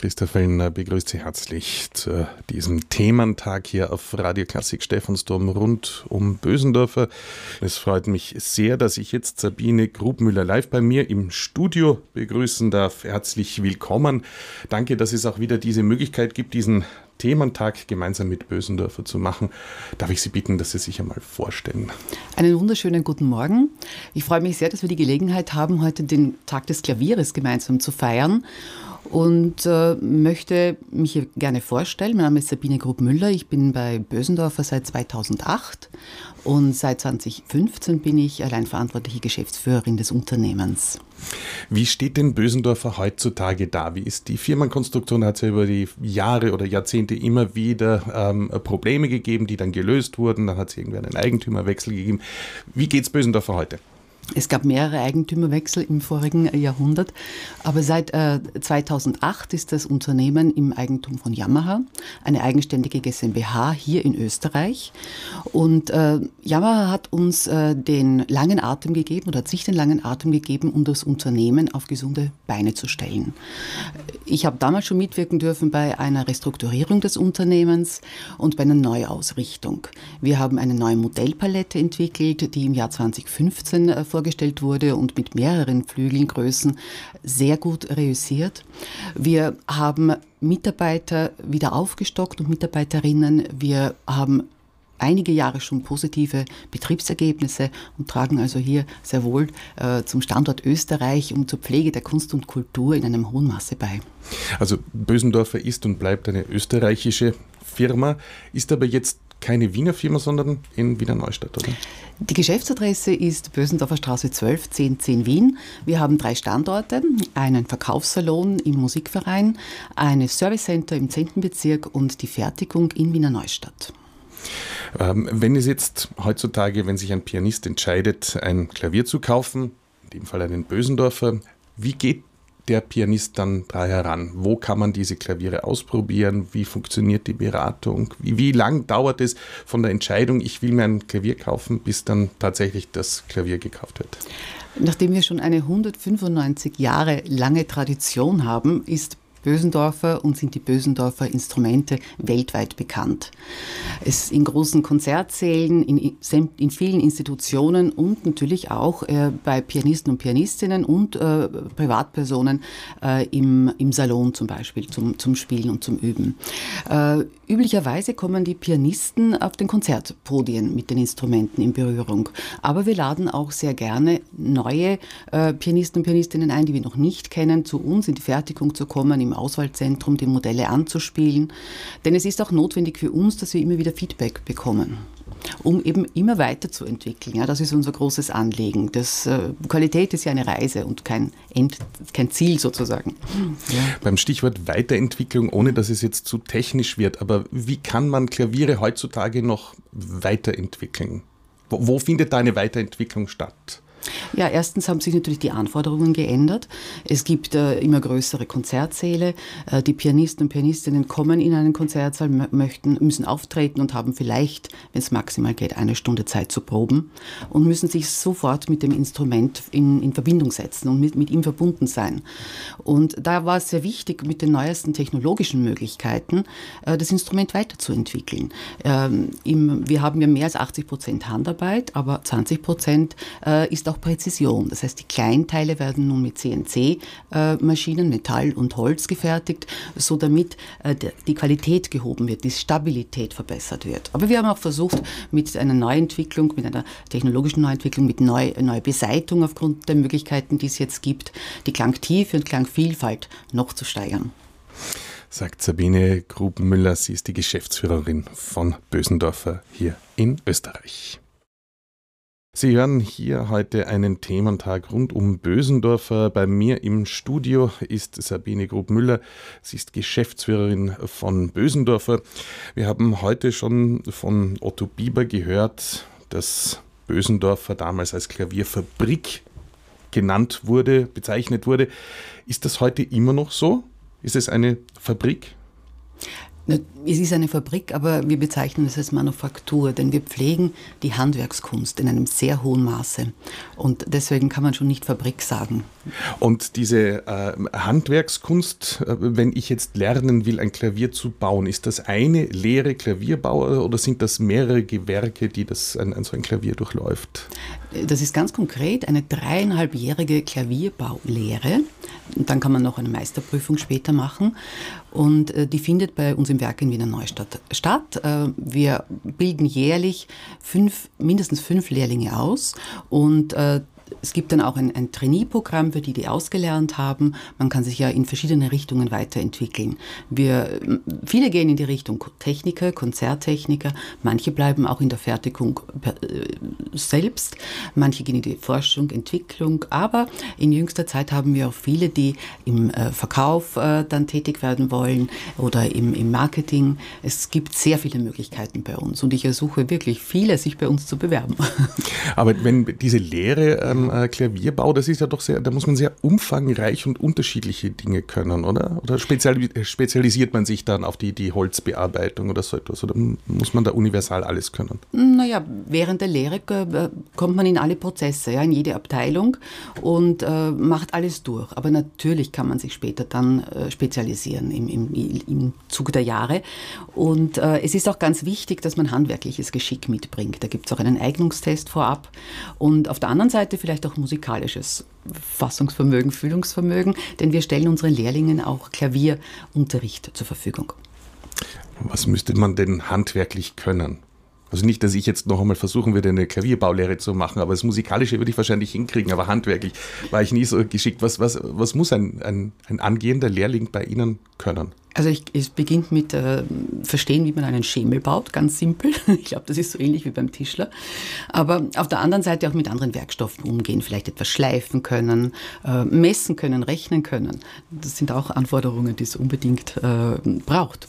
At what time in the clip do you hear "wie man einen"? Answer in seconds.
407.44-407.82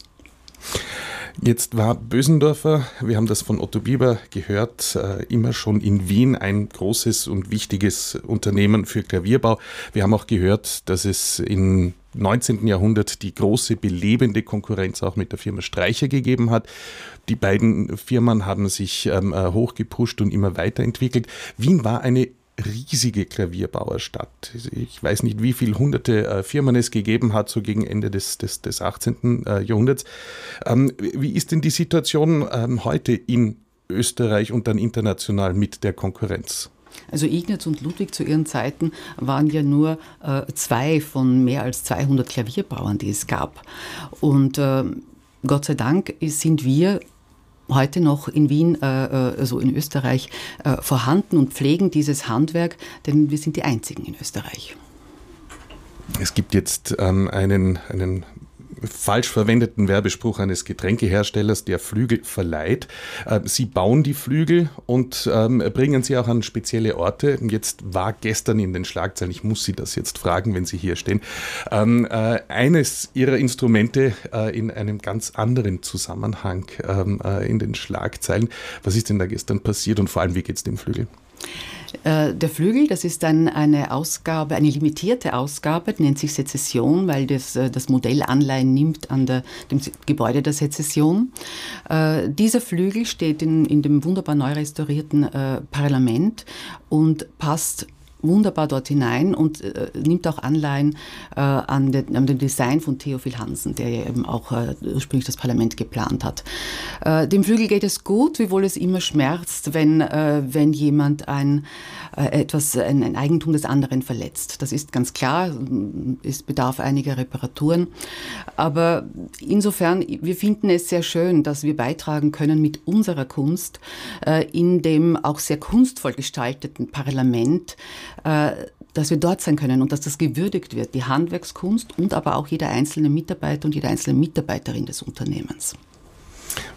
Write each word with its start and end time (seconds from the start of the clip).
Jetzt 1.39 1.77
war 1.77 1.95
Bösendorfer, 1.95 2.85
wir 2.99 3.15
haben 3.15 3.25
das 3.27 3.41
von 3.41 3.59
Otto 3.59 3.79
Bieber 3.79 4.19
gehört, 4.31 4.95
äh, 4.95 5.23
immer 5.25 5.53
schon 5.53 5.79
in 5.79 6.09
Wien 6.09 6.35
ein 6.35 6.67
großes 6.67 7.27
und 7.27 7.51
wichtiges 7.51 8.15
Unternehmen 8.15 8.85
für 8.85 9.03
Klavierbau. 9.03 9.59
Wir 9.93 10.03
haben 10.03 10.13
auch 10.13 10.27
gehört, 10.27 10.89
dass 10.89 11.05
es 11.05 11.39
im 11.39 11.93
19. 12.13 12.67
Jahrhundert 12.67 13.21
die 13.21 13.33
große 13.33 13.77
belebende 13.77 14.43
Konkurrenz 14.43 15.01
auch 15.03 15.15
mit 15.15 15.31
der 15.31 15.39
Firma 15.39 15.61
Streicher 15.61 16.09
gegeben 16.09 16.49
hat. 16.51 16.67
Die 17.29 17.35
beiden 17.35 17.97
Firmen 17.97 18.45
haben 18.45 18.67
sich 18.67 19.05
ähm, 19.05 19.33
äh, 19.33 19.47
hochgepusht 19.51 20.19
und 20.19 20.33
immer 20.33 20.57
weiterentwickelt. 20.57 21.27
Wien 21.57 21.85
war 21.85 22.01
eine 22.01 22.27
riesige 22.63 23.25
Klavierbauerstadt. 23.25 24.51
Ich 24.71 25.01
weiß 25.01 25.23
nicht, 25.23 25.41
wie 25.41 25.53
viele 25.53 25.77
hunderte 25.77 26.27
äh, 26.27 26.43
Firmen 26.43 26.75
es 26.75 26.91
gegeben 26.91 27.33
hat, 27.33 27.49
so 27.49 27.61
gegen 27.61 27.85
Ende 27.85 28.11
des, 28.11 28.37
des, 28.37 28.61
des 28.61 28.81
18. 28.81 29.45
Äh, 29.45 29.61
Jahrhunderts. 29.63 30.03
Ähm, 30.65 30.91
wie 30.99 31.31
ist 31.31 31.51
denn 31.51 31.61
die 31.61 31.69
Situation 31.69 32.47
ähm, 32.51 32.83
heute 32.83 33.13
in 33.13 33.57
Österreich 33.89 34.51
und 34.51 34.67
dann 34.67 34.77
international 34.77 35.53
mit 35.53 35.83
der 35.83 35.93
Konkurrenz? 35.93 36.69
Also 37.09 37.25
Ignaz 37.25 37.65
und 37.65 37.81
Ludwig 37.81 38.13
zu 38.13 38.23
ihren 38.23 38.45
Zeiten 38.45 38.91
waren 39.17 39.47
ja 39.47 39.63
nur 39.63 39.97
äh, 40.21 40.41
zwei 40.53 40.99
von 41.01 41.43
mehr 41.43 41.63
als 41.63 41.83
200 41.85 42.27
Klavierbauern, 42.27 42.97
die 42.97 43.09
es 43.09 43.27
gab. 43.27 43.61
Und 44.19 44.57
äh, 44.57 44.83
Gott 45.45 45.65
sei 45.65 45.73
Dank 45.73 46.13
sind 46.21 46.63
wir 46.63 46.99
heute 47.73 48.01
noch 48.01 48.27
in 48.27 48.49
Wien, 48.49 48.77
äh, 48.81 48.85
also 48.85 49.59
in 49.59 49.75
Österreich, 49.75 50.29
äh, 50.63 50.77
vorhanden 50.81 51.37
und 51.37 51.53
pflegen 51.53 51.91
dieses 51.91 52.27
Handwerk, 52.27 52.77
denn 53.05 53.31
wir 53.31 53.37
sind 53.37 53.55
die 53.55 53.63
einzigen 53.63 54.05
in 54.05 54.15
Österreich. 54.19 54.75
Es 56.19 56.33
gibt 56.33 56.53
jetzt 56.53 56.95
ähm, 56.99 57.29
einen, 57.29 57.79
einen 57.89 58.25
falsch 58.87 59.29
verwendeten 59.29 59.87
Werbespruch 59.87 60.39
eines 60.39 60.65
Getränkeherstellers, 60.65 61.65
der 61.65 61.79
Flügel 61.79 62.23
verleiht. 62.23 62.87
Äh, 63.25 63.41
sie 63.45 63.65
bauen 63.65 64.03
die 64.03 64.13
Flügel 64.13 64.69
und 64.85 65.29
ähm, 65.31 65.59
bringen 65.73 66.03
sie 66.03 66.17
auch 66.17 66.27
an 66.27 66.43
spezielle 66.43 66.97
Orte. 66.97 67.37
Jetzt 67.41 67.81
war 67.83 68.13
gestern 68.13 68.59
in 68.59 68.73
den 68.73 68.85
Schlagzeilen, 68.85 69.31
ich 69.31 69.43
muss 69.43 69.63
Sie 69.63 69.73
das 69.73 69.95
jetzt 69.95 70.17
fragen, 70.17 70.53
wenn 70.53 70.65
Sie 70.65 70.77
hier 70.77 70.95
stehen, 70.95 71.21
ähm, 71.71 72.05
äh, 72.05 72.39
eines 72.47 73.09
Ihrer 73.13 73.37
Instrumente 73.37 74.13
äh, 74.33 74.57
in 74.57 74.71
einem 74.71 74.99
ganz 74.99 75.31
anderen 75.31 75.83
Zusammenhang 75.83 76.65
ähm, 76.87 77.21
in 77.45 77.59
den 77.59 77.75
Schlagzeilen. 77.75 78.49
Was 78.83 78.95
ist 78.95 79.09
denn 79.09 79.19
da 79.19 79.25
gestern 79.25 79.61
passiert 79.61 79.99
und 79.99 80.09
vor 80.09 80.21
allem, 80.21 80.35
wie 80.35 80.43
geht 80.43 80.57
es 80.57 80.63
dem 80.63 80.77
Flügel? 80.77 81.07
Äh, 82.03 82.33
der 82.33 82.49
Flügel, 82.49 82.87
das 82.87 83.03
ist 83.03 83.23
dann 83.23 83.47
eine 83.47 83.91
Ausgabe, 83.91 84.55
eine 84.55 84.69
limitierte 84.69 85.33
Ausgabe, 85.33 85.93
nennt 85.97 86.19
sich 86.19 86.33
Sezession, 86.33 87.07
weil 87.07 87.27
das, 87.27 87.55
äh, 87.55 87.69
das 87.69 87.89
Modell 87.89 88.23
Anleihen 88.23 88.73
nimmt 88.73 89.11
an 89.11 89.25
der, 89.25 89.43
dem 89.69 89.79
Gebäude 90.05 90.41
der 90.41 90.53
Sezession. 90.53 91.31
Äh, 91.89 92.29
dieser 92.29 92.61
Flügel 92.61 93.05
steht 93.05 93.41
in, 93.41 93.65
in 93.65 93.81
dem 93.81 94.03
wunderbar 94.03 94.35
neu 94.35 94.53
restaurierten 94.53 95.29
Parlament 95.71 96.45
und 96.89 97.25
passt 97.37 97.87
wunderbar 98.21 98.67
dort 98.67 98.87
hinein 98.87 99.33
und 99.33 99.61
äh, 99.61 99.89
nimmt 99.95 100.27
auch 100.27 100.39
Anleihen 100.39 100.97
äh, 101.35 101.39
an, 101.39 101.91
den, 101.91 102.15
an 102.15 102.25
dem 102.25 102.37
Design 102.37 102.81
von 102.81 102.97
Theophil 102.97 103.37
Hansen, 103.37 103.75
der 103.75 103.89
ja 103.89 104.05
eben 104.05 104.25
auch 104.25 104.51
äh, 104.51 104.75
ursprünglich 104.81 105.25
das 105.25 105.37
Parlament 105.37 105.77
geplant 105.77 106.23
hat. 106.23 106.43
Äh, 107.03 107.27
dem 107.27 107.43
Flügel 107.43 107.67
geht 107.67 107.83
es 107.83 108.03
gut, 108.03 108.39
wiewohl 108.39 108.63
es 108.63 108.77
immer 108.77 109.01
schmerzt, 109.01 109.73
wenn, 109.73 110.01
äh, 110.01 110.41
wenn 110.45 110.73
jemand 110.73 111.27
ein, 111.27 111.65
etwas, 112.15 112.77
ein, 112.77 113.03
ein, 113.03 113.15
Eigentum 113.15 113.53
des 113.53 113.65
anderen 113.65 114.01
verletzt. 114.01 114.61
Das 114.61 114.71
ist 114.71 114.91
ganz 114.91 115.13
klar, 115.13 115.51
es 116.23 116.43
bedarf 116.43 116.79
einiger 116.79 117.17
Reparaturen. 117.17 117.87
Aber 118.55 119.05
insofern, 119.39 120.05
wir 120.07 120.35
finden 120.35 120.69
es 120.69 120.89
sehr 120.89 121.03
schön, 121.03 121.43
dass 121.43 121.63
wir 121.63 121.75
beitragen 121.75 122.31
können 122.31 122.61
mit 122.61 122.85
unserer 122.85 123.25
Kunst 123.25 123.79
in 124.51 124.81
dem 124.81 125.17
auch 125.17 125.39
sehr 125.39 125.57
kunstvoll 125.57 126.13
gestalteten 126.13 126.91
Parlament, 126.91 127.77
äh, 128.23 128.51
dass 128.93 129.09
wir 129.09 129.17
dort 129.17 129.41
sein 129.41 129.55
können 129.55 129.81
und 129.81 129.91
dass 129.91 130.01
das 130.01 130.17
gewürdigt 130.17 130.75
wird, 130.75 130.93
die 130.93 131.03
Handwerkskunst 131.03 131.97
und 131.97 132.13
aber 132.13 132.35
auch 132.35 132.47
jeder 132.47 132.69
einzelne 132.69 133.09
Mitarbeiter 133.09 133.65
und 133.65 133.75
jede 133.75 133.87
einzelne 133.87 134.19
Mitarbeiterin 134.19 134.85
des 134.85 135.01
Unternehmens. 135.01 135.75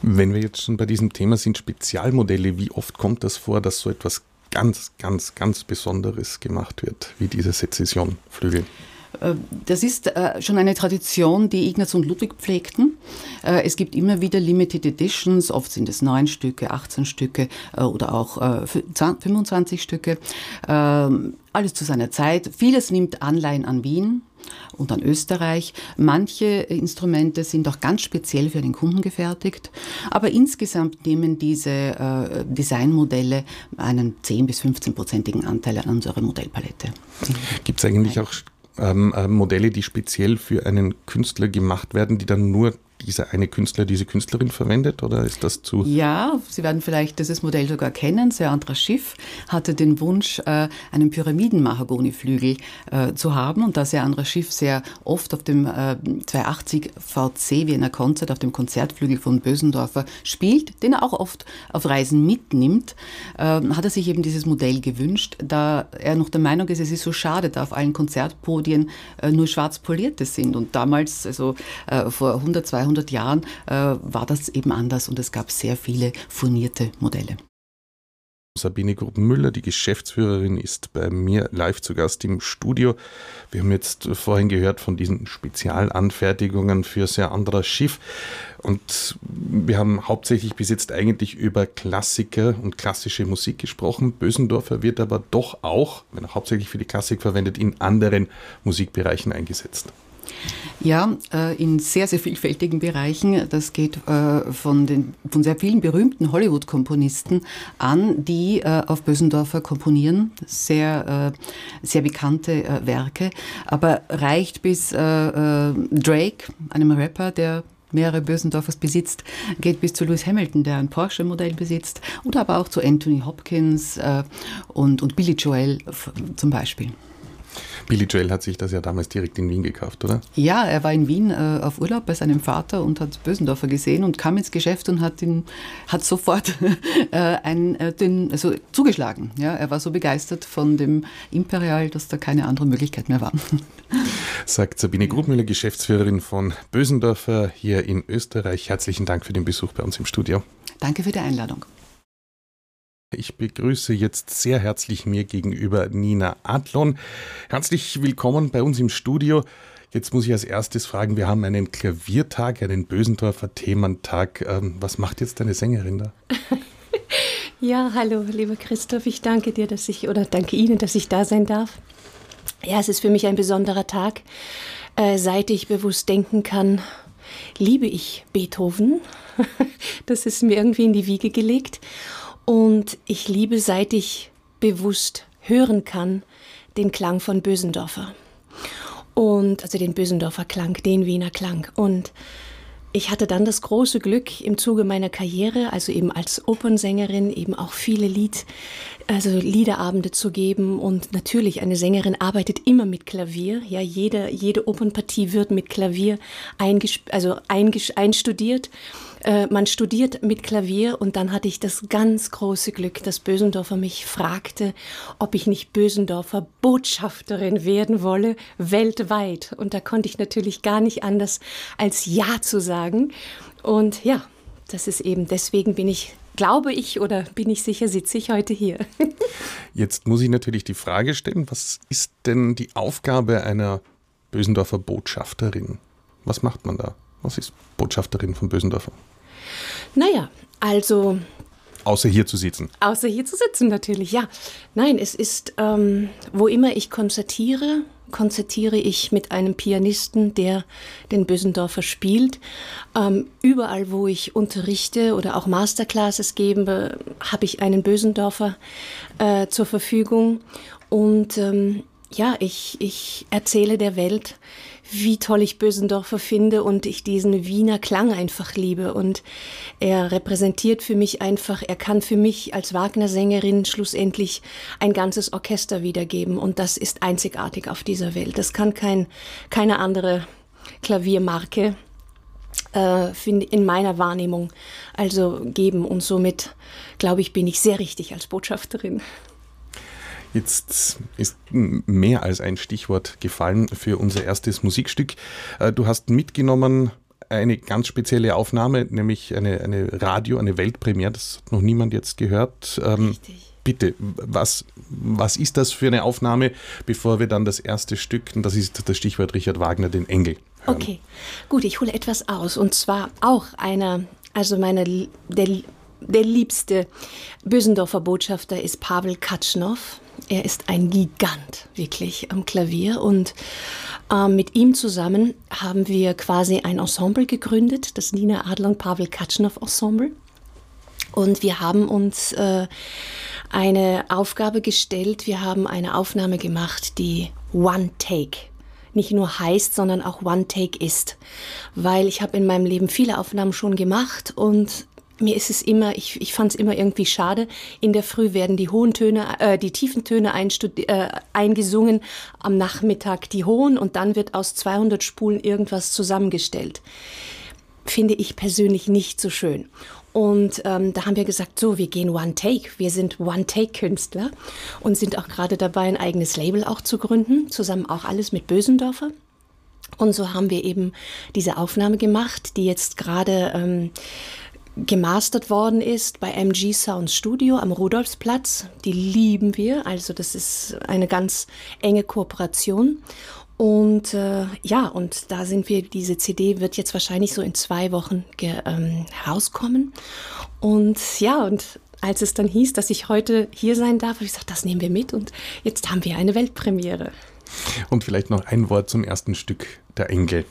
Wenn 0.02 0.32
wir 0.32 0.40
jetzt 0.40 0.62
schon 0.62 0.76
bei 0.76 0.86
diesem 0.86 1.12
Thema 1.12 1.36
sind, 1.36 1.58
Spezialmodelle, 1.58 2.56
wie 2.58 2.70
oft 2.70 2.96
kommt 2.96 3.24
das 3.24 3.36
vor, 3.36 3.60
dass 3.60 3.80
so 3.80 3.90
etwas 3.90 4.22
ganz, 4.54 4.92
ganz, 4.98 5.34
ganz 5.34 5.64
Besonderes 5.64 6.38
gemacht 6.38 6.84
wird, 6.86 7.12
wie 7.18 7.26
diese 7.26 7.52
Sezession-Flügel? 7.52 8.64
Äh, 9.20 9.34
das 9.66 9.82
ist 9.82 10.06
äh, 10.06 10.40
schon 10.40 10.58
eine 10.58 10.74
Tradition, 10.74 11.50
die 11.50 11.68
Ignaz 11.68 11.92
und 11.94 12.06
Ludwig 12.06 12.34
pflegten. 12.34 12.96
Äh, 13.42 13.64
es 13.64 13.74
gibt 13.74 13.96
immer 13.96 14.20
wieder 14.20 14.38
Limited 14.38 14.86
Editions, 14.86 15.50
oft 15.50 15.72
sind 15.72 15.88
es 15.88 16.02
neun 16.02 16.28
Stücke, 16.28 16.70
18 16.70 17.04
Stücke 17.04 17.48
oder 17.76 18.14
auch 18.14 18.64
25 18.66 19.82
Stücke. 19.82 20.18
Ähm, 20.68 21.34
alles 21.52 21.74
zu 21.74 21.84
seiner 21.84 22.10
Zeit. 22.10 22.50
Vieles 22.56 22.90
nimmt 22.90 23.22
Anleihen 23.22 23.64
an 23.64 23.82
Wien. 23.82 24.22
Und 24.76 24.90
dann 24.90 25.02
Österreich. 25.02 25.74
Manche 25.96 26.44
Instrumente 26.44 27.44
sind 27.44 27.68
auch 27.68 27.80
ganz 27.80 28.02
speziell 28.02 28.50
für 28.50 28.60
den 28.60 28.72
Kunden 28.72 29.02
gefertigt, 29.02 29.70
aber 30.10 30.30
insgesamt 30.30 31.06
nehmen 31.06 31.38
diese 31.38 31.70
äh, 31.70 32.44
Designmodelle 32.44 33.44
einen 33.76 34.16
10 34.22 34.46
bis 34.46 34.62
15-prozentigen 34.62 35.46
Anteil 35.46 35.78
an 35.78 35.88
unserer 35.88 36.20
Modellpalette. 36.20 36.88
Gibt 37.64 37.78
es 37.80 37.84
eigentlich 37.84 38.18
auch 38.20 38.32
ähm, 38.78 39.12
äh, 39.16 39.28
Modelle, 39.28 39.70
die 39.70 39.82
speziell 39.82 40.36
für 40.36 40.66
einen 40.66 40.94
Künstler 41.06 41.48
gemacht 41.48 41.94
werden, 41.94 42.18
die 42.18 42.26
dann 42.26 42.50
nur 42.50 42.74
dieser 43.04 43.32
eine 43.32 43.48
Künstler, 43.48 43.84
diese 43.84 44.04
Künstlerin 44.04 44.48
verwendet 44.48 45.02
oder 45.02 45.24
ist 45.24 45.44
das 45.44 45.62
zu? 45.62 45.84
Ja, 45.84 46.40
Sie 46.48 46.62
werden 46.62 46.80
vielleicht 46.80 47.18
dieses 47.18 47.42
Modell 47.42 47.68
sogar 47.68 47.90
kennen. 47.90 48.30
Sir 48.30 48.50
Andras 48.50 48.80
Schiff 48.80 49.16
hatte 49.48 49.74
den 49.74 50.00
Wunsch, 50.00 50.40
äh, 50.46 50.68
einen 50.92 51.10
Pyramiden-Mahagoni-Flügel 51.10 52.56
äh, 52.90 53.14
zu 53.14 53.34
haben 53.34 53.64
und 53.64 53.76
da 53.76 53.84
Sir 53.84 54.02
Andras 54.02 54.28
Schiff 54.28 54.52
sehr 54.52 54.82
oft 55.04 55.34
auf 55.34 55.42
dem 55.42 55.64
280 55.64 56.92
VC 56.98 57.66
Wiener 57.66 57.90
Konzert, 57.90 58.30
auf 58.30 58.38
dem 58.38 58.52
Konzertflügel 58.52 59.18
von 59.18 59.40
Bösendorfer 59.40 60.04
spielt, 60.22 60.82
den 60.82 60.94
er 60.94 61.02
auch 61.02 61.12
oft 61.12 61.44
auf 61.72 61.86
Reisen 61.86 62.26
mitnimmt, 62.26 62.94
ähm, 63.38 63.76
hat 63.76 63.84
er 63.84 63.90
sich 63.90 64.08
eben 64.08 64.22
dieses 64.22 64.46
Modell 64.46 64.80
gewünscht, 64.80 65.36
da 65.42 65.86
er 65.98 66.14
noch 66.14 66.28
der 66.28 66.40
Meinung 66.40 66.68
ist, 66.68 66.80
es 66.80 66.90
ist 66.90 67.02
so 67.02 67.12
schade, 67.12 67.50
da 67.50 67.62
auf 67.62 67.72
allen 67.72 67.92
Konzertpodien 67.92 68.90
äh, 69.20 69.30
nur 69.30 69.46
schwarz 69.46 69.78
polierte 69.78 70.24
sind 70.24 70.56
und 70.56 70.74
damals, 70.74 71.26
also 71.26 71.54
vor 72.08 72.34
100, 72.34 72.66
200 72.66 72.93
200 72.94 73.10
Jahren 73.10 73.42
äh, 73.66 73.96
war 74.02 74.26
das 74.26 74.48
eben 74.48 74.72
anders 74.72 75.08
und 75.08 75.18
es 75.18 75.32
gab 75.32 75.50
sehr 75.50 75.76
viele 75.76 76.12
furnierte 76.28 76.90
Modelle. 77.00 77.36
Sabine 78.56 78.94
Gruppenmüller, 78.94 79.50
die 79.50 79.62
Geschäftsführerin, 79.62 80.58
ist 80.58 80.92
bei 80.92 81.10
mir 81.10 81.48
live 81.50 81.80
zu 81.80 81.92
Gast 81.92 82.24
im 82.24 82.40
Studio. 82.40 82.94
Wir 83.50 83.62
haben 83.62 83.72
jetzt 83.72 84.08
vorhin 84.12 84.48
gehört 84.48 84.78
von 84.78 84.96
diesen 84.96 85.26
Spezialanfertigungen 85.26 86.84
für 86.84 87.08
sehr 87.08 87.32
anderes 87.32 87.66
Schiff. 87.66 87.98
Und 88.58 89.18
wir 89.22 89.76
haben 89.76 90.06
hauptsächlich 90.06 90.54
bis 90.54 90.68
jetzt 90.68 90.92
eigentlich 90.92 91.34
über 91.34 91.66
Klassiker 91.66 92.54
und 92.62 92.78
klassische 92.78 93.26
Musik 93.26 93.58
gesprochen. 93.58 94.12
Bösendorfer 94.12 94.84
wird 94.84 95.00
aber 95.00 95.20
doch 95.32 95.58
auch, 95.62 96.04
wenn 96.12 96.22
er 96.22 96.36
hauptsächlich 96.36 96.68
für 96.68 96.78
die 96.78 96.84
Klassik 96.84 97.22
verwendet, 97.22 97.58
in 97.58 97.80
anderen 97.80 98.28
Musikbereichen 98.62 99.32
eingesetzt. 99.32 99.92
Ja, 100.80 101.16
äh, 101.32 101.56
in 101.56 101.78
sehr, 101.78 102.06
sehr 102.06 102.18
vielfältigen 102.18 102.78
Bereichen. 102.78 103.48
Das 103.48 103.72
geht 103.72 103.96
äh, 104.06 104.52
von, 104.52 104.86
den, 104.86 105.14
von 105.30 105.42
sehr 105.42 105.56
vielen 105.56 105.80
berühmten 105.80 106.30
Hollywood-Komponisten 106.30 107.40
an, 107.78 108.24
die 108.24 108.60
äh, 108.60 108.82
auf 108.86 109.02
Bösendorfer 109.02 109.62
komponieren. 109.62 110.32
Sehr, 110.46 111.32
sehr 111.82 112.02
bekannte 112.02 112.64
Werke. 112.84 113.30
Aber 113.66 114.02
reicht 114.08 114.62
bis 114.62 114.90
Drake, 114.90 116.52
einem 116.70 116.90
Rapper, 116.90 117.30
der 117.30 117.62
mehrere 117.92 118.20
Bösendorfers 118.20 118.76
besitzt, 118.76 119.24
geht 119.60 119.80
bis 119.80 119.92
zu 119.92 120.04
Lewis 120.04 120.26
Hamilton, 120.26 120.64
der 120.64 120.76
ein 120.76 120.88
Porsche-Modell 120.88 121.54
besitzt, 121.54 122.00
oder 122.24 122.40
aber 122.40 122.58
auch 122.58 122.68
zu 122.68 122.82
Anthony 122.82 123.20
Hopkins 123.24 123.98
und, 124.68 125.02
und 125.02 125.16
Billy 125.16 125.32
Joel 125.32 125.78
zum 126.36 126.50
Beispiel. 126.50 126.90
Billy 127.88 128.04
Joel 128.04 128.30
hat 128.30 128.42
sich 128.42 128.56
das 128.56 128.72
ja 128.72 128.80
damals 128.80 129.08
direkt 129.08 129.38
in 129.38 129.48
Wien 129.48 129.62
gekauft, 129.62 130.04
oder? 130.04 130.20
Ja, 130.34 130.64
er 130.64 130.82
war 130.84 130.92
in 130.92 131.08
Wien 131.08 131.30
äh, 131.30 131.60
auf 131.62 131.80
Urlaub 131.80 132.06
bei 132.06 132.14
seinem 132.14 132.40
Vater 132.40 132.82
und 132.82 133.00
hat 133.00 133.22
Bösendorfer 133.24 133.66
gesehen 133.66 134.04
und 134.04 134.18
kam 134.18 134.36
ins 134.36 134.50
Geschäft 134.50 134.88
und 134.88 135.00
hat, 135.00 135.22
ihn, 135.22 135.44
hat 135.88 136.04
sofort 136.04 136.54
äh, 137.10 137.16
ein, 137.16 137.78
äh, 137.80 137.92
den, 137.92 138.30
also 138.32 138.54
zugeschlagen. 138.72 139.30
Ja, 139.38 139.54
er 139.54 139.70
war 139.70 139.80
so 139.80 139.90
begeistert 139.90 140.44
von 140.44 140.76
dem 140.76 141.04
Imperial, 141.30 141.90
dass 141.90 142.08
da 142.08 142.16
keine 142.16 142.46
andere 142.46 142.66
Möglichkeit 142.66 143.08
mehr 143.08 143.20
war. 143.20 143.32
Sagt 144.46 144.78
Sabine 144.78 145.08
Grubmüller, 145.08 145.44
Geschäftsführerin 145.44 146.20
von 146.20 146.52
Bösendorfer 146.70 147.50
hier 147.54 147.84
in 147.84 148.04
Österreich. 148.08 148.68
Herzlichen 148.68 149.06
Dank 149.06 149.24
für 149.24 149.32
den 149.32 149.44
Besuch 149.44 149.72
bei 149.72 149.82
uns 149.82 149.98
im 149.98 150.06
Studio. 150.06 150.42
Danke 150.80 151.02
für 151.02 151.12
die 151.12 151.20
Einladung. 151.20 151.64
Ich 153.16 153.36
begrüße 153.36 153.92
jetzt 153.92 154.30
sehr 154.30 154.58
herzlich 154.58 155.06
mir 155.06 155.24
gegenüber 155.24 155.88
Nina 155.88 156.36
Adlon. 156.42 156.98
Herzlich 157.48 158.02
willkommen 158.02 158.50
bei 158.50 158.62
uns 158.62 158.80
im 158.80 158.88
Studio. 158.88 159.44
Jetzt 159.92 160.12
muss 160.12 160.26
ich 160.26 160.32
als 160.32 160.42
erstes 160.42 160.86
fragen, 160.86 161.16
wir 161.16 161.28
haben 161.28 161.44
einen 161.44 161.70
Klaviertag, 161.70 162.62
einen 162.62 162.86
Bösendorfer 162.86 163.54
Thementag. 163.54 164.44
Ähm, 164.48 164.76
was 164.80 164.98
macht 164.98 165.20
jetzt 165.20 165.38
deine 165.38 165.54
Sängerin 165.54 165.98
da? 165.98 166.12
ja, 167.60 167.92
hallo, 167.94 168.22
lieber 168.22 168.56
Christoph. 168.56 169.06
Ich 169.06 169.20
danke 169.20 169.52
dir, 169.52 169.66
dass 169.66 169.88
ich, 169.88 170.08
oder 170.08 170.24
danke 170.24 170.56
Ihnen, 170.56 170.78
dass 170.78 170.94
ich 170.94 171.08
da 171.08 171.24
sein 171.24 171.46
darf. 171.46 171.78
Ja, 172.64 172.80
es 172.80 172.88
ist 172.88 173.00
für 173.00 173.10
mich 173.10 173.26
ein 173.26 173.36
besonderer 173.36 173.86
Tag. 173.86 174.22
Äh, 174.96 175.18
seit 175.18 175.50
ich 175.50 175.68
bewusst 175.68 176.08
denken 176.08 176.42
kann, 176.42 176.80
liebe 177.58 177.86
ich 177.86 178.24
Beethoven. 178.32 179.00
das 180.06 180.26
ist 180.26 180.42
mir 180.42 180.56
irgendwie 180.56 180.84
in 180.84 180.92
die 180.92 181.06
Wiege 181.06 181.30
gelegt. 181.30 181.80
Und 182.44 182.98
ich 183.06 183.28
liebe, 183.28 183.58
seit 183.58 183.92
ich 183.92 184.30
bewusst 184.60 185.26
hören 185.40 185.84
kann, 185.84 186.22
den 186.76 186.92
Klang 186.92 187.20
von 187.20 187.42
Bösendorfer. 187.42 188.14
Und 189.14 189.62
also 189.62 189.78
den 189.78 189.94
Bösendorfer 189.94 190.44
Klang, 190.44 190.74
den 190.82 191.06
Wiener 191.06 191.30
Klang. 191.30 191.68
Und 191.76 192.12
ich 192.96 193.10
hatte 193.10 193.26
dann 193.26 193.44
das 193.44 193.60
große 193.60 193.98
Glück 193.98 194.40
im 194.40 194.56
Zuge 194.56 194.84
meiner 194.84 195.08
Karriere, 195.08 195.72
also 195.72 195.90
eben 195.90 196.12
als 196.12 196.46
Opernsängerin, 196.46 197.32
eben 197.32 197.52
auch 197.52 197.72
viele 197.72 198.06
Lied, 198.06 198.46
also 199.08 199.30
Liederabende 199.30 200.12
zu 200.12 200.30
geben. 200.30 200.78
Und 200.78 201.12
natürlich, 201.12 201.60
eine 201.60 201.74
Sängerin 201.74 202.20
arbeitet 202.20 202.60
immer 202.66 202.86
mit 202.86 203.04
Klavier. 203.04 203.62
Ja, 203.68 203.80
jede, 203.80 204.30
jede 204.30 204.68
Opernpartie 204.68 205.32
wird 205.32 205.50
mit 205.50 205.68
Klavier 205.68 206.18
also 207.10 207.36
einstudiert. 207.48 208.70
Äh, 209.24 209.46
man 209.46 209.66
studiert 209.66 210.22
mit 210.22 210.42
Klavier 210.42 211.00
und 211.00 211.16
dann 211.16 211.32
hatte 211.32 211.48
ich 211.48 211.58
das 211.58 211.88
ganz 211.88 212.30
große 212.30 212.72
Glück, 212.72 213.02
dass 213.02 213.18
Bösendorfer 213.18 213.76
mich 213.76 214.04
fragte, 214.04 214.74
ob 215.18 215.34
ich 215.34 215.46
nicht 215.46 215.72
Bösendorfer 215.72 216.46
Botschafterin 216.60 217.64
werden 217.64 218.02
wolle, 218.02 218.36
weltweit. 218.58 219.54
Und 219.56 219.72
da 219.72 219.80
konnte 219.80 220.08
ich 220.08 220.18
natürlich 220.18 220.60
gar 220.60 220.80
nicht 220.80 221.02
anders 221.02 221.40
als 221.78 222.04
Ja 222.04 222.40
zu 222.42 222.60
sagen. 222.60 223.12
Und 223.62 224.04
ja, 224.04 224.26
das 224.68 224.86
ist 224.88 225.00
eben, 225.00 225.26
deswegen 225.26 225.74
bin 225.74 225.88
ich 225.88 226.14
glaube 226.36 226.72
ich 226.72 227.00
oder 227.00 227.22
bin 227.34 227.48
ich 227.48 227.62
sicher, 227.62 227.88
sitze 227.88 228.18
ich 228.18 228.30
heute 228.30 228.52
hier. 228.52 228.78
Jetzt 229.74 230.06
muss 230.06 230.20
ich 230.20 230.28
natürlich 230.28 230.64
die 230.64 230.74
Frage 230.74 231.14
stellen, 231.14 231.50
was 231.50 231.80
ist 231.88 232.12
denn 232.26 232.56
die 232.56 232.68
Aufgabe 232.74 233.44
einer 233.44 233.80
Bösendorfer 234.30 234.78
Botschafterin? 234.78 235.78
Was 236.24 236.42
macht 236.42 236.66
man 236.66 236.76
da? 236.76 236.94
Was 237.22 237.38
ist 237.38 237.52
Botschafterin 237.76 238.34
von 238.34 238.48
Bösendorfer? 238.48 238.92
Naja, 239.94 240.30
also. 240.60 241.18
Außer 241.84 242.08
hier 242.08 242.26
zu 242.26 242.36
sitzen. 242.36 242.70
Außer 242.80 243.08
hier 243.08 243.24
zu 243.24 243.36
sitzen, 243.36 243.68
natürlich, 243.68 244.12
ja. 244.12 244.28
Nein, 244.74 244.98
es 244.98 245.14
ist, 245.14 245.52
ähm, 245.58 246.08
wo 246.32 246.48
immer 246.48 246.76
ich 246.76 246.90
konzertiere, 246.90 247.82
konzertiere 248.10 248.76
ich 248.76 249.12
mit 249.12 249.32
einem 249.32 249.54
Pianisten, 249.54 250.34
der 250.34 250.64
den 251.10 251.26
Bösendorfer 251.26 251.82
spielt. 251.82 252.38
Ähm, 252.96 253.26
überall, 253.42 253.90
wo 253.90 254.06
ich 254.06 254.36
unterrichte 254.36 255.14
oder 255.14 255.36
auch 255.36 255.46
Masterclasses 255.46 256.34
gebe, 256.34 256.98
habe 257.20 257.44
ich 257.44 257.60
einen 257.60 257.82
Bösendorfer 257.82 258.56
äh, 259.18 259.48
zur 259.48 259.66
Verfügung. 259.66 260.40
Und 260.88 261.38
ähm, 261.38 261.82
ja, 262.12 262.36
ich, 262.38 262.76
ich 262.78 263.26
erzähle 263.30 263.78
der 263.78 263.96
Welt, 263.96 264.36
wie 264.94 265.18
toll 265.18 265.42
ich 265.42 265.58
Bösendorfer 265.58 266.18
finde 266.18 266.62
und 266.62 266.86
ich 266.86 267.02
diesen 267.02 267.46
Wiener 267.46 267.78
Klang 267.78 268.12
einfach 268.12 268.54
liebe. 268.54 268.94
Und 268.94 269.22
er 269.80 270.12
repräsentiert 270.12 270.82
für 270.82 270.94
mich 270.94 271.20
einfach, 271.20 271.62
er 271.66 271.76
kann 271.76 272.02
für 272.02 272.16
mich 272.16 272.54
als 272.54 272.74
Wagner-Sängerin 272.74 273.64
schlussendlich 273.64 274.42
ein 274.78 274.92
ganzes 274.92 275.32
Orchester 275.32 275.82
wiedergeben. 275.82 276.38
Und 276.38 276.58
das 276.58 276.76
ist 276.76 277.02
einzigartig 277.02 277.68
auf 277.68 277.82
dieser 277.82 278.14
Welt. 278.14 278.38
Das 278.38 278.52
kann 278.52 278.74
kein, 278.74 279.06
keine 279.50 279.78
andere 279.78 280.26
Klaviermarke 280.82 281.76
äh, 282.74 283.28
in 283.28 283.64
meiner 283.64 283.98
Wahrnehmung 283.98 284.52
also 284.96 285.40
geben. 285.44 285.84
Und 285.84 286.02
somit, 286.02 286.54
glaube 286.98 287.20
ich, 287.20 287.32
bin 287.32 287.46
ich 287.46 287.60
sehr 287.60 287.78
richtig 287.78 288.12
als 288.12 288.26
Botschafterin. 288.26 289.02
Jetzt 290.34 290.98
ist 291.16 291.36
mehr 291.50 292.24
als 292.24 292.40
ein 292.40 292.56
Stichwort 292.56 293.20
gefallen 293.20 293.68
für 293.68 293.98
unser 293.98 294.24
erstes 294.24 294.62
Musikstück. 294.62 295.14
Äh, 295.60 295.72
du 295.72 295.86
hast 295.86 296.10
mitgenommen 296.10 296.90
eine 297.28 297.56
ganz 297.56 297.86
spezielle 297.86 298.34
Aufnahme, 298.36 298.84
nämlich 298.84 299.34
eine, 299.36 299.60
eine 299.60 300.02
Radio, 300.02 300.38
eine 300.38 300.58
Weltpremiere. 300.58 301.12
Das 301.12 301.38
hat 301.38 301.52
noch 301.52 301.60
niemand 301.60 301.92
jetzt 301.92 302.16
gehört. 302.16 302.80
Ähm, 302.84 303.08
Richtig. 303.08 303.52
Bitte, 303.62 303.94
was, 303.98 304.66
was 304.90 305.38
ist 305.38 305.56
das 305.56 305.72
für 305.72 305.86
eine 305.86 306.02
Aufnahme, 306.02 306.52
bevor 306.84 307.18
wir 307.18 307.26
dann 307.26 307.46
das 307.46 307.60
erste 307.60 307.96
Stück, 307.96 308.32
und 308.34 308.42
das 308.42 308.56
ist 308.56 308.86
das 308.86 308.96
Stichwort 308.96 309.32
Richard 309.32 309.58
Wagner, 309.58 309.88
den 309.88 310.06
Engel. 310.06 310.36
Hören. 310.64 310.76
Okay, 310.76 311.00
gut, 311.48 311.64
ich 311.64 311.80
hole 311.80 311.92
etwas 311.92 312.28
aus. 312.28 312.58
Und 312.58 312.74
zwar 312.74 313.08
auch 313.22 313.46
einer, 313.56 314.04
also 314.34 314.58
meine, 314.58 314.84
der, 315.28 315.62
der 316.00 316.22
liebste 316.24 316.86
Bösendorfer 317.44 318.00
Botschafter 318.00 318.60
ist 318.60 318.80
Pavel 318.80 319.16
Katschnow. 319.16 319.78
Er 320.28 320.44
ist 320.44 320.68
ein 320.68 320.90
Gigant, 320.90 321.68
wirklich, 321.74 322.30
am 322.32 322.44
Klavier. 322.44 323.00
Und 323.00 323.34
äh, 324.10 324.28
mit 324.28 324.54
ihm 324.54 324.74
zusammen 324.74 325.34
haben 325.50 325.88
wir 325.88 326.14
quasi 326.14 326.60
ein 326.60 326.78
Ensemble 326.78 327.26
gegründet, 327.26 327.98
das 327.98 328.12
Nina 328.12 328.46
Adler 328.50 328.68
und 328.68 328.78
Pavel 328.78 329.06
Katschnow 329.06 329.56
Ensemble. 329.60 330.12
Und 331.12 331.42
wir 331.42 331.60
haben 331.60 331.88
uns 331.88 332.32
äh, 332.32 332.66
eine 333.50 334.04
Aufgabe 334.08 334.60
gestellt. 334.60 335.26
Wir 335.26 335.42
haben 335.42 335.66
eine 335.66 335.96
Aufnahme 335.96 336.38
gemacht, 336.38 336.98
die 336.98 337.30
One 337.52 337.90
Take 337.98 338.38
nicht 338.94 339.10
nur 339.10 339.38
heißt, 339.38 339.74
sondern 339.74 340.02
auch 340.02 340.22
One 340.22 340.46
Take 340.48 340.78
ist. 340.78 341.16
Weil 341.74 342.06
ich 342.06 342.22
habe 342.22 342.36
in 342.36 342.46
meinem 342.46 342.66
Leben 342.66 342.88
viele 342.88 343.18
Aufnahmen 343.18 343.52
schon 343.52 343.76
gemacht 343.76 344.32
und 344.36 344.86
mir 345.20 345.36
ist 345.36 345.50
es 345.50 345.62
immer, 345.62 345.96
ich, 345.96 346.20
ich 346.20 346.32
fand 346.32 346.52
es 346.52 346.56
immer 346.56 346.76
irgendwie 346.76 347.06
schade. 347.06 347.46
In 347.80 347.92
der 347.92 348.02
Früh 348.02 348.32
werden 348.32 348.56
die 348.56 348.68
hohen 348.68 348.92
Töne, 348.92 349.26
äh, 349.38 349.58
die 349.58 349.70
tiefen 349.70 350.04
Töne 350.04 350.32
äh, 350.34 351.08
eingesungen, 351.32 352.00
am 352.38 352.56
Nachmittag 352.56 353.30
die 353.30 353.44
hohen 353.44 353.78
und 353.78 353.96
dann 353.96 354.16
wird 354.16 354.34
aus 354.34 354.54
200 354.54 355.02
Spulen 355.02 355.40
irgendwas 355.40 355.92
zusammengestellt. 355.92 356.82
Finde 357.84 358.14
ich 358.14 358.34
persönlich 358.34 358.88
nicht 358.88 359.20
so 359.20 359.30
schön. 359.30 359.68
Und 360.12 360.62
ähm, 360.64 360.92
da 360.92 361.06
haben 361.06 361.16
wir 361.16 361.24
gesagt, 361.24 361.58
so, 361.58 361.76
wir 361.76 361.88
gehen 361.88 362.08
One 362.10 362.34
Take. 362.34 362.70
Wir 362.78 362.90
sind 362.90 363.18
One 363.18 363.46
Take 363.46 363.72
Künstler 363.72 364.30
und 364.80 364.96
sind 364.96 365.18
auch 365.18 365.26
gerade 365.26 365.56
dabei, 365.56 365.82
ein 365.82 365.96
eigenes 365.96 366.36
Label 366.36 366.64
auch 366.64 366.80
zu 366.80 366.98
gründen. 366.98 367.50
Zusammen 367.50 367.86
auch 367.86 368.04
alles 368.04 368.30
mit 368.30 368.46
Bösendorfer. 368.46 369.10
Und 369.98 370.12
so 370.12 370.32
haben 370.32 370.50
wir 370.50 370.64
eben 370.64 370.92
diese 371.34 371.56
Aufnahme 371.56 371.98
gemacht, 371.98 372.56
die 372.56 372.64
jetzt 372.64 372.96
gerade 372.96 373.52
ähm, 373.54 373.90
gemastert 374.76 375.50
worden 375.50 375.80
ist 375.80 376.20
bei 376.20 376.30
MG 376.30 376.72
Sound 376.72 377.10
Studio 377.10 377.56
am 377.56 377.72
Rudolfsplatz. 377.72 378.66
Die 378.84 378.92
lieben 378.92 379.56
wir, 379.56 379.86
also 379.86 380.12
das 380.12 380.34
ist 380.34 380.76
eine 380.88 381.06
ganz 381.06 381.46
enge 381.80 382.02
Kooperation. 382.02 382.98
Und 383.56 384.14
äh, 384.14 384.46
ja, 384.62 384.88
und 384.88 385.30
da 385.30 385.44
sind 385.44 385.68
wir, 385.68 385.82
diese 385.82 386.18
CD 386.18 386.58
wird 386.60 386.76
jetzt 386.76 386.92
wahrscheinlich 386.92 387.32
so 387.32 387.40
in 387.40 387.54
zwei 387.54 387.92
Wochen 387.92 388.24
ähm, 388.40 389.06
herauskommen. 389.12 389.92
Und 390.60 390.98
ja, 391.20 391.44
und 391.44 391.78
als 392.00 392.20
es 392.20 392.34
dann 392.34 392.48
hieß, 392.48 392.72
dass 392.72 392.90
ich 392.90 393.08
heute 393.08 393.48
hier 393.52 393.76
sein 393.76 393.98
darf, 393.98 394.16
habe 394.16 394.24
ich 394.24 394.32
gesagt, 394.32 394.50
das 394.50 394.64
nehmen 394.64 394.80
wir 394.80 394.90
mit 394.90 395.14
und 395.14 395.32
jetzt 395.62 395.90
haben 395.90 396.04
wir 396.04 396.16
eine 396.16 396.34
Weltpremiere. 396.34 397.12
Und 397.90 398.02
vielleicht 398.02 398.30
noch 398.30 398.44
ein 398.46 398.68
Wort 398.70 398.90
zum 398.90 399.04
ersten 399.04 399.34
Stück, 399.34 399.66
der 399.96 400.10
Engel. 400.10 400.44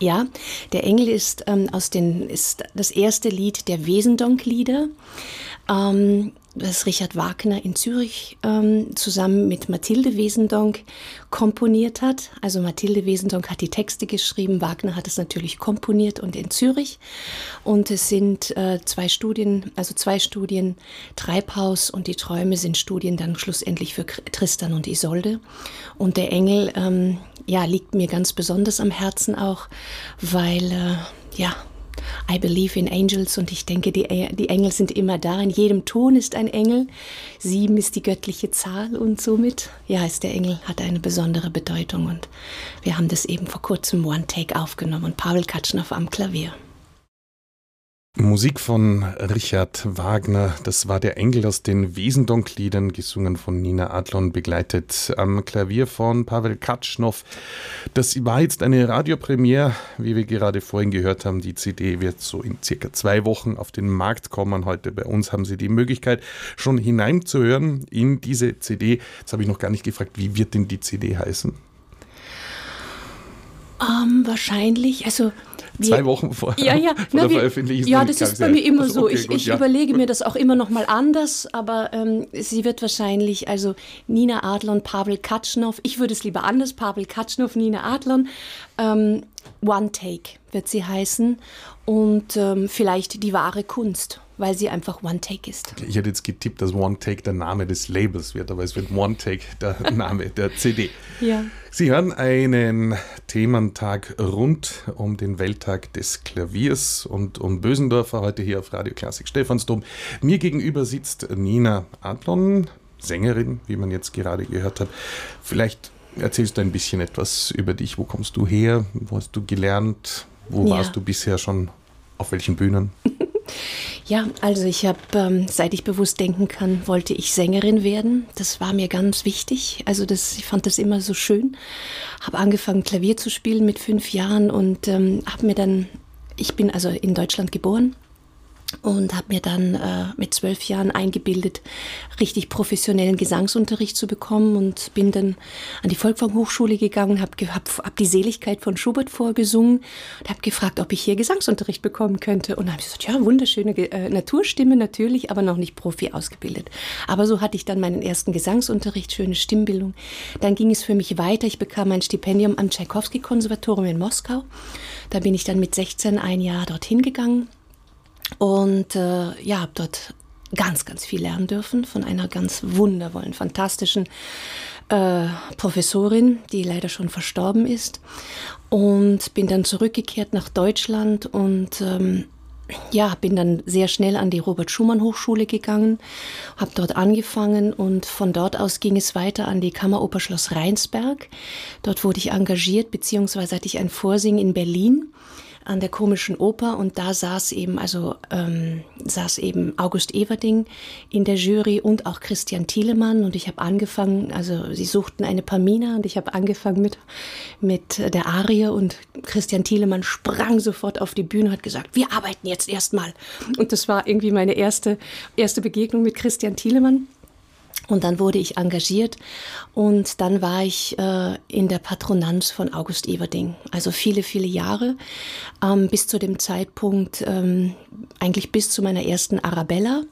Ja, 0.00 0.26
der 0.72 0.84
Engel 0.84 1.08
ist 1.08 1.44
ähm, 1.46 1.68
aus 1.72 1.90
den 1.90 2.28
ist 2.28 2.64
das 2.74 2.90
erste 2.90 3.28
Lied 3.28 3.68
der 3.68 3.86
Wesendonck-Lieder. 3.86 4.88
Ähm, 5.68 6.32
das 6.54 6.84
Richard 6.86 7.14
Wagner 7.14 7.64
in 7.64 7.76
Zürich 7.76 8.36
ähm, 8.42 8.96
zusammen 8.96 9.46
mit 9.46 9.68
Mathilde 9.68 10.16
Wesendonck 10.16 10.80
komponiert 11.30 12.02
hat. 12.02 12.30
Also 12.40 12.60
Mathilde 12.60 13.06
Wesendonck 13.06 13.50
hat 13.50 13.60
die 13.60 13.68
Texte 13.68 14.06
geschrieben, 14.06 14.60
Wagner 14.60 14.96
hat 14.96 15.06
es 15.06 15.16
natürlich 15.16 15.58
komponiert 15.58 16.18
und 16.18 16.34
in 16.34 16.50
Zürich. 16.50 16.98
Und 17.62 17.90
es 17.90 18.08
sind 18.08 18.56
äh, 18.56 18.80
zwei 18.84 19.08
Studien, 19.08 19.70
also 19.76 19.94
zwei 19.94 20.18
Studien, 20.18 20.76
Treibhaus 21.14 21.88
und 21.88 22.08
die 22.08 22.16
Träume 22.16 22.56
sind 22.56 22.76
Studien 22.76 23.16
dann 23.16 23.36
schlussendlich 23.36 23.94
für 23.94 24.04
Tristan 24.06 24.72
und 24.72 24.88
Isolde. 24.88 25.38
Und 25.98 26.16
der 26.16 26.32
Engel, 26.32 26.72
ähm, 26.74 27.18
ja, 27.46 27.64
liegt 27.64 27.94
mir 27.94 28.08
ganz 28.08 28.32
besonders 28.32 28.80
am 28.80 28.90
Herzen 28.90 29.36
auch, 29.36 29.68
weil, 30.20 30.72
äh, 30.72 30.96
ja, 31.36 31.54
I 32.30 32.38
believe 32.38 32.78
in 32.78 32.90
angels 32.90 33.38
und 33.38 33.52
ich 33.52 33.66
denke, 33.66 33.92
die, 33.92 34.04
die 34.32 34.48
Engel 34.48 34.72
sind 34.72 34.90
immer 34.92 35.18
da. 35.18 35.40
In 35.40 35.50
jedem 35.50 35.84
Ton 35.84 36.16
ist 36.16 36.34
ein 36.34 36.48
Engel. 36.48 36.86
Sieben 37.38 37.76
ist 37.76 37.96
die 37.96 38.02
göttliche 38.02 38.50
Zahl 38.50 38.96
und 38.96 39.20
somit, 39.20 39.70
ja, 39.86 40.04
ist 40.04 40.22
der 40.22 40.34
Engel, 40.34 40.60
hat 40.64 40.80
eine 40.80 41.00
besondere 41.00 41.50
Bedeutung 41.50 42.06
und 42.06 42.28
wir 42.82 42.96
haben 42.96 43.08
das 43.08 43.24
eben 43.24 43.46
vor 43.46 43.62
kurzem 43.62 44.06
One 44.06 44.26
Take 44.26 44.60
aufgenommen 44.60 45.04
und 45.04 45.16
Pavel 45.16 45.44
Katschnow 45.44 45.92
am 45.92 46.10
Klavier. 46.10 46.52
Musik 48.16 48.58
von 48.58 49.04
Richard 49.04 49.86
Wagner, 49.96 50.56
das 50.64 50.88
war 50.88 50.98
der 50.98 51.16
Engel 51.16 51.46
aus 51.46 51.62
den 51.62 51.94
Wesendonk-Liedern, 51.94 52.92
gesungen 52.92 53.36
von 53.36 53.62
Nina 53.62 53.92
Adlon, 53.92 54.32
begleitet 54.32 55.14
am 55.16 55.44
Klavier 55.44 55.86
von 55.86 56.26
Pavel 56.26 56.56
Katschnow. 56.56 57.22
Das 57.94 58.24
war 58.24 58.40
jetzt 58.40 58.64
eine 58.64 58.88
Radiopremiere, 58.88 59.76
wie 59.96 60.16
wir 60.16 60.24
gerade 60.24 60.60
vorhin 60.60 60.90
gehört 60.90 61.24
haben. 61.24 61.40
Die 61.40 61.54
CD 61.54 62.00
wird 62.00 62.20
so 62.20 62.42
in 62.42 62.58
circa 62.60 62.92
zwei 62.92 63.24
Wochen 63.24 63.56
auf 63.56 63.70
den 63.70 63.88
Markt 63.88 64.30
kommen. 64.30 64.64
Heute 64.64 64.90
bei 64.90 65.04
uns 65.04 65.30
haben 65.30 65.44
Sie 65.44 65.56
die 65.56 65.68
Möglichkeit, 65.68 66.20
schon 66.56 66.78
hineinzuhören 66.78 67.84
in 67.90 68.20
diese 68.20 68.58
CD. 68.58 68.98
Jetzt 69.20 69.32
habe 69.32 69.44
ich 69.44 69.48
noch 69.48 69.60
gar 69.60 69.70
nicht 69.70 69.84
gefragt, 69.84 70.18
wie 70.18 70.36
wird 70.36 70.54
denn 70.54 70.66
die 70.66 70.80
CD 70.80 71.16
heißen? 71.16 71.54
Um, 73.80 73.86
ähm, 73.88 74.26
wahrscheinlich, 74.26 75.06
also 75.06 75.32
Zwei 75.80 76.04
Wochen 76.04 76.32
vor, 76.32 76.54
ja, 76.58 76.76
ja. 76.76 76.94
vor 76.96 77.06
Na, 77.12 77.22
der 77.22 77.30
Veröffentlichung. 77.30 77.90
Ja, 77.90 78.04
das 78.04 78.20
ist 78.20 78.38
bei 78.38 78.48
mir 78.48 78.64
immer 78.64 78.88
so. 78.88 79.04
Okay, 79.04 79.14
ich, 79.14 79.28
gut, 79.28 79.36
ich 79.36 79.46
ja. 79.46 79.56
überlege 79.56 79.94
mir 79.94 80.06
das 80.06 80.22
auch 80.22 80.36
immer 80.36 80.56
noch 80.56 80.70
mal 80.70 80.84
anders, 80.86 81.46
aber 81.52 81.90
ähm, 81.92 82.26
sie 82.32 82.64
wird 82.64 82.82
wahrscheinlich, 82.82 83.48
also 83.48 83.74
Nina 84.06 84.42
Adlon, 84.42 84.82
Pavel 84.82 85.18
Katschnow, 85.18 85.78
ich 85.82 85.98
würde 85.98 86.12
es 86.12 86.24
lieber 86.24 86.44
anders, 86.44 86.72
Pavel 86.72 87.06
Katschnow, 87.06 87.54
Nina 87.56 87.84
Adlon, 87.84 88.28
ähm, 88.78 89.22
One 89.64 89.92
Take 89.92 90.38
wird 90.52 90.68
sie 90.68 90.84
heißen 90.84 91.38
und 91.84 92.36
ähm, 92.36 92.68
vielleicht 92.68 93.22
die 93.22 93.32
wahre 93.32 93.64
Kunst 93.64 94.20
weil 94.40 94.56
sie 94.56 94.68
einfach 94.70 95.02
One 95.02 95.20
Take 95.20 95.50
ist. 95.50 95.74
Ich 95.86 95.96
hätte 95.96 96.08
jetzt 96.08 96.24
getippt, 96.24 96.60
dass 96.62 96.72
One 96.74 96.98
Take 96.98 97.22
der 97.22 97.34
Name 97.34 97.66
des 97.66 97.88
Labels 97.88 98.34
wird, 98.34 98.50
aber 98.50 98.64
es 98.64 98.74
wird 98.74 98.90
One 98.90 99.16
Take 99.16 99.42
der 99.60 99.76
Name 99.92 100.30
der 100.30 100.54
CD. 100.56 100.90
Ja. 101.20 101.44
Sie 101.70 101.90
hören 101.90 102.12
einen 102.12 102.96
Thementag 103.28 104.16
rund 104.18 104.84
um 104.96 105.16
den 105.16 105.38
Welttag 105.38 105.92
des 105.92 106.24
Klaviers 106.24 107.06
und 107.06 107.38
um 107.38 107.60
Bösendorfer 107.60 108.20
heute 108.22 108.42
hier 108.42 108.58
auf 108.58 108.72
Radio 108.72 108.94
Klassik 108.94 109.28
Stephansdom. 109.28 109.82
Mir 110.22 110.38
gegenüber 110.38 110.84
sitzt 110.84 111.28
Nina 111.36 111.84
Adlon, 112.00 112.66
Sängerin, 112.98 113.60
wie 113.66 113.76
man 113.76 113.90
jetzt 113.90 114.12
gerade 114.12 114.44
gehört 114.46 114.80
hat. 114.80 114.88
Vielleicht 115.42 115.90
erzählst 116.16 116.56
du 116.56 116.60
ein 116.62 116.72
bisschen 116.72 117.00
etwas 117.00 117.50
über 117.52 117.72
dich. 117.74 117.98
Wo 117.98 118.04
kommst 118.04 118.36
du 118.36 118.46
her? 118.46 118.84
Wo 118.94 119.16
hast 119.16 119.30
du 119.36 119.44
gelernt? 119.44 120.26
Wo 120.48 120.64
Ja. 120.64 120.70
warst 120.70 120.96
du 120.96 121.00
bisher 121.00 121.38
schon? 121.38 121.68
Auf 122.18 122.32
welchen 122.32 122.56
Bühnen? 122.56 122.90
Ja, 124.06 124.28
also 124.40 124.64
ich 124.64 124.86
habe, 124.86 124.98
ähm, 125.14 125.46
seit 125.48 125.72
ich 125.72 125.84
bewusst 125.84 126.18
denken 126.18 126.48
kann, 126.48 126.86
wollte 126.86 127.14
ich 127.14 127.32
Sängerin 127.32 127.84
werden. 127.84 128.26
Das 128.34 128.60
war 128.60 128.72
mir 128.72 128.88
ganz 128.88 129.24
wichtig. 129.24 129.82
Also 129.86 130.04
das, 130.04 130.36
ich 130.36 130.44
fand 130.44 130.66
das 130.66 130.78
immer 130.78 131.00
so 131.00 131.14
schön. 131.14 131.56
Habe 132.20 132.38
angefangen 132.38 132.82
Klavier 132.82 133.16
zu 133.16 133.30
spielen 133.30 133.64
mit 133.64 133.78
fünf 133.78 134.12
Jahren 134.12 134.50
und 134.50 134.88
ähm, 134.88 135.22
habe 135.26 135.46
mir 135.46 135.54
dann, 135.54 135.88
ich 136.36 136.54
bin 136.54 136.70
also 136.70 136.88
in 136.88 137.14
Deutschland 137.14 137.52
geboren 137.52 137.94
und 138.82 139.14
habe 139.14 139.26
mir 139.28 139.40
dann 139.40 139.74
äh, 139.74 140.06
mit 140.16 140.32
zwölf 140.34 140.62
Jahren 140.64 140.90
eingebildet, 140.90 141.60
richtig 142.20 142.48
professionellen 142.48 143.16
Gesangsunterricht 143.16 143.96
zu 143.96 144.06
bekommen 144.06 144.56
und 144.56 144.92
bin 144.94 145.10
dann 145.10 145.36
an 145.82 145.90
die 145.90 145.96
Volkwang 145.96 146.34
Hochschule 146.34 146.78
gegangen, 146.78 147.20
habe 147.20 147.32
hab, 147.48 147.68
hab 147.78 147.96
die 147.96 148.06
Seligkeit 148.06 148.60
von 148.60 148.76
Schubert 148.76 149.10
vorgesungen 149.10 149.80
und 150.20 150.30
habe 150.30 150.40
gefragt, 150.40 150.80
ob 150.80 150.92
ich 150.92 151.02
hier 151.02 151.16
Gesangsunterricht 151.16 151.82
bekommen 151.82 152.20
könnte. 152.20 152.56
Und 152.56 152.66
dann 152.66 152.72
habe 152.72 152.80
ich 152.80 152.86
gesagt, 152.86 153.04
ja, 153.04 153.24
wunderschöne 153.24 153.76
äh, 153.76 154.08
Naturstimme 154.08 154.76
natürlich, 154.76 155.30
aber 155.30 155.42
noch 155.42 155.56
nicht 155.56 155.76
Profi 155.76 156.12
ausgebildet. 156.12 156.70
Aber 157.06 157.26
so 157.26 157.40
hatte 157.40 157.56
ich 157.56 157.64
dann 157.64 157.80
meinen 157.80 158.02
ersten 158.02 158.32
Gesangsunterricht, 158.32 159.12
schöne 159.12 159.34
Stimmbildung. 159.34 159.94
Dann 160.40 160.54
ging 160.54 160.70
es 160.70 160.82
für 160.82 160.94
mich 160.94 161.18
weiter. 161.18 161.46
Ich 161.46 161.58
bekam 161.58 161.92
ein 161.92 162.02
Stipendium 162.02 162.56
am 162.58 162.70
Tschaikowski-Konservatorium 162.70 163.86
in 163.86 163.98
Moskau. 163.98 164.44
Da 165.10 165.20
bin 165.20 165.34
ich 165.34 165.44
dann 165.44 165.58
mit 165.58 165.74
16 165.74 166.18
ein 166.18 166.40
Jahr 166.40 166.66
dorthin 166.66 167.02
gegangen 167.02 167.48
und 168.38 168.96
äh, 168.96 169.40
ja, 169.42 169.60
habe 169.60 169.72
dort 169.74 170.14
ganz, 170.54 170.84
ganz 170.84 171.04
viel 171.04 171.22
lernen 171.22 171.46
dürfen 171.46 171.84
von 171.84 172.04
einer 172.04 172.28
ganz 172.28 172.62
wundervollen, 172.64 173.34
fantastischen 173.34 174.08
äh, 174.88 175.26
Professorin, 175.56 176.38
die 176.52 176.62
leider 176.62 176.88
schon 176.88 177.08
verstorben 177.08 177.66
ist. 177.66 178.00
Und 178.68 179.34
bin 179.34 179.46
dann 179.46 179.64
zurückgekehrt 179.64 180.32
nach 180.32 180.48
Deutschland 180.48 181.26
und 181.26 181.80
ähm, 181.80 182.26
ja, 182.92 183.16
bin 183.20 183.34
dann 183.34 183.62
sehr 183.66 183.88
schnell 183.88 184.16
an 184.16 184.30
die 184.30 184.38
Robert 184.38 184.70
Schumann 184.70 185.00
Hochschule 185.00 185.46
gegangen, 185.46 185.98
habe 186.56 186.70
dort 186.74 186.96
angefangen 186.96 187.72
und 187.72 188.06
von 188.06 188.32
dort 188.32 188.58
aus 188.58 188.78
ging 188.78 188.96
es 188.96 189.16
weiter 189.16 189.48
an 189.48 189.60
die 189.60 189.72
Kammeroper 189.72 190.20
Schloss 190.20 190.52
Rheinsberg. 190.52 191.28
Dort 191.82 192.04
wurde 192.04 192.18
ich 192.18 192.30
engagiert, 192.30 192.92
beziehungsweise 192.92 193.56
hatte 193.56 193.66
ich 193.66 193.78
ein 193.78 193.88
Vorsingen 193.88 194.38
in 194.38 194.54
Berlin 194.54 195.12
an 195.64 195.80
der 195.80 195.88
komischen 195.88 196.36
Oper 196.36 196.78
und 196.78 196.98
da 196.98 197.12
saß 197.12 197.52
eben 197.52 197.78
also 197.78 198.16
ähm, 198.30 198.82
saß 199.04 199.38
eben 199.38 199.74
August 199.78 200.14
Everding 200.14 200.66
in 201.10 201.24
der 201.24 201.36
Jury 201.36 201.80
und 201.80 202.06
auch 202.06 202.20
Christian 202.20 202.66
Thielemann 202.66 203.24
und 203.24 203.36
ich 203.36 203.46
habe 203.46 203.58
angefangen 203.58 204.32
also 204.32 204.72
sie 204.72 204.84
suchten 204.84 205.24
eine 205.24 205.42
Pamina 205.42 205.96
und 205.96 206.06
ich 206.06 206.16
habe 206.16 206.34
angefangen 206.34 206.80
mit 206.80 206.98
mit 207.60 207.98
der 208.14 208.26
Arie 208.26 208.68
und 208.68 208.96
Christian 209.22 209.64
Thielemann 209.64 210.02
sprang 210.02 210.60
sofort 210.60 211.00
auf 211.00 211.14
die 211.14 211.22
Bühne 211.22 211.46
und 211.46 211.52
hat 211.52 211.62
gesagt 211.62 211.94
wir 211.94 212.12
arbeiten 212.12 212.46
jetzt 212.46 212.68
erstmal. 212.68 213.12
Und 213.58 213.72
das 213.72 213.88
war 213.88 214.06
irgendwie 214.06 214.30
meine 214.30 214.54
erste 214.54 214.98
erste 215.36 215.60
Begegnung 215.60 216.02
mit 216.02 216.14
Christian 216.14 216.56
Thielemann 216.56 217.06
Und 217.90 218.04
dann 218.04 218.18
wurde 218.18 218.38
ich 218.38 218.56
engagiert 218.56 219.16
und 219.74 220.20
dann 220.20 220.40
war 220.40 220.62
ich 220.62 220.96
äh, 220.98 221.36
in 221.48 221.68
der 221.68 221.80
Patronanz 221.80 222.50
von 222.50 222.72
August 222.72 223.08
Everding. 223.08 223.56
Also 223.72 223.90
viele, 223.90 224.22
viele 224.22 224.46
Jahre, 224.46 224.96
ähm, 225.62 225.88
bis 225.88 226.06
zu 226.06 226.18
dem 226.18 226.38
Zeitpunkt, 226.38 227.24
ähm, 227.26 227.74
eigentlich 228.20 228.52
bis 228.52 228.70
zu 228.70 228.82
meiner 228.82 229.04
ersten 229.04 229.40
Arabella. 229.40 230.02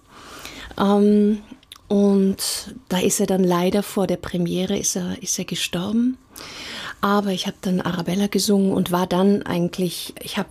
Ähm, 0.76 1.38
und 1.86 2.74
da 2.88 2.98
ist 2.98 3.20
er 3.20 3.26
dann 3.26 3.44
leider 3.44 3.82
vor 3.82 4.06
der 4.06 4.16
Premiere, 4.16 4.76
ist 4.76 4.96
er, 4.96 5.22
ist 5.22 5.38
er 5.38 5.44
gestorben. 5.44 6.18
Aber 7.00 7.30
ich 7.30 7.46
habe 7.46 7.56
dann 7.62 7.80
Arabella 7.80 8.26
gesungen 8.26 8.72
und 8.72 8.90
war 8.90 9.06
dann 9.06 9.42
eigentlich, 9.42 10.14
ich 10.20 10.36
habe 10.36 10.48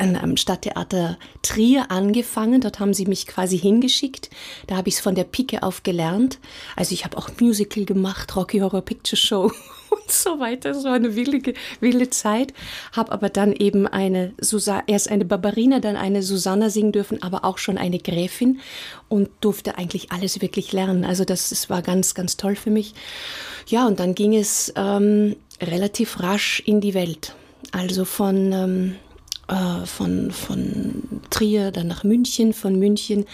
an 0.00 0.16
einem 0.16 0.36
Stadttheater 0.36 1.18
Trier 1.42 1.90
angefangen. 1.90 2.60
Dort 2.60 2.80
haben 2.80 2.94
sie 2.94 3.06
mich 3.06 3.26
quasi 3.26 3.58
hingeschickt. 3.58 4.30
Da 4.66 4.76
habe 4.76 4.88
ich 4.88 4.96
es 4.96 5.00
von 5.00 5.14
der 5.14 5.24
Pike 5.24 5.62
auf 5.62 5.82
gelernt. 5.82 6.38
Also 6.76 6.92
ich 6.92 7.04
habe 7.04 7.16
auch 7.18 7.30
Musical 7.40 7.84
gemacht, 7.84 8.34
Rocky 8.34 8.58
Horror 8.60 8.80
Picture 8.82 9.16
Show 9.16 9.52
und 9.90 10.10
so 10.10 10.40
weiter. 10.40 10.70
Es 10.70 10.84
war 10.84 10.94
eine 10.94 11.14
wilde, 11.16 11.54
wilde 11.80 12.10
Zeit. 12.10 12.54
Habe 12.92 13.12
aber 13.12 13.28
dann 13.28 13.52
eben 13.52 13.86
eine 13.86 14.32
Susa 14.40 14.82
erst 14.86 15.10
eine 15.10 15.24
Barbarina, 15.24 15.80
dann 15.80 15.96
eine 15.96 16.22
Susanna 16.22 16.70
singen 16.70 16.92
dürfen, 16.92 17.22
aber 17.22 17.44
auch 17.44 17.58
schon 17.58 17.78
eine 17.78 17.98
Gräfin 17.98 18.60
und 19.08 19.28
durfte 19.40 19.76
eigentlich 19.78 20.12
alles 20.12 20.40
wirklich 20.40 20.72
lernen. 20.72 21.04
Also 21.04 21.24
das, 21.24 21.50
das 21.50 21.70
war 21.70 21.82
ganz, 21.82 22.14
ganz 22.14 22.36
toll 22.36 22.56
für 22.56 22.70
mich. 22.70 22.94
Ja, 23.66 23.86
und 23.86 24.00
dann 24.00 24.14
ging 24.14 24.34
es 24.34 24.72
ähm, 24.76 25.36
relativ 25.60 26.20
rasch 26.20 26.62
in 26.64 26.80
die 26.80 26.94
Welt. 26.94 27.34
Also 27.72 28.04
von 28.04 28.52
ähm, 28.52 28.96
äh, 29.50 29.84
von, 29.84 30.30
von 30.30 31.02
Trier 31.28 31.72
dann 31.72 31.88
nach 31.88 32.04
München. 32.04 32.52
Von 32.52 32.78
München 32.78 33.26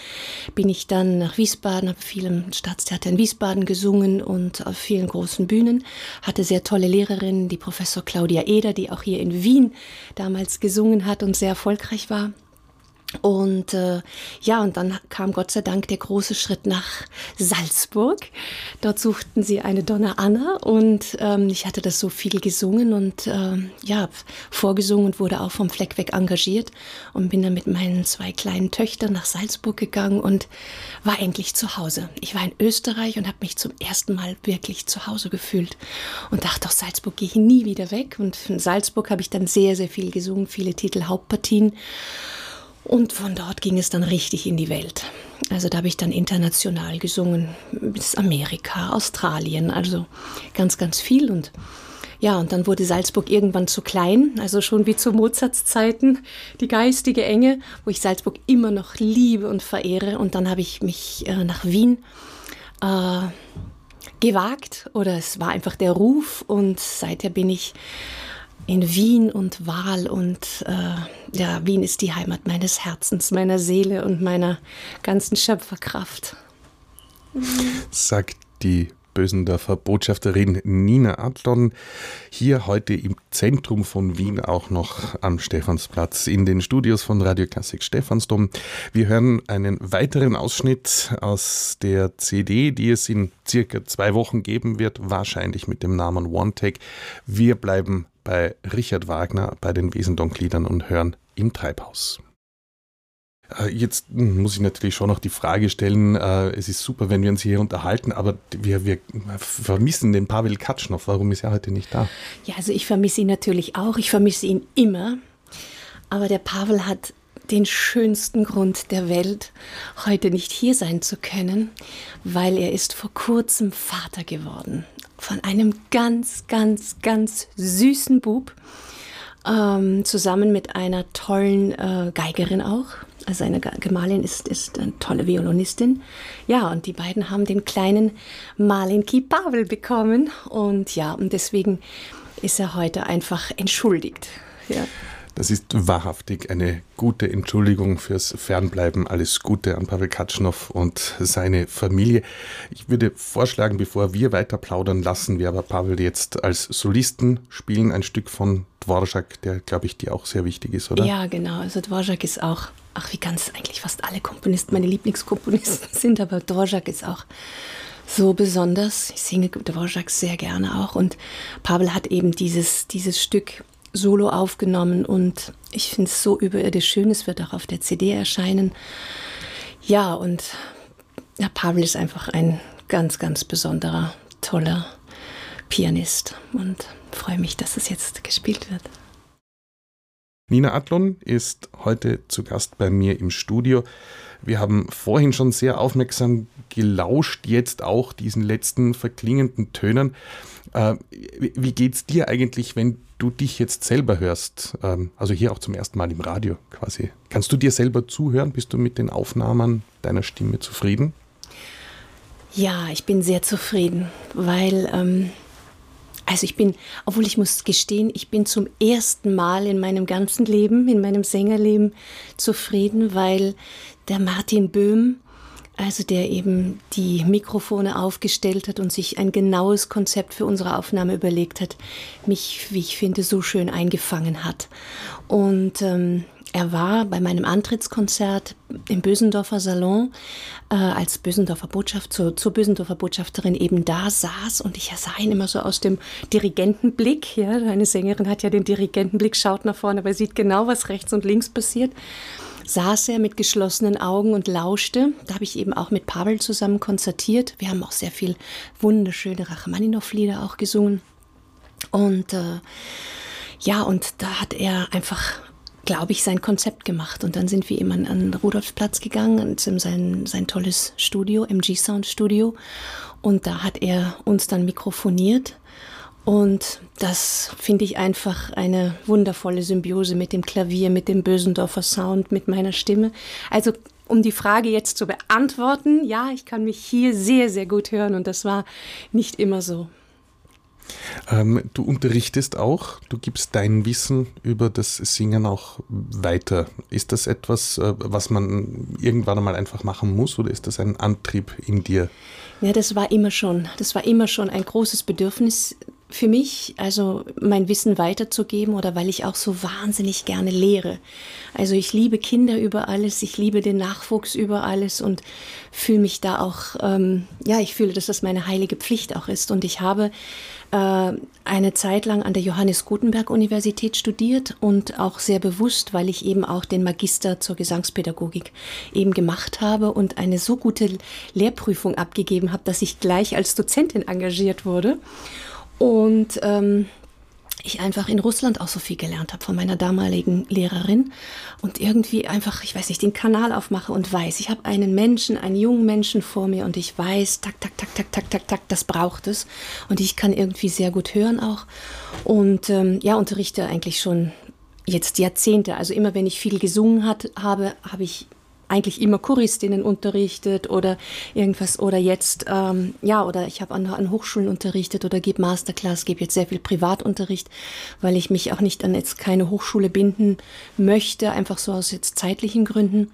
bin 0.55 0.67
ich 0.67 0.87
dann 0.87 1.19
nach 1.19 1.37
Wiesbaden, 1.37 1.89
habe 1.89 2.01
viel 2.01 2.25
im 2.25 2.51
Staatstheater 2.51 3.09
in 3.09 3.17
Wiesbaden 3.17 3.65
gesungen 3.65 4.21
und 4.21 4.65
auf 4.65 4.77
vielen 4.77 5.07
großen 5.07 5.47
Bühnen. 5.47 5.83
Hatte 6.23 6.43
sehr 6.43 6.63
tolle 6.63 6.87
Lehrerinnen, 6.87 7.49
die 7.49 7.57
Professor 7.57 8.03
Claudia 8.03 8.43
Eder, 8.47 8.73
die 8.73 8.89
auch 8.89 9.03
hier 9.03 9.19
in 9.19 9.43
Wien 9.43 9.73
damals 10.15 10.59
gesungen 10.59 11.05
hat 11.05 11.23
und 11.23 11.35
sehr 11.35 11.49
erfolgreich 11.49 12.09
war. 12.09 12.31
Und 13.21 13.73
äh, 13.73 14.01
ja, 14.41 14.61
und 14.61 14.75
dann 14.75 14.99
kam 15.07 15.31
Gott 15.31 15.51
sei 15.51 15.61
Dank 15.61 15.87
der 15.87 15.97
große 15.97 16.35
Schritt 16.35 16.65
nach 16.65 16.85
Salzburg. 17.37 18.19
Dort 18.81 18.99
suchten 18.99 19.43
sie 19.43 19.61
eine 19.61 19.83
Donna 19.83 20.15
Anna 20.17 20.57
und 20.57 21.15
ähm, 21.19 21.47
ich 21.47 21.65
hatte 21.65 21.81
das 21.81 22.01
so 22.01 22.09
viel 22.09 22.41
gesungen 22.41 22.91
und 22.91 23.25
äh, 23.27 23.57
ja, 23.85 24.09
vorgesungen 24.51 25.05
und 25.05 25.19
wurde 25.21 25.39
auch 25.39 25.51
vom 25.51 25.69
Fleck 25.69 25.97
weg 25.97 26.13
engagiert 26.13 26.71
und 27.13 27.29
bin 27.29 27.41
dann 27.41 27.53
mit 27.53 27.65
meinen 27.65 28.03
zwei 28.03 28.33
kleinen 28.33 28.71
Töchtern 28.71 29.13
nach 29.13 29.25
Salzburg 29.25 29.77
gegangen 29.77 30.19
und 30.19 30.49
war 31.05 31.19
endlich 31.19 31.55
zu 31.55 31.77
Hause. 31.77 32.09
Ich 32.19 32.35
war 32.35 32.43
in 32.43 32.53
Österreich 32.59 33.17
und 33.17 33.25
habe 33.25 33.37
mich 33.39 33.55
zum 33.55 33.71
ersten 33.79 34.15
Mal 34.15 34.35
wirklich 34.43 34.85
zu 34.85 35.07
Hause 35.07 35.29
gefühlt 35.29 35.77
und 36.29 36.43
dachte, 36.43 36.67
aus 36.67 36.79
Salzburg 36.79 37.15
gehe 37.15 37.29
ich 37.29 37.35
nie 37.35 37.63
wieder 37.63 37.89
weg. 37.91 38.17
Und 38.19 38.37
in 38.49 38.59
Salzburg 38.59 39.09
habe 39.09 39.21
ich 39.21 39.29
dann 39.29 39.47
sehr, 39.47 39.77
sehr 39.77 39.87
viel 39.87 40.11
gesungen, 40.11 40.45
viele 40.45 40.73
Titel, 40.73 41.03
Hauptpartien. 41.03 41.71
Und 42.87 43.11
von 43.11 43.35
dort 43.35 43.61
ging 43.61 43.77
es 43.77 43.89
dann 43.89 44.03
richtig 44.03 44.47
in 44.47 44.55
die 44.55 44.69
Welt. 44.69 45.03
Also 45.49 45.67
da 45.67 45.79
habe 45.79 45.89
ich 45.89 45.97
dann 45.97 46.11
international 46.11 46.99
gesungen, 46.99 47.49
bis 47.71 48.15
Amerika, 48.15 48.91
Australien, 48.91 49.71
also 49.71 50.05
ganz, 50.53 50.77
ganz 50.77 51.01
viel. 51.01 51.29
Und 51.29 51.51
ja, 52.19 52.37
und 52.37 52.53
dann 52.53 52.65
wurde 52.65 52.85
Salzburg 52.85 53.29
irgendwann 53.29 53.67
zu 53.67 53.81
klein, 53.81 54.35
also 54.39 54.61
schon 54.61 54.85
wie 54.85 54.95
zu 54.95 55.11
Mozarts 55.11 55.65
Zeiten, 55.65 56.19
die 56.61 56.69
geistige 56.69 57.25
Enge, 57.25 57.59
wo 57.83 57.91
ich 57.91 57.99
Salzburg 57.99 58.39
immer 58.47 58.71
noch 58.71 58.95
liebe 58.95 59.49
und 59.49 59.61
verehre. 59.61 60.17
Und 60.17 60.33
dann 60.33 60.49
habe 60.49 60.61
ich 60.61 60.81
mich 60.81 61.27
äh, 61.27 61.43
nach 61.43 61.65
Wien 61.65 61.97
äh, 62.81 63.27
gewagt 64.21 64.89
oder 64.93 65.17
es 65.17 65.41
war 65.41 65.49
einfach 65.49 65.75
der 65.75 65.91
Ruf 65.91 66.43
und 66.47 66.79
seither 66.79 67.29
bin 67.29 67.49
ich 67.49 67.73
in 68.67 68.93
Wien 68.93 69.31
und 69.31 69.65
Wahl 69.65 70.07
und 70.07 70.65
äh, 70.67 71.37
ja, 71.37 71.65
Wien 71.65 71.83
ist 71.83 72.01
die 72.01 72.13
Heimat 72.13 72.45
meines 72.47 72.83
Herzens, 72.83 73.31
meiner 73.31 73.59
Seele 73.59 74.05
und 74.05 74.21
meiner 74.21 74.59
ganzen 75.03 75.37
Schöpferkraft. 75.37 76.35
Sagt 77.91 78.35
die 78.61 78.89
Bösendorfer 79.17 79.77
Botschafterin 79.77 80.61
Nina 80.63 81.17
Adlon. 81.17 81.73
Hier 82.29 82.67
heute 82.67 82.93
im 82.93 83.15
Zentrum 83.31 83.83
von 83.83 84.19
Wien, 84.19 84.39
auch 84.39 84.69
noch 84.69 85.15
am 85.21 85.39
Stephansplatz, 85.39 86.27
in 86.27 86.45
den 86.45 86.61
Studios 86.61 87.01
von 87.01 87.19
Radio 87.23 87.47
Klassik 87.47 87.81
Stephansdom. 87.81 88.51
Wir 88.93 89.07
hören 89.07 89.41
einen 89.47 89.79
weiteren 89.79 90.35
Ausschnitt 90.35 91.15
aus 91.19 91.77
der 91.81 92.15
CD, 92.19 92.69
die 92.69 92.91
es 92.91 93.09
in 93.09 93.31
circa 93.47 93.83
zwei 93.85 94.13
Wochen 94.13 94.43
geben 94.43 94.77
wird, 94.77 94.99
wahrscheinlich 95.01 95.67
mit 95.67 95.81
dem 95.81 95.95
Namen 95.95 96.27
One 96.27 96.53
Take. 96.53 96.79
Wir 97.25 97.55
bleiben 97.55 98.05
bei 98.27 98.55
Richard 98.75 99.07
Wagner 99.07 99.55
bei 99.61 99.71
den 99.71 99.93
Wesendonck-Liedern 99.93 100.65
und 100.65 100.89
hören 100.89 101.15
im 101.35 101.53
Treibhaus. 101.53 102.19
Äh, 103.57 103.69
jetzt 103.69 104.11
muss 104.11 104.55
ich 104.55 104.59
natürlich 104.59 104.95
schon 104.95 105.07
noch 105.07 105.19
die 105.19 105.29
Frage 105.29 105.69
stellen, 105.69 106.17
äh, 106.17 106.49
es 106.49 106.67
ist 106.67 106.81
super, 106.81 107.09
wenn 107.09 107.21
wir 107.21 107.29
uns 107.29 107.41
hier 107.41 107.61
unterhalten, 107.61 108.11
aber 108.11 108.37
wir, 108.51 108.83
wir 108.83 108.99
vermissen 109.37 110.11
den 110.11 110.27
Pavel 110.27 110.57
Katschnow. 110.57 111.07
Warum 111.07 111.31
ist 111.31 111.45
er 111.45 111.51
heute 111.51 111.71
nicht 111.71 111.93
da? 111.93 112.09
Ja, 112.43 112.55
also 112.57 112.73
ich 112.73 112.85
vermisse 112.85 113.21
ihn 113.21 113.27
natürlich 113.27 113.77
auch. 113.77 113.97
Ich 113.97 114.09
vermisse 114.09 114.45
ihn 114.45 114.67
immer. 114.75 115.17
Aber 116.09 116.27
der 116.27 116.39
Pavel 116.39 116.85
hat 116.85 117.13
den 117.49 117.65
schönsten 117.65 118.43
Grund 118.43 118.91
der 118.91 119.07
Welt, 119.07 119.53
heute 120.05 120.31
nicht 120.31 120.51
hier 120.51 120.75
sein 120.75 121.01
zu 121.01 121.15
können, 121.15 121.69
weil 122.25 122.57
er 122.57 122.73
ist 122.73 122.91
vor 122.91 123.13
kurzem 123.13 123.71
Vater 123.71 124.25
geworden 124.25 124.83
von 125.17 125.43
einem 125.43 125.73
ganz, 125.91 126.45
ganz, 126.47 126.97
ganz 127.01 127.47
süßen 127.55 128.21
Bub, 128.21 128.53
ähm, 129.47 130.05
zusammen 130.05 130.51
mit 130.51 130.75
einer 130.75 131.11
tollen 131.13 131.71
äh, 131.73 132.11
Geigerin 132.13 132.61
auch. 132.61 132.85
Also 133.25 133.43
seine 133.43 133.59
Gemahlin 133.59 134.23
ist, 134.23 134.47
ist 134.47 134.79
eine 134.79 134.97
tolle 134.99 135.27
Violinistin. 135.27 136.01
Ja, 136.47 136.71
und 136.71 136.85
die 136.85 136.93
beiden 136.93 137.29
haben 137.29 137.45
den 137.45 137.65
kleinen 137.65 138.11
Malinki 138.57 139.21
Pavel 139.21 139.65
bekommen. 139.65 140.29
Und 140.49 140.95
ja, 140.95 141.13
und 141.13 141.33
deswegen 141.33 141.79
ist 142.41 142.59
er 142.59 142.75
heute 142.75 143.07
einfach 143.07 143.51
entschuldigt. 143.57 144.27
Ja. 144.69 144.85
Das 145.37 145.51
ist 145.51 145.65
wahrhaftig 145.71 146.49
eine 146.49 146.81
gute 146.95 147.31
Entschuldigung 147.31 147.99
fürs 147.99 148.33
Fernbleiben. 148.35 149.05
Alles 149.05 149.41
Gute 149.41 149.77
an 149.77 149.85
Pavel 149.85 150.07
Katschnow 150.07 150.71
und 150.71 151.13
seine 151.19 151.67
Familie. 151.67 152.23
Ich 152.71 152.89
würde 152.89 153.11
vorschlagen, 153.15 153.77
bevor 153.77 154.15
wir 154.15 154.31
weiter 154.31 154.57
plaudern, 154.57 155.03
lassen 155.03 155.37
wir 155.37 155.49
aber 155.49 155.61
Pavel 155.61 155.99
jetzt 155.99 156.43
als 156.43 156.63
Solisten 156.63 157.39
spielen 157.49 157.91
ein 157.91 158.01
Stück 158.01 158.31
von 158.31 158.65
Dvorak, 158.79 159.39
der, 159.43 159.59
glaube 159.59 159.85
ich, 159.85 159.95
dir 159.95 160.15
auch 160.15 160.25
sehr 160.25 160.43
wichtig 160.43 160.73
ist, 160.73 160.89
oder? 160.89 161.05
Ja, 161.05 161.27
genau. 161.27 161.59
Also 161.59 161.81
Dvorak 161.81 162.23
ist 162.23 162.41
auch, 162.41 162.69
ach, 162.95 163.13
wie 163.13 163.17
ganz 163.17 163.51
eigentlich 163.55 163.81
fast 163.81 164.05
alle 164.05 164.21
Komponisten 164.21 164.73
meine 164.73 164.87
Lieblingskomponisten 164.87 165.89
sind, 165.91 166.19
aber 166.19 166.39
Dvorak 166.39 166.87
ist 166.87 167.07
auch 167.07 167.27
so 168.07 168.33
besonders. 168.33 169.11
Ich 169.11 169.21
singe 169.21 169.49
Dvorak 169.49 170.09
sehr 170.09 170.35
gerne 170.35 170.79
auch 170.83 170.95
und 170.95 171.15
Pavel 171.61 171.93
hat 171.93 172.07
eben 172.07 172.31
dieses, 172.31 172.87
dieses 172.87 173.21
Stück 173.21 173.63
solo 173.97 174.29
aufgenommen 174.29 175.05
und 175.05 175.53
ich 175.71 175.89
finde 175.89 176.09
es 176.09 176.23
so 176.23 176.39
überirdisch 176.39 176.87
schön. 176.87 177.11
Es 177.11 177.27
wird 177.27 177.41
auch 177.41 177.53
auf 177.53 177.67
der 177.67 177.81
CD 177.81 178.11
erscheinen. 178.11 178.71
Ja, 179.81 180.13
und 180.13 180.43
ja, 181.37 181.49
Pavel 181.53 181.83
ist 181.83 181.95
einfach 181.95 182.29
ein 182.29 182.59
ganz, 182.87 183.19
ganz 183.19 183.43
besonderer, 183.43 184.13
toller 184.41 184.85
Pianist 185.69 186.35
und 186.53 186.87
freue 187.11 187.39
mich, 187.39 187.57
dass 187.57 187.77
es 187.77 187.89
jetzt 187.89 188.23
gespielt 188.23 188.71
wird. 188.71 188.83
Nina 190.49 190.73
Adlon 190.73 191.17
ist 191.19 191.69
heute 191.83 192.25
zu 192.29 192.43
Gast 192.43 192.77
bei 192.77 192.89
mir 192.89 193.19
im 193.19 193.31
Studio. 193.31 193.83
Wir 194.41 194.59
haben 194.59 194.87
vorhin 194.89 195.33
schon 195.33 195.51
sehr 195.51 195.79
aufmerksam 195.79 196.47
gelauscht, 196.69 197.47
jetzt 197.47 197.83
auch 197.83 198.13
diesen 198.13 198.43
letzten 198.43 198.93
verklingenden 198.93 199.73
Tönen. 199.73 200.15
Äh, 200.73 200.95
wie 201.11 201.73
es 201.89 202.05
dir 202.05 202.27
eigentlich, 202.27 202.75
wenn 202.75 202.97
du 203.17 203.29
dich 203.29 203.59
jetzt 203.59 203.83
selber 203.83 204.19
hörst? 204.19 204.77
Ähm, 204.83 205.11
also 205.17 205.33
hier 205.33 205.51
auch 205.51 205.59
zum 205.59 205.73
ersten 205.73 205.97
Mal 205.97 206.11
im 206.11 206.21
Radio 206.21 206.57
quasi. 206.69 207.11
Kannst 207.29 207.51
du 207.51 207.57
dir 207.57 207.71
selber 207.71 208.07
zuhören? 208.07 208.51
Bist 208.51 208.73
du 208.73 208.77
mit 208.77 208.97
den 208.97 209.09
Aufnahmen 209.09 209.83
deiner 210.01 210.23
Stimme 210.23 210.59
zufrieden? 210.59 211.13
Ja, 212.53 212.87
ich 212.91 213.03
bin 213.03 213.21
sehr 213.21 213.41
zufrieden, 213.41 214.09
weil, 214.33 214.89
ähm, 214.91 215.29
also 216.25 216.43
ich 216.43 216.55
bin, 216.55 216.75
obwohl 217.05 217.25
ich 217.25 217.37
muss 217.37 217.63
gestehen, 217.63 218.09
ich 218.13 218.29
bin 218.29 218.45
zum 218.45 218.67
ersten 218.81 219.35
Mal 219.35 219.67
in 219.67 219.79
meinem 219.79 220.05
ganzen 220.05 220.45
Leben, 220.45 220.87
in 220.87 221.01
meinem 221.01 221.23
Sängerleben 221.23 221.93
zufrieden, 222.35 223.13
weil 223.13 223.53
der 224.07 224.19
Martin 224.19 224.71
Böhm, 224.71 225.17
also 225.77 226.03
der 226.03 226.29
eben 226.29 226.79
die 226.93 227.23
Mikrofone 227.23 227.99
aufgestellt 227.99 228.67
hat 228.67 228.79
und 228.79 228.91
sich 228.91 229.19
ein 229.19 229.31
genaues 229.31 229.89
Konzept 229.89 230.33
für 230.33 230.45
unsere 230.45 230.77
Aufnahme 230.77 231.13
überlegt 231.13 231.61
hat, 231.61 231.77
mich, 232.25 232.67
wie 232.71 232.79
ich 232.79 232.97
finde, 232.97 233.23
so 233.23 233.41
schön 233.41 233.69
eingefangen 233.69 234.43
hat. 234.43 234.67
Und 235.27 235.81
ähm, 235.83 236.25
er 236.53 236.71
war 236.71 237.05
bei 237.05 237.19
meinem 237.19 237.45
Antrittskonzert 237.45 238.55
im 238.89 239.01
Bösendorfer 239.01 239.59
Salon, 239.59 240.11
äh, 240.71 240.75
als 240.75 241.19
Bösendorfer 241.19 241.67
Botschaft, 241.67 242.11
zur, 242.11 242.35
zur 242.35 242.53
Bösendorfer 242.53 242.95
Botschafterin 242.95 243.53
eben 243.53 243.85
da 243.85 244.09
saß 244.09 244.61
und 244.61 244.77
ich 244.77 244.91
sah 244.95 245.15
ihn 245.19 245.31
immer 245.31 245.47
so 245.47 245.59
aus 245.59 245.79
dem 245.79 245.99
Dirigentenblick. 246.33 247.37
Ja, 247.37 247.51
eine 247.51 247.85
Sängerin 247.85 248.27
hat 248.27 248.41
ja 248.43 248.49
den 248.49 248.63
Dirigentenblick, 248.63 249.35
schaut 249.35 249.65
nach 249.65 249.75
vorne, 249.75 249.99
aber 249.99 250.13
sieht 250.13 250.35
genau, 250.35 250.65
was 250.65 250.89
rechts 250.89 251.13
und 251.13 251.25
links 251.25 251.49
passiert 251.49 251.91
saß 252.67 253.09
er 253.09 253.19
mit 253.19 253.37
geschlossenen 253.37 253.97
Augen 253.97 254.33
und 254.33 254.47
lauschte. 254.47 255.13
Da 255.25 255.35
habe 255.35 255.43
ich 255.45 255.57
eben 255.57 255.73
auch 255.73 255.89
mit 255.89 256.05
Pavel 256.05 256.39
zusammen 256.39 256.79
konzertiert. 256.79 257.55
Wir 257.57 257.69
haben 257.69 257.83
auch 257.83 257.93
sehr 257.93 258.11
viel 258.11 258.35
wunderschöne 258.79 259.49
Rachmaninow-Lieder 259.49 260.43
auch 260.43 260.57
gesungen. 260.57 261.01
Und 261.91 262.33
äh, 262.33 262.59
ja, 263.61 263.81
und 263.81 264.15
da 264.19 264.41
hat 264.41 264.53
er 264.53 264.93
einfach 264.93 265.39
glaube 265.85 266.11
ich, 266.11 266.21
sein 266.21 266.41
Konzept 266.41 266.83
gemacht. 266.83 267.23
Und 267.23 267.37
dann 267.37 267.47
sind 267.47 267.69
wir 267.69 267.79
eben 267.79 267.93
an, 267.93 268.05
an 268.05 268.33
Rudolfsplatz 268.33 268.99
gegangen, 268.99 269.55
in 269.65 269.79
sein, 269.79 270.25
sein 270.25 270.45
tolles 270.45 270.91
Studio, 270.97 271.45
MG 271.45 271.75
Sound 271.75 272.05
Studio. 272.05 272.55
Und 273.21 273.47
da 273.47 273.63
hat 273.63 273.81
er 273.81 274.17
uns 274.25 274.47
dann 274.47 274.65
mikrofoniert. 274.65 275.57
Und 276.27 276.81
das 276.99 277.51
finde 277.57 277.85
ich 277.85 277.97
einfach 277.97 278.51
eine 278.51 278.95
wundervolle 279.05 279.63
Symbiose 279.63 280.13
mit 280.13 280.33
dem 280.33 280.41
Klavier, 280.41 280.89
mit 280.89 281.07
dem 281.07 281.23
Bösendorfer 281.23 281.81
Sound, 281.81 282.33
mit 282.33 282.49
meiner 282.49 282.73
Stimme. 282.73 283.13
Also 283.49 283.71
um 284.09 284.21
die 284.21 284.33
Frage 284.33 284.67
jetzt 284.67 284.97
zu 284.97 285.07
beantworten, 285.07 286.03
ja, 286.03 286.31
ich 286.33 286.43
kann 286.43 286.65
mich 286.65 286.79
hier 286.79 287.15
sehr, 287.15 287.49
sehr 287.49 287.65
gut 287.65 287.93
hören 287.93 288.13
und 288.13 288.27
das 288.27 288.43
war 288.43 288.65
nicht 289.13 289.39
immer 289.39 289.61
so. 289.61 289.87
Ähm, 291.29 291.61
du 291.73 291.83
unterrichtest 291.83 292.57
auch, 292.57 292.99
du 293.07 293.17
gibst 293.17 293.55
dein 293.55 293.85
Wissen 293.85 294.27
über 294.43 294.69
das 294.69 294.97
Singen 294.97 295.45
auch 295.45 295.79
weiter. 295.87 296.65
Ist 296.89 297.13
das 297.13 297.27
etwas, 297.27 297.77
äh, 297.77 297.93
was 297.99 298.29
man 298.29 298.97
irgendwann 298.99 299.37
einmal 299.37 299.55
einfach 299.55 299.85
machen 299.85 300.13
muss 300.13 300.37
oder 300.39 300.51
ist 300.51 300.67
das 300.67 300.81
ein 300.81 300.97
Antrieb 300.97 301.53
in 301.65 301.85
dir? 301.85 302.09
Ja, 302.59 302.73
das 302.73 302.95
war 302.95 303.11
immer 303.13 303.31
schon, 303.31 303.69
das 303.77 303.95
war 303.95 304.03
immer 304.03 304.27
schon 304.27 304.49
ein 304.49 304.65
großes 304.65 305.03
Bedürfnis 305.03 305.77
für 306.09 306.29
mich, 306.29 306.73
also 306.77 307.25
mein 307.39 307.67
Wissen 307.67 307.97
weiterzugeben 307.97 308.75
oder 308.75 308.95
weil 308.95 309.09
ich 309.09 309.25
auch 309.25 309.35
so 309.35 309.61
wahnsinnig 309.61 310.23
gerne 310.23 310.51
lehre. 310.51 310.99
Also 311.53 311.75
ich 311.75 311.91
liebe 311.91 312.17
Kinder 312.17 312.57
über 312.57 312.87
alles, 312.87 313.21
ich 313.23 313.37
liebe 313.37 313.61
den 313.61 313.77
Nachwuchs 313.77 314.33
über 314.33 314.63
alles 314.63 315.01
und 315.01 315.21
fühle 315.71 315.99
mich 315.99 316.21
da 316.21 316.39
auch, 316.39 316.77
ähm, 316.81 317.27
ja, 317.45 317.59
ich 317.59 317.75
fühle, 317.75 317.91
dass 317.91 318.05
das 318.05 318.21
meine 318.21 318.47
heilige 318.47 318.77
Pflicht 318.77 319.17
auch 319.17 319.27
ist. 319.27 319.51
Und 319.51 319.65
ich 319.65 319.81
habe 319.81 320.11
äh, 320.71 321.11
eine 321.43 321.73
Zeit 321.73 322.05
lang 322.05 322.23
an 322.23 322.33
der 322.33 322.43
Johannes 322.43 322.85
Gutenberg 322.85 323.29
Universität 323.29 323.97
studiert 323.97 324.55
und 324.61 324.99
auch 324.99 325.19
sehr 325.19 325.39
bewusst, 325.39 325.93
weil 325.93 326.07
ich 326.07 326.25
eben 326.25 326.45
auch 326.45 326.63
den 326.63 326.83
Magister 326.83 327.41
zur 327.41 327.57
Gesangspädagogik 327.57 328.53
eben 328.93 329.13
gemacht 329.13 329.59
habe 329.59 329.91
und 329.91 330.17
eine 330.17 330.39
so 330.39 330.55
gute 330.55 330.97
Lehrprüfung 331.33 331.95
abgegeben 331.95 332.53
habe, 332.53 332.63
dass 332.63 332.81
ich 332.81 333.01
gleich 333.01 333.35
als 333.35 333.55
Dozentin 333.55 334.07
engagiert 334.07 334.65
wurde. 334.65 334.97
Und 335.77 336.39
ähm, 336.43 336.87
ich 337.63 337.81
einfach 337.81 338.07
in 338.07 338.19
Russland 338.19 338.61
auch 338.61 338.67
so 338.67 338.79
viel 338.79 338.95
gelernt 338.95 339.33
habe 339.33 339.43
von 339.43 339.55
meiner 339.55 339.75
damaligen 339.75 340.45
Lehrerin 340.49 341.11
und 341.61 341.81
irgendwie 341.81 342.27
einfach, 342.27 342.63
ich 342.63 342.75
weiß 342.75 342.89
nicht, 342.89 343.01
den 343.01 343.13
Kanal 343.13 343.51
aufmache 343.51 343.91
und 343.91 344.11
weiß, 344.11 344.39
ich 344.39 344.49
habe 344.49 344.63
einen 344.63 344.95
Menschen, 344.95 345.37
einen 345.37 345.55
jungen 345.55 345.85
Menschen 345.85 346.21
vor 346.21 346.47
mir 346.47 346.65
und 346.65 346.77
ich 346.77 346.97
weiß, 346.97 347.41
tak, 347.41 347.59
tak, 347.59 347.77
tak, 347.77 347.93
tak, 347.95 348.11
tak, 348.11 348.29
tak, 348.29 348.47
tak, 348.47 348.61
das 348.69 348.83
braucht 348.83 349.27
es 349.27 349.47
und 349.89 349.99
ich 349.99 350.15
kann 350.15 350.33
irgendwie 350.33 350.69
sehr 350.69 350.91
gut 350.91 351.13
hören 351.13 351.39
auch 351.39 351.65
und 352.23 352.69
ähm, 352.69 352.99
ja, 353.01 353.15
unterrichte 353.15 353.65
eigentlich 353.65 353.99
schon 353.99 354.31
jetzt 354.85 355.19
Jahrzehnte. 355.19 355.75
Also 355.75 355.93
immer 355.93 356.13
wenn 356.13 356.25
ich 356.25 356.39
viel 356.39 356.59
gesungen 356.59 357.05
hat, 357.05 357.29
habe, 357.37 357.73
habe 357.83 358.03
ich 358.03 358.27
eigentlich 358.67 359.01
immer 359.01 359.17
Choristinnen 359.17 359.83
unterrichtet 359.83 360.69
oder 360.69 360.97
irgendwas 361.33 361.79
oder 361.79 361.97
jetzt 361.97 362.45
ähm, 362.47 362.95
ja 363.01 363.25
oder 363.25 363.47
ich 363.47 363.61
habe 363.61 363.73
an, 363.73 363.87
an 363.87 364.11
Hochschulen 364.11 364.49
unterrichtet 364.49 365.05
oder 365.05 365.19
gebe 365.19 365.41
Masterclass, 365.41 366.05
gebe 366.05 366.21
jetzt 366.21 366.33
sehr 366.33 366.47
viel 366.47 366.59
Privatunterricht, 366.59 367.49
weil 368.01 368.15
ich 368.15 368.29
mich 368.29 368.53
auch 368.53 368.61
nicht 368.61 368.83
an 368.83 368.95
jetzt 368.95 369.17
keine 369.17 369.49
Hochschule 369.49 369.89
binden 369.89 370.37
möchte, 370.77 371.31
einfach 371.31 371.57
so 371.57 371.71
aus 371.71 371.91
jetzt 371.91 372.19
zeitlichen 372.19 372.65
Gründen. 372.65 373.11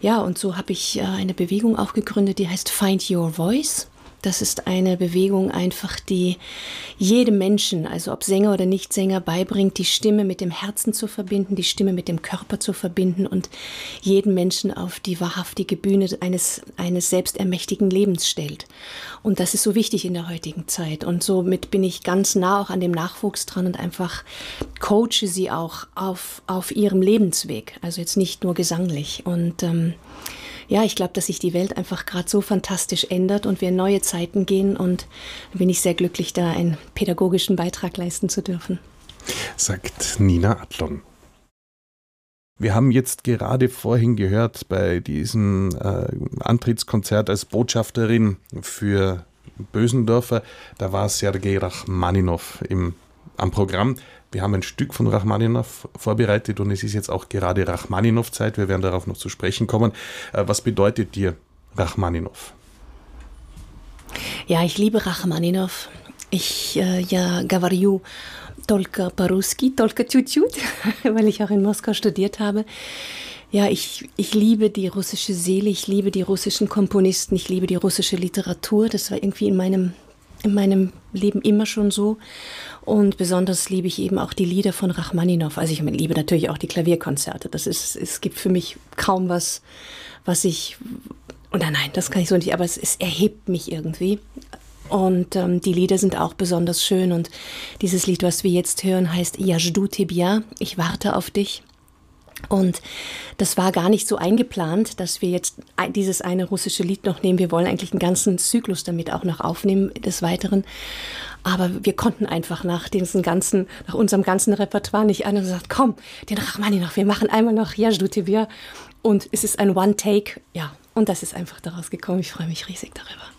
Ja, 0.00 0.20
und 0.20 0.38
so 0.38 0.56
habe 0.56 0.72
ich 0.72 0.98
äh, 0.98 1.02
eine 1.02 1.34
Bewegung 1.34 1.78
auch 1.78 1.92
gegründet, 1.92 2.38
die 2.38 2.48
heißt 2.48 2.70
Find 2.70 3.10
Your 3.10 3.30
Voice. 3.30 3.88
Das 4.24 4.40
ist 4.40 4.66
eine 4.66 4.96
Bewegung 4.96 5.50
einfach, 5.50 6.00
die 6.00 6.38
jedem 6.96 7.36
Menschen, 7.36 7.86
also 7.86 8.10
ob 8.10 8.24
Sänger 8.24 8.54
oder 8.54 8.64
Nichtsänger, 8.64 9.20
beibringt, 9.20 9.76
die 9.76 9.84
Stimme 9.84 10.24
mit 10.24 10.40
dem 10.40 10.50
Herzen 10.50 10.94
zu 10.94 11.08
verbinden, 11.08 11.56
die 11.56 11.62
Stimme 11.62 11.92
mit 11.92 12.08
dem 12.08 12.22
Körper 12.22 12.58
zu 12.58 12.72
verbinden 12.72 13.26
und 13.26 13.50
jeden 14.00 14.32
Menschen 14.32 14.74
auf 14.74 14.98
die 14.98 15.20
wahrhaftige 15.20 15.76
Bühne 15.76 16.08
eines, 16.20 16.62
eines 16.78 17.10
selbstermächtigen 17.10 17.90
Lebens 17.90 18.26
stellt. 18.26 18.64
Und 19.22 19.40
das 19.40 19.52
ist 19.52 19.62
so 19.62 19.74
wichtig 19.74 20.06
in 20.06 20.14
der 20.14 20.30
heutigen 20.30 20.68
Zeit. 20.68 21.04
Und 21.04 21.22
somit 21.22 21.70
bin 21.70 21.84
ich 21.84 22.02
ganz 22.02 22.34
nah 22.34 22.62
auch 22.62 22.70
an 22.70 22.80
dem 22.80 22.92
Nachwuchs 22.92 23.44
dran 23.44 23.66
und 23.66 23.78
einfach 23.78 24.24
coache 24.80 25.26
sie 25.26 25.50
auch 25.50 25.86
auf, 25.94 26.40
auf 26.46 26.74
ihrem 26.74 27.02
Lebensweg. 27.02 27.78
Also 27.82 28.00
jetzt 28.00 28.16
nicht 28.16 28.42
nur 28.42 28.54
gesanglich. 28.54 29.26
Und 29.26 29.62
ähm, 29.62 29.92
ja, 30.68 30.82
ich 30.84 30.96
glaube, 30.96 31.12
dass 31.12 31.26
sich 31.26 31.38
die 31.38 31.54
Welt 31.54 31.76
einfach 31.76 32.06
gerade 32.06 32.28
so 32.28 32.40
fantastisch 32.40 33.06
ändert 33.10 33.46
und 33.46 33.60
wir 33.60 33.68
in 33.68 33.76
neue 33.76 34.00
Zeiten 34.00 34.46
gehen 34.46 34.76
und 34.76 35.06
bin 35.52 35.68
ich 35.68 35.80
sehr 35.80 35.94
glücklich, 35.94 36.32
da 36.32 36.50
einen 36.50 36.78
pädagogischen 36.94 37.56
Beitrag 37.56 37.96
leisten 37.96 38.28
zu 38.28 38.42
dürfen. 38.42 38.78
Sagt 39.56 40.20
Nina 40.20 40.60
Adlon. 40.60 41.02
Wir 42.58 42.74
haben 42.74 42.92
jetzt 42.92 43.24
gerade 43.24 43.68
vorhin 43.68 44.14
gehört 44.14 44.68
bei 44.68 45.00
diesem 45.00 45.70
äh, 45.80 46.06
Antrittskonzert 46.40 47.28
als 47.28 47.44
Botschafterin 47.44 48.36
für 48.60 49.24
Bösendorfer, 49.72 50.42
da 50.78 50.92
war 50.92 51.08
Sergei 51.08 51.58
Rachmaninow 51.58 52.62
im, 52.68 52.94
am 53.36 53.50
Programm. 53.50 53.96
Wir 54.34 54.42
haben 54.42 54.52
ein 54.52 54.62
Stück 54.62 54.94
von 54.94 55.06
Rachmaninov 55.06 55.88
vorbereitet 55.96 56.58
und 56.58 56.72
es 56.72 56.82
ist 56.82 56.92
jetzt 56.92 57.08
auch 57.08 57.28
gerade 57.28 57.68
Rachmaninov-Zeit. 57.68 58.58
Wir 58.58 58.68
werden 58.68 58.82
darauf 58.82 59.06
noch 59.06 59.16
zu 59.16 59.28
sprechen 59.28 59.68
kommen. 59.68 59.92
Äh, 60.32 60.42
was 60.48 60.60
bedeutet 60.60 61.14
dir 61.14 61.36
Rachmaninov? 61.76 62.52
Ja, 64.48 64.64
ich 64.64 64.76
liebe 64.76 65.06
Rachmaninov. 65.06 65.88
Ich, 66.30 66.76
äh, 66.76 67.00
ja, 67.02 67.44
Gavaryu, 67.44 68.00
Tolka 68.66 69.10
Paruski, 69.10 69.76
Tolka 69.76 70.02
Tschutschut, 70.02 70.52
weil 71.04 71.28
ich 71.28 71.40
auch 71.40 71.50
in 71.50 71.62
Moskau 71.62 71.92
studiert 71.92 72.40
habe. 72.40 72.64
Ja, 73.52 73.68
ich, 73.68 74.08
ich 74.16 74.34
liebe 74.34 74.68
die 74.68 74.88
russische 74.88 75.32
Seele, 75.32 75.70
ich 75.70 75.86
liebe 75.86 76.10
die 76.10 76.22
russischen 76.22 76.68
Komponisten, 76.68 77.36
ich 77.36 77.48
liebe 77.48 77.68
die 77.68 77.76
russische 77.76 78.16
Literatur. 78.16 78.88
Das 78.88 79.12
war 79.12 79.18
irgendwie 79.22 79.46
in 79.46 79.56
meinem, 79.56 79.92
in 80.42 80.54
meinem 80.54 80.92
Leben 81.12 81.40
immer 81.40 81.66
schon 81.66 81.92
so. 81.92 82.18
Und 82.84 83.16
besonders 83.16 83.70
liebe 83.70 83.86
ich 83.86 83.98
eben 83.98 84.18
auch 84.18 84.34
die 84.34 84.44
Lieder 84.44 84.74
von 84.74 84.90
Rachmaninow. 84.90 85.56
Also 85.56 85.72
ich 85.72 85.80
liebe 85.80 86.14
natürlich 86.14 86.50
auch 86.50 86.58
die 86.58 86.66
Klavierkonzerte. 86.66 87.48
Das 87.48 87.66
ist, 87.66 87.96
es 87.96 88.20
gibt 88.20 88.38
für 88.38 88.50
mich 88.50 88.76
kaum 88.96 89.28
was, 89.28 89.62
was 90.26 90.44
ich, 90.44 90.76
oder 91.50 91.70
nein, 91.70 91.90
das 91.94 92.10
kann 92.10 92.20
ich 92.20 92.28
so 92.28 92.36
nicht, 92.36 92.52
aber 92.52 92.64
es, 92.64 92.76
es 92.76 92.96
erhebt 92.96 93.48
mich 93.48 93.72
irgendwie. 93.72 94.18
Und 94.90 95.34
ähm, 95.34 95.62
die 95.62 95.72
Lieder 95.72 95.96
sind 95.96 96.20
auch 96.20 96.34
besonders 96.34 96.84
schön. 96.84 97.12
Und 97.12 97.30
dieses 97.80 98.06
Lied, 98.06 98.22
was 98.22 98.44
wir 98.44 98.50
jetzt 98.50 98.84
hören, 98.84 99.14
heißt 99.14 99.38
Yajdu 99.38 99.86
Tibia, 99.86 100.42
ich 100.58 100.76
warte 100.76 101.16
auf 101.16 101.30
dich. 101.30 101.62
Und 102.48 102.82
das 103.36 103.56
war 103.56 103.72
gar 103.72 103.88
nicht 103.88 104.06
so 104.06 104.16
eingeplant, 104.16 105.00
dass 105.00 105.22
wir 105.22 105.30
jetzt 105.30 105.56
dieses 105.90 106.20
eine 106.20 106.44
russische 106.44 106.82
Lied 106.82 107.04
noch 107.04 107.22
nehmen. 107.22 107.38
Wir 107.38 107.50
wollen 107.50 107.66
eigentlich 107.66 107.92
einen 107.92 107.98
ganzen 107.98 108.38
Zyklus 108.38 108.84
damit 108.84 109.12
auch 109.12 109.24
noch 109.24 109.40
aufnehmen 109.40 109.92
des 109.94 110.22
Weiteren. 110.22 110.64
Aber 111.42 111.70
wir 111.84 111.94
konnten 111.94 112.26
einfach 112.26 112.64
nach 112.64 112.88
diesem 112.88 113.22
ganzen, 113.22 113.66
nach 113.86 113.94
unserem 113.94 114.22
ganzen 114.22 114.54
Repertoire 114.54 115.04
nicht 115.04 115.26
an 115.26 115.36
und 115.36 115.42
gesagt, 115.42 115.68
komm, 115.68 115.94
den 116.30 116.38
Rachmaninoff, 116.38 116.96
wir 116.96 117.04
machen 117.04 117.28
einmal 117.28 117.54
noch 117.54 117.74
Yajdutibir. 117.74 118.48
Und 119.02 119.28
es 119.32 119.44
ist 119.44 119.58
ein 119.58 119.76
One-Take, 119.76 120.40
ja. 120.54 120.72
Und 120.94 121.08
das 121.08 121.22
ist 121.22 121.34
einfach 121.34 121.60
daraus 121.60 121.90
gekommen. 121.90 122.20
Ich 122.20 122.32
freue 122.32 122.46
mich 122.46 122.68
riesig 122.68 122.92
darüber. 122.94 123.33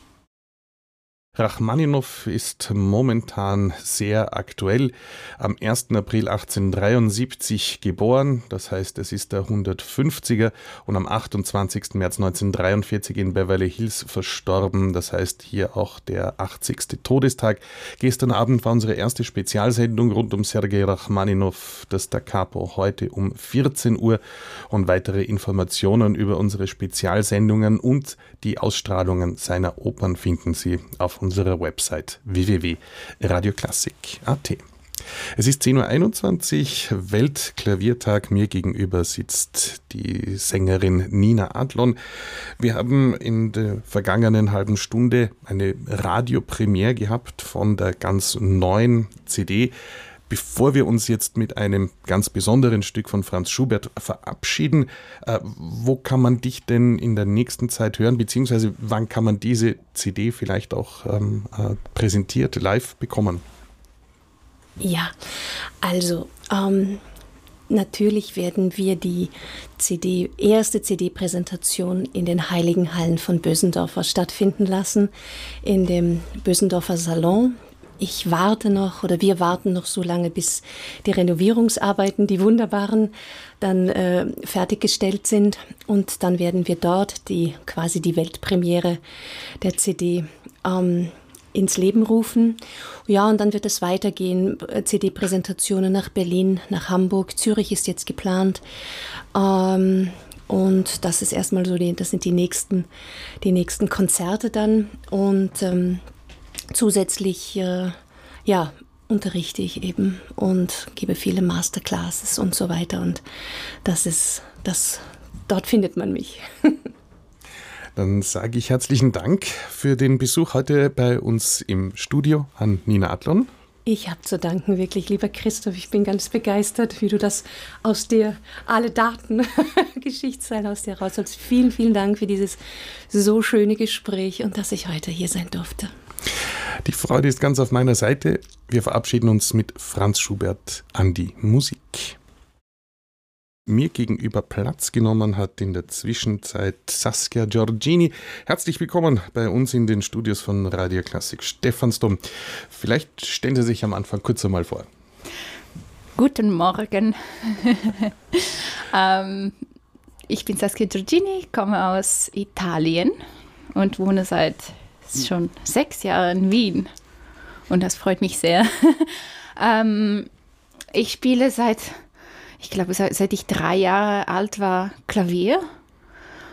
Rachmaninow 1.38 2.28
ist 2.28 2.71
momentan 2.74 3.74
sehr 3.84 4.38
aktuell. 4.38 4.93
Am 5.38 5.58
1. 5.62 5.88
April 5.93 6.30
1873 6.30 7.82
geboren, 7.82 8.43
das 8.48 8.71
heißt, 8.71 8.98
es 9.00 9.12
ist 9.12 9.34
der 9.34 9.43
150er 9.43 10.54
und 10.86 10.95
am 10.95 11.06
28. 11.06 11.95
März 11.95 12.19
1943 12.19 13.17
in 13.17 13.34
Beverly 13.34 13.69
Hills 13.69 14.06
verstorben, 14.08 14.93
das 14.93 15.12
heißt 15.12 15.41
hier 15.41 15.76
auch 15.76 16.00
der 16.00 16.39
80. 16.39 17.04
Todestag. 17.04 17.60
Gestern 18.00 18.32
Abend 18.32 18.63
war 18.63 18.71
unsere 18.71 18.93
erste 18.93 19.26
Spezialsendung 19.26 20.13
rund 20.13 20.34
um 20.34 20.45
Sergei 20.45 20.86
Rachmaninow, 20.86 21.86
das 21.89 22.10
Da 22.10 22.21
Capo, 22.21 22.78
heute 22.78 23.10
um 23.10 23.36
14 23.36 24.00
Uhr 24.00 24.21
und 24.69 24.88
weitere 24.88 25.24
Informationen 25.24 26.15
über 26.15 26.38
unsere 26.38 26.67
Spezialsendungen 26.67 27.78
und 27.78 28.15
die 28.45 28.58
Ausstrahlungen 28.58 29.36
seiner 29.36 29.86
Opern 29.86 30.15
finden 30.15 30.54
Sie 30.54 30.80
auf 30.98 31.24
unserer 31.25 31.59
Website 31.59 32.21
www.radioklassik.at. 32.23 34.57
Es 35.35 35.47
ist 35.47 35.63
10.21 35.63 36.93
Uhr, 36.93 37.11
Weltklaviertag. 37.11 38.31
Mir 38.31 38.47
gegenüber 38.47 39.03
sitzt 39.03 39.81
die 39.91 40.38
Sängerin 40.38 41.07
Nina 41.09 41.55
Adlon. 41.55 41.97
Wir 42.59 42.75
haben 42.75 43.13
in 43.15 43.51
der 43.51 43.81
vergangenen 43.83 44.51
halben 44.51 44.77
Stunde 44.77 45.31
eine 45.43 45.73
Radiopremiere 45.88 46.93
gehabt 46.95 47.41
von 47.41 47.75
der 47.75 47.93
ganz 47.93 48.38
neuen 48.39 49.07
CD. 49.25 49.71
Bevor 50.36 50.74
wir 50.74 50.86
uns 50.86 51.08
jetzt 51.08 51.38
mit 51.38 51.56
einem 51.56 51.91
ganz 52.06 52.30
besonderen 52.30 52.84
Stück 52.84 53.08
von 53.08 53.24
Franz 53.24 53.50
Schubert 53.50 53.89
verabschieden, 53.98 54.89
äh, 55.26 55.39
wo 55.41 55.95
kann 55.95 56.19
man 56.19 56.41
dich 56.41 56.65
denn 56.65 57.00
in 57.00 57.15
der 57.15 57.24
nächsten 57.24 57.69
Zeit 57.69 58.00
hören, 58.00 58.17
beziehungsweise 58.17 58.74
wann 58.78 59.08
kann 59.08 59.24
man 59.24 59.39
diese 59.39 59.78
CD 59.93 60.34
vielleicht 60.34 60.74
auch 60.74 61.06
ähm, 61.06 61.45
äh, 61.58 61.76
präsentiert 61.93 62.58
live 62.58 62.98
bekommen? 62.98 63.39
Ja, 64.78 65.10
also 65.80 66.28
ähm, 66.52 67.00
natürlich 67.69 68.36
werden 68.36 68.76
wir 68.76 68.98
die 68.98 69.30
CD, 69.78 70.30
erste 70.38 70.82
CD-Präsentation 70.82 72.10
in 72.12 72.26
den 72.26 72.50
Heiligen 72.50 72.93
Hallen 72.93 73.19
von 73.19 73.39
Bösendorfer 73.39 74.04
stattfinden 74.04 74.65
lassen, 74.65 75.08
in 75.63 75.86
dem 75.86 76.19
Bösendorfer 76.43 76.98
Salon. 76.98 77.56
Ich 77.97 78.29
warte 78.29 78.69
noch 78.69 79.03
oder 79.03 79.21
wir 79.21 79.39
warten 79.39 79.71
noch 79.71 79.86
so 79.86 80.03
lange, 80.03 80.29
bis 80.29 80.62
die 81.05 81.12
Renovierungsarbeiten, 81.12 82.27
die 82.27 82.41
wunderbaren, 82.41 83.13
dann 83.60 83.89
äh, 83.89 84.27
fertiggestellt 84.43 85.27
sind 85.27 85.58
und 85.88 86.21
dann 86.21 86.39
werden 86.39 86.67
wir 86.67 86.75
dort 86.75 87.29
die 87.29 87.55
quasi 87.65 88.01
die 88.01 88.15
Weltpremiere 88.15 88.97
der 89.63 89.77
CD 89.77 90.25
ähm, 90.65 91.10
ins 91.53 91.77
Leben 91.77 92.03
rufen. 92.03 92.58
Ja, 93.08 93.29
und 93.29 93.39
dann 93.39 93.53
wird 93.53 93.65
es 93.65 93.81
weitergehen. 93.81 94.58
CD-Präsentationen 94.84 95.91
nach 95.91 96.10
Berlin, 96.10 96.60
nach 96.69 96.89
Hamburg, 96.89 97.38
Zürich 97.38 97.71
ist 97.71 97.88
jetzt 97.88 98.05
geplant. 98.05 98.62
Ähm, 99.36 100.10
und 100.47 101.05
das 101.05 101.21
ist 101.21 101.31
erstmal 101.31 101.65
so, 101.65 101.77
die, 101.77 101.95
das 101.95 102.12
sind 102.12 102.25
die 102.25 102.31
nächsten, 102.31 102.86
die 103.43 103.51
nächsten 103.51 103.89
Konzerte 103.89 104.49
dann. 104.49 104.89
Und 105.10 105.63
ähm, 105.63 105.99
zusätzlich, 106.73 107.58
äh, 107.58 107.91
ja, 108.43 108.73
unterrichte 109.08 109.62
ich 109.62 109.84
eben 109.84 110.19
und 110.36 110.88
gebe 110.95 111.15
viele 111.15 111.41
Masterclasses 111.41 112.39
und 112.39 112.56
so 112.56 112.69
weiter. 112.69 113.01
Und 113.01 113.21
das 113.84 114.06
ist, 114.06 114.41
das, 114.63 114.99
dort 115.47 115.67
findet 115.67 115.97
man 115.97 116.12
mich. 116.12 116.41
Dann 117.95 118.21
sage 118.21 118.58
ich 118.58 118.69
herzlichen 118.69 119.13
Dank 119.13 119.45
für 119.45 119.95
den 119.95 120.17
Besuch 120.17 120.54
heute 120.54 120.89
bei 120.89 121.19
uns 121.19 121.62
im 121.62 121.95
Studio 121.95 122.45
an 122.58 122.82
Nina 122.86 123.10
Adlon. 123.10 123.47
Ich 123.88 124.10
habe 124.10 124.19
zu 124.21 124.39
danken, 124.39 124.78
wirklich, 124.80 125.10
lieber 125.10 125.30
Christoph. 125.30 125.78
Ich 125.78 125.91
bin 125.91 126.04
ganz 126.04 126.30
begeistert, 126.30 127.01
wie 127.01 127.08
du 127.08 127.19
das 127.19 127.43
aus 127.84 128.08
dir, 128.08 128.36
alle 128.65 128.89
Daten, 128.89 129.45
Geschichtsteile 130.01 130.71
aus 130.71 130.82
dir 130.82 130.97
rausholst. 130.97 131.36
Vielen, 131.36 131.71
vielen 131.71 131.93
Dank 131.93 132.17
für 132.17 132.28
dieses 132.28 132.58
so 133.08 133.43
schöne 133.43 133.75
Gespräch 133.75 134.43
und 134.43 134.58
dass 134.58 134.71
ich 134.71 134.88
heute 134.88 135.12
hier 135.12 135.28
sein 135.28 135.47
durfte. 135.51 135.88
Die 136.88 136.91
Freude 136.91 137.28
ist 137.28 137.39
ganz 137.39 137.60
auf 137.60 137.71
meiner 137.71 137.95
Seite. 137.95 138.39
Wir 138.67 138.84
verabschieden 138.84 139.30
uns 139.30 139.54
mit 139.54 139.73
Franz 139.78 140.19
Schubert 140.19 140.84
an 140.93 141.13
die 141.13 141.34
Musik 141.41 142.17
mir 143.67 143.89
gegenüber 143.89 144.43
Platz 144.43 144.91
genommen 144.91 145.38
hat 145.38 145.60
in 145.60 145.73
der 145.73 145.88
Zwischenzeit 145.88 146.75
Saskia 146.88 147.45
Giorgini. 147.45 148.12
Herzlich 148.45 148.80
willkommen 148.80 149.21
bei 149.34 149.49
uns 149.49 149.73
in 149.73 149.88
den 149.88 150.04
Studios 150.04 150.39
von 150.39 150.67
Radio 150.67 151.01
Klassik 151.01 151.43
Stephansdom. 151.43 152.19
Vielleicht 152.69 153.25
stellen 153.25 153.56
Sie 153.56 153.63
sich 153.63 153.84
am 153.84 153.95
Anfang 153.95 154.21
kurz 154.21 154.45
einmal 154.45 154.65
vor. 154.65 154.86
Guten 156.15 156.54
Morgen. 156.54 157.15
ähm, 158.93 159.51
ich 160.28 160.45
bin 160.45 160.58
Saskia 160.58 160.86
Giorgini, 160.86 161.47
komme 161.51 161.84
aus 161.88 162.30
Italien 162.36 163.12
und 163.73 163.97
wohne 163.97 164.25
seit 164.25 164.58
schon 165.13 165.50
sechs 165.63 166.04
Jahren 166.04 166.38
in 166.38 166.52
Wien. 166.52 166.89
Und 167.70 167.82
das 167.82 167.96
freut 167.96 168.22
mich 168.22 168.38
sehr. 168.38 168.65
ähm, 169.62 170.30
ich 170.94 171.12
spiele 171.12 171.52
seit 171.52 171.80
ich 172.65 172.72
glaube, 172.72 172.94
seit 172.96 173.32
ich 173.32 173.46
drei 173.46 173.76
Jahre 173.76 174.28
alt 174.28 174.60
war, 174.60 174.91
Klavier 175.06 175.60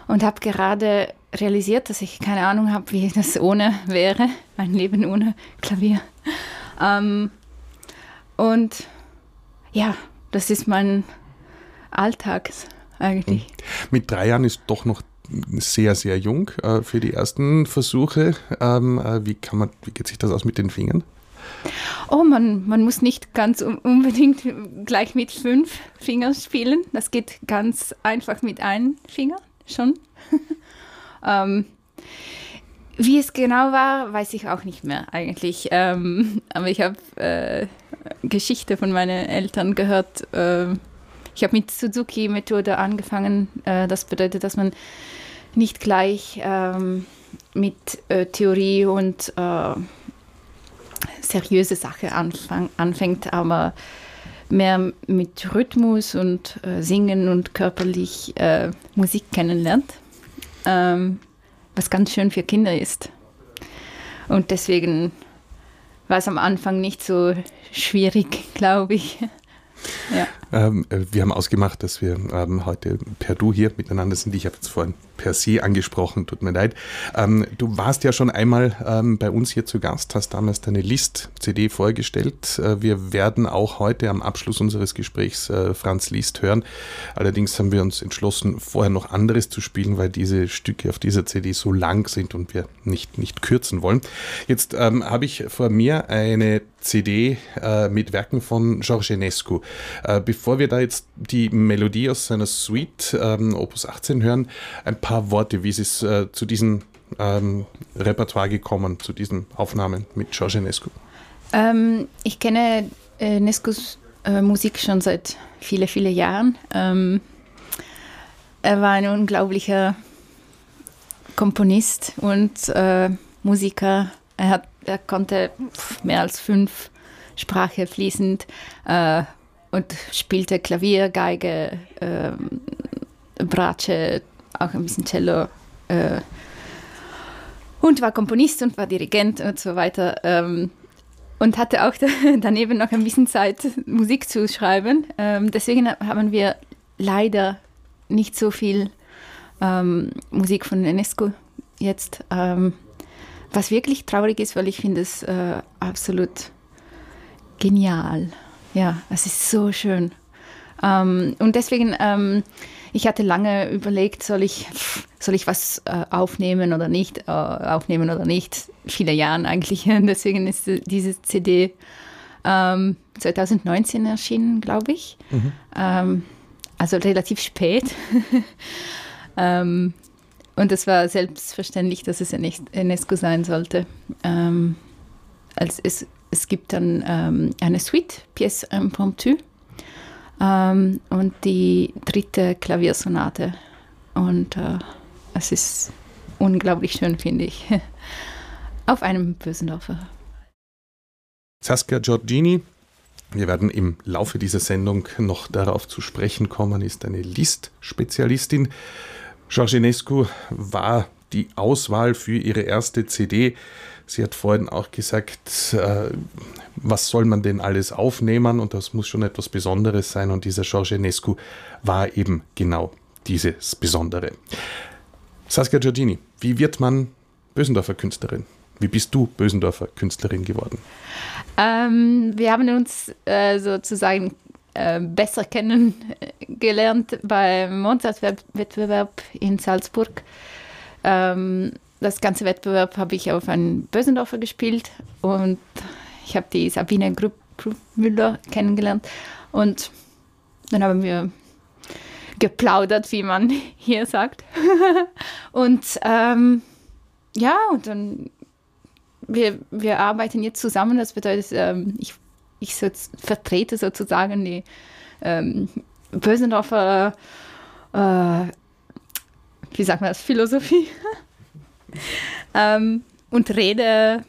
und 0.09 0.23
habe 0.23 0.41
gerade 0.41 1.15
realisiert, 1.35 1.89
dass 1.89 2.03
ich 2.03 2.19
keine 2.19 2.47
Ahnung 2.47 2.71
habe, 2.71 2.93
wie 2.93 3.09
das 3.09 3.41
ohne 3.41 3.75
wäre, 3.87 4.29
mein 4.59 4.75
Leben 4.75 5.07
ohne 5.07 5.35
Klavier. 5.63 6.03
Ähm, 6.79 7.31
und 8.37 8.87
ja, 9.73 9.95
das 10.33 10.51
ist 10.51 10.69
mein 10.69 11.05
Alltag 11.91 12.51
eigentlich. 12.99 13.47
Mit 13.91 14.11
drei 14.11 14.29
Jahren 14.29 14.45
ist 14.45 14.61
doch 14.67 14.85
noch 14.85 15.01
sehr, 15.59 15.95
sehr 15.95 16.19
jung 16.19 16.51
äh, 16.63 16.83
für 16.83 17.01
die 17.01 17.13
ersten 17.13 17.67
Versuche. 17.67 18.35
Ähm, 18.61 18.99
äh, 18.99 19.25
wie, 19.27 19.35
kann 19.35 19.59
man, 19.59 19.71
wie 19.85 19.91
geht 19.91 20.09
sich 20.09 20.19
das 20.19 20.31
aus 20.31 20.45
mit 20.45 20.59
den 20.59 20.71
Fingern? 20.71 21.05
Oh, 22.09 22.25
man, 22.25 22.67
man 22.67 22.83
muss 22.83 23.03
nicht 23.03 23.35
ganz 23.35 23.63
unbedingt 23.63 24.43
gleich 24.85 25.15
mit 25.15 25.31
fünf 25.31 25.79
Fingern 25.99 26.35
spielen. 26.35 26.83
Das 26.93 27.11
geht 27.11 27.39
ganz 27.47 27.95
einfach 28.03 28.43
mit 28.43 28.61
einem 28.61 28.97
Finger 29.09 29.37
schon. 29.67 29.95
ähm, 31.27 31.67
wie 32.97 33.19
es 33.19 33.33
genau 33.33 33.73
war, 33.73 34.13
weiß 34.13 34.35
ich 34.35 34.49
auch 34.49 34.65
nicht 34.65 34.85
mehr 34.85 35.13
eigentlich. 35.13 35.69
Ähm, 35.71 36.43
aber 36.53 36.69
ich 36.69 36.81
habe 36.81 36.97
äh, 37.17 37.67
Geschichte 38.23 38.77
von 38.77 38.93
meinen 38.93 39.27
Eltern 39.27 39.75
gehört. 39.75 40.33
Äh, 40.35 40.73
ich 41.35 41.43
habe 41.43 41.57
mit 41.57 41.71
Suzuki-Methode 41.71 42.77
angefangen. 42.79 43.49
Äh, 43.65 43.89
das 43.89 44.05
bedeutet, 44.05 44.45
dass 44.45 44.57
man 44.57 44.73
nicht 45.55 45.81
gleich 45.81 46.41
ähm, 46.43 47.07
mit 47.55 48.03
äh, 48.09 48.27
Theorie 48.27 48.87
und 48.87 49.33
äh, 49.37 49.75
seriöse 51.21 51.77
Sache 51.77 52.13
anfang, 52.13 52.71
anfängt, 52.77 53.33
aber 53.33 53.75
mehr 54.49 54.93
mit 55.07 55.55
Rhythmus 55.55 56.15
und 56.15 56.61
äh, 56.63 56.83
Singen 56.83 57.29
und 57.29 57.55
körperlich 57.55 58.37
äh, 58.37 58.71
Musik 58.95 59.25
kennenlernt, 59.33 59.95
ähm, 60.67 61.21
was 61.75 61.91
ganz 61.91 62.13
schön 62.13 62.31
für 62.31 62.43
Kinder 62.43 62.77
ist. 62.77 63.11
Und 64.29 64.51
deswegen 64.51 65.11
war 66.09 66.19
es 66.19 66.29
am 66.29 66.39
Anfang 66.39 66.81
nicht 66.81 67.03
so 67.03 67.35
schwierig, 67.73 68.27
glaube 68.55 68.95
ich. 68.95 69.19
Ja. 70.15 70.27
Ähm, 70.53 70.85
äh, 70.91 71.01
wir 71.11 71.23
haben 71.23 71.33
ausgemacht, 71.33 71.83
dass 71.83 72.03
wir 72.03 72.17
ähm, 72.33 72.67
heute 72.67 72.99
per 73.19 73.35
Du 73.35 73.53
hier 73.53 73.73
miteinander 73.77 74.17
sind. 74.17 74.35
Ich 74.35 74.45
habe 74.45 74.57
jetzt 74.57 74.69
vorhin 74.69 74.95
per 75.17 75.35
Sie 75.35 75.63
angesprochen, 75.63 76.27
tut 76.27 76.43
mir 76.43 76.51
leid. 76.51 76.75
Ähm, 77.15 77.47
du 77.57 77.77
warst 77.77 78.05
ja 78.05 78.13
schon 78.13 78.31
einmal 78.31 78.77
ähm, 78.85 79.19
bei 79.19 79.31
uns 79.31 79.51
hier 79.51 79.65
zu 79.65 79.81
Gast, 79.81 80.15
hast 80.15 80.31
damals 80.31 80.61
deine 80.61 80.81
List-CD 80.81 81.69
vorgestellt. 81.69 82.59
Äh, 82.59 82.83
wir 82.83 83.13
werden 83.13 83.47
auch 83.47 83.79
heute 83.79 84.11
am 84.11 84.21
Abschluss 84.21 84.61
unseres 84.61 84.95
Gesprächs 84.95 85.49
äh, 85.49 85.75
Franz 85.75 86.11
Liszt 86.11 86.43
hören. 86.43 86.65
Allerdings 87.15 87.59
haben 87.59 87.73
wir 87.73 87.83
uns 87.83 88.03
entschlossen, 88.03 88.61
vorher 88.61 88.91
noch 88.91 89.11
anderes 89.11 89.49
zu 89.49 89.61
spielen, 89.61 89.97
weil 89.97 90.11
diese 90.11 90.49
Stücke 90.49 90.91
auf 90.91 90.99
dieser 90.99 91.25
CD 91.25 91.53
so 91.53 91.73
lang 91.73 92.09
sind 92.09 92.35
und 92.35 92.53
wir 92.53 92.67
nicht, 92.85 93.17
nicht 93.17 93.43
kürzen 93.43 93.81
wollen. 93.81 94.03
Jetzt 94.49 94.75
ähm, 94.79 95.09
habe 95.09 95.25
ich 95.25 95.45
vor 95.49 95.71
mir 95.71 96.11
eine 96.11 96.63
CD 96.83 97.39
äh, 97.61 97.89
mit 97.89 98.13
Werken 98.13 98.41
von 98.41 98.81
Georges 98.81 99.11
Enescu. 99.11 99.61
Äh, 100.05 100.21
bevor 100.21 100.59
wir 100.59 100.69
da 100.69 100.81
jetzt 100.81 101.07
die 101.17 101.49
Melodie 101.49 102.11
aus 102.11 102.27
seiner 102.27 102.47
Suite 102.47 103.17
ähm, 103.21 103.55
Opus 103.55 103.87
18 103.87 104.23
hören, 104.23 104.49
ein 104.85 105.01
paar 105.01 105.31
Worte, 105.31 105.63
wie 105.63 105.71
ist 105.71 105.79
es 105.79 106.03
äh, 106.03 106.31
zu 106.33 106.45
diesem 106.45 106.83
ähm, 107.19 107.67
Repertoire 107.97 108.49
gekommen, 108.49 108.99
zu 109.01 109.13
diesen 109.13 109.47
Aufnahmen 109.57 110.07
mit 110.15 110.33
Georges 110.33 110.57
Enescu? 110.57 110.91
Ähm, 111.53 112.09
ich 112.25 112.39
kenne 112.39 112.91
äh, 113.19 113.41
Nescus 113.41 113.99
äh, 114.25 114.43
Musik 114.43 114.79
schon 114.79 115.01
seit 115.01 115.37
vielen, 115.61 115.89
vielen 115.89 116.15
Jahren. 116.15 116.59
Ähm, 116.75 117.21
er 118.63 118.81
war 118.81 118.93
ein 118.93 119.07
unglaublicher 119.07 119.97
Komponist 121.37 122.13
und 122.19 122.69
äh, 122.69 123.11
Musiker. 123.43 124.13
Er 124.37 124.49
hat 124.49 124.69
er 124.85 124.99
konnte 124.99 125.51
mehr 126.03 126.21
als 126.21 126.41
fünf 126.41 126.91
Sprachen 127.37 127.87
fließend 127.87 128.47
äh, 128.87 129.23
und 129.71 129.87
spielte 130.13 130.59
Klavier, 130.59 131.09
Geige, 131.09 131.79
äh, 132.01 132.33
Bratsche, 133.45 134.23
auch 134.59 134.75
ein 134.75 134.83
bisschen 134.83 135.05
Cello. 135.05 135.49
Äh, 135.89 136.21
und 137.81 138.01
war 138.01 138.13
Komponist 138.13 138.63
und 138.63 138.77
war 138.77 138.87
Dirigent 138.87 139.41
und 139.41 139.59
so 139.59 139.75
weiter. 139.75 140.17
Ähm, 140.23 140.71
und 141.39 141.59
hatte 141.59 141.85
auch 141.85 141.95
daneben 142.39 142.79
noch 142.79 142.93
ein 142.93 143.03
bisschen 143.03 143.27
Zeit, 143.27 143.67
Musik 143.87 144.29
zu 144.29 144.47
schreiben. 144.47 145.07
Ähm, 145.19 145.51
deswegen 145.51 145.89
haben 145.89 146.31
wir 146.31 146.57
leider 146.99 147.59
nicht 148.09 148.39
so 148.39 148.51
viel 148.51 148.91
ähm, 149.61 150.11
Musik 150.31 150.65
von 150.65 150.85
Enesco 150.85 151.33
jetzt. 151.81 152.25
Ähm, 152.31 152.75
was 153.53 153.71
wirklich 153.71 154.05
traurig 154.07 154.41
ist, 154.41 154.57
weil 154.57 154.69
ich 154.69 154.79
finde 154.79 155.01
es 155.01 155.23
äh, 155.23 155.61
absolut 155.81 156.51
genial. 157.59 158.31
Ja, 158.75 159.03
es 159.11 159.27
ist 159.27 159.51
so 159.51 159.73
schön. 159.73 160.13
Ähm, 160.83 161.37
und 161.39 161.55
deswegen, 161.55 161.95
ähm, 162.01 162.43
ich 162.93 163.07
hatte 163.07 163.23
lange 163.23 163.71
überlegt, 163.71 164.23
soll 164.23 164.43
ich, 164.43 164.67
soll 165.19 165.35
ich 165.35 165.47
was 165.47 165.83
äh, 165.85 166.05
aufnehmen 166.11 166.73
oder 166.73 166.89
nicht, 166.89 167.29
äh, 167.29 167.31
aufnehmen 167.31 168.11
oder 168.11 168.25
nicht. 168.25 168.71
Viele 168.87 169.13
Jahre 169.13 169.47
eigentlich. 169.47 169.85
deswegen 169.87 170.47
ist 170.47 170.65
diese 170.67 171.21
CD 171.23 171.75
ähm, 172.45 172.97
2019 173.19 174.07
erschienen, 174.07 174.61
glaube 174.61 174.93
ich. 174.93 175.17
Mhm. 175.31 175.53
Ähm, 175.77 176.23
also 176.79 176.97
relativ 176.97 177.41
spät. 177.41 177.85
ähm, 179.37 179.95
und 180.57 180.73
es 180.73 180.87
war 180.87 181.09
selbstverständlich, 181.09 182.03
dass 182.03 182.21
es 182.21 182.33
UNESCO 182.33 183.17
sein 183.17 183.45
sollte. 183.45 183.87
Ähm, 184.23 184.77
als 185.57 185.81
es, 185.83 186.07
es 186.31 186.47
gibt 186.47 186.73
dann 186.73 187.05
ähm, 187.07 187.51
eine 187.61 187.81
Suite, 187.81 188.23
Pièce 188.35 188.65
impromptue, 188.75 189.39
ähm, 190.41 191.01
und 191.09 191.33
die 191.45 191.95
dritte 192.05 192.55
Klaviersonate. 192.55 193.55
Und 194.15 194.57
äh, 194.57 194.79
es 195.35 195.53
ist 195.53 195.93
unglaublich 196.39 196.93
schön, 196.93 197.19
finde 197.19 197.45
ich. 197.45 197.69
Auf 198.87 199.03
einem 199.03 199.35
Bösendorfer. 199.35 200.09
Saskia 201.65 202.01
Giorgini, 202.01 202.63
wir 203.31 203.47
werden 203.47 203.71
im 203.71 203.97
Laufe 204.05 204.39
dieser 204.39 204.59
Sendung 204.59 205.09
noch 205.19 205.47
darauf 205.47 205.87
zu 205.87 206.01
sprechen 206.01 206.49
kommen, 206.49 206.83
ist 206.83 207.05
eine 207.05 207.23
List-Spezialistin. 207.23 208.69
Georginescu 209.53 210.25
war 210.49 211.09
die 211.35 211.49
Auswahl 211.57 212.15
für 212.15 212.37
ihre 212.39 212.63
erste 212.63 213.05
CD. 213.05 213.55
Sie 214.07 214.23
hat 214.23 214.35
vorhin 214.35 214.71
auch 214.71 214.91
gesagt, 214.91 215.75
äh, 215.75 216.11
was 216.77 217.09
soll 217.09 217.27
man 217.27 217.43
denn 217.43 217.61
alles 217.61 217.93
aufnehmen 217.93 218.61
und 218.61 218.73
das 218.73 218.95
muss 218.95 219.09
schon 219.09 219.23
etwas 219.23 219.51
Besonderes 219.51 220.11
sein 220.11 220.31
und 220.31 220.47
dieser 220.47 220.63
Georginescu 220.63 221.37
war 221.83 222.17
eben 222.17 222.43
genau 222.55 222.93
dieses 223.27 223.77
Besondere. 223.77 224.33
Saskia 225.49 225.79
Giorgini, 225.79 226.19
wie 226.41 226.59
wird 226.59 226.81
man 226.81 227.09
Bösendorfer 227.55 227.95
Künstlerin? 227.95 228.47
Wie 228.81 228.89
bist 228.89 229.15
du 229.15 229.27
Bösendorfer 229.27 229.89
Künstlerin 229.89 230.47
geworden? 230.47 230.79
Ähm, 231.59 232.33
wir 232.37 232.53
haben 232.53 232.69
uns 232.75 233.15
äh, 233.27 233.59
sozusagen 233.59 234.35
äh, 234.75 235.01
besser 235.01 235.45
kennengelernt 235.45 237.19
beim 237.23 237.81
Mozart-Wettbewerb 237.81 239.23
in 239.39 239.59
Salzburg. 239.59 240.23
Ähm, 241.05 241.73
das 242.01 242.21
ganze 242.21 242.45
Wettbewerb 242.45 242.97
habe 242.97 243.15
ich 243.15 243.31
auf 243.31 243.49
einen 243.49 243.87
Bösendorfer 243.87 244.39
gespielt 244.39 244.91
und 245.21 245.59
ich 246.27 246.37
habe 246.37 246.47
die 246.53 246.69
Sabine 246.71 247.13
Grupp 247.13 247.35
Müller 247.95 248.39
kennengelernt 248.51 249.07
und 249.53 249.91
dann 250.71 250.83
haben 250.83 251.03
wir 251.03 251.31
geplaudert, 252.39 253.11
wie 253.13 253.23
man 253.23 253.51
hier 253.77 254.07
sagt. 254.07 254.45
und 255.53 255.85
ähm, 256.03 256.63
ja, 257.37 257.57
und 257.71 257.87
dann 257.87 258.31
wir, 259.29 259.59
wir 259.71 260.01
arbeiten 260.01 260.43
jetzt 260.43 260.61
zusammen. 260.61 260.99
Das 260.99 261.13
bedeutet, 261.13 261.47
ähm, 261.53 261.95
ich, 261.99 262.15
ich 262.63 262.75
so, 262.75 262.89
vertrete 263.19 263.77
sozusagen 263.77 264.45
die 264.45 264.65
ähm, 265.21 265.69
Bösendorfer, 266.11 267.15
äh, 267.93 268.45
wie 269.75 269.85
sagt 269.85 270.01
man 270.01 270.11
das, 270.11 270.21
Philosophie. 270.21 270.87
ähm, 272.55 273.03
und 273.31 273.55
rede 273.57 274.25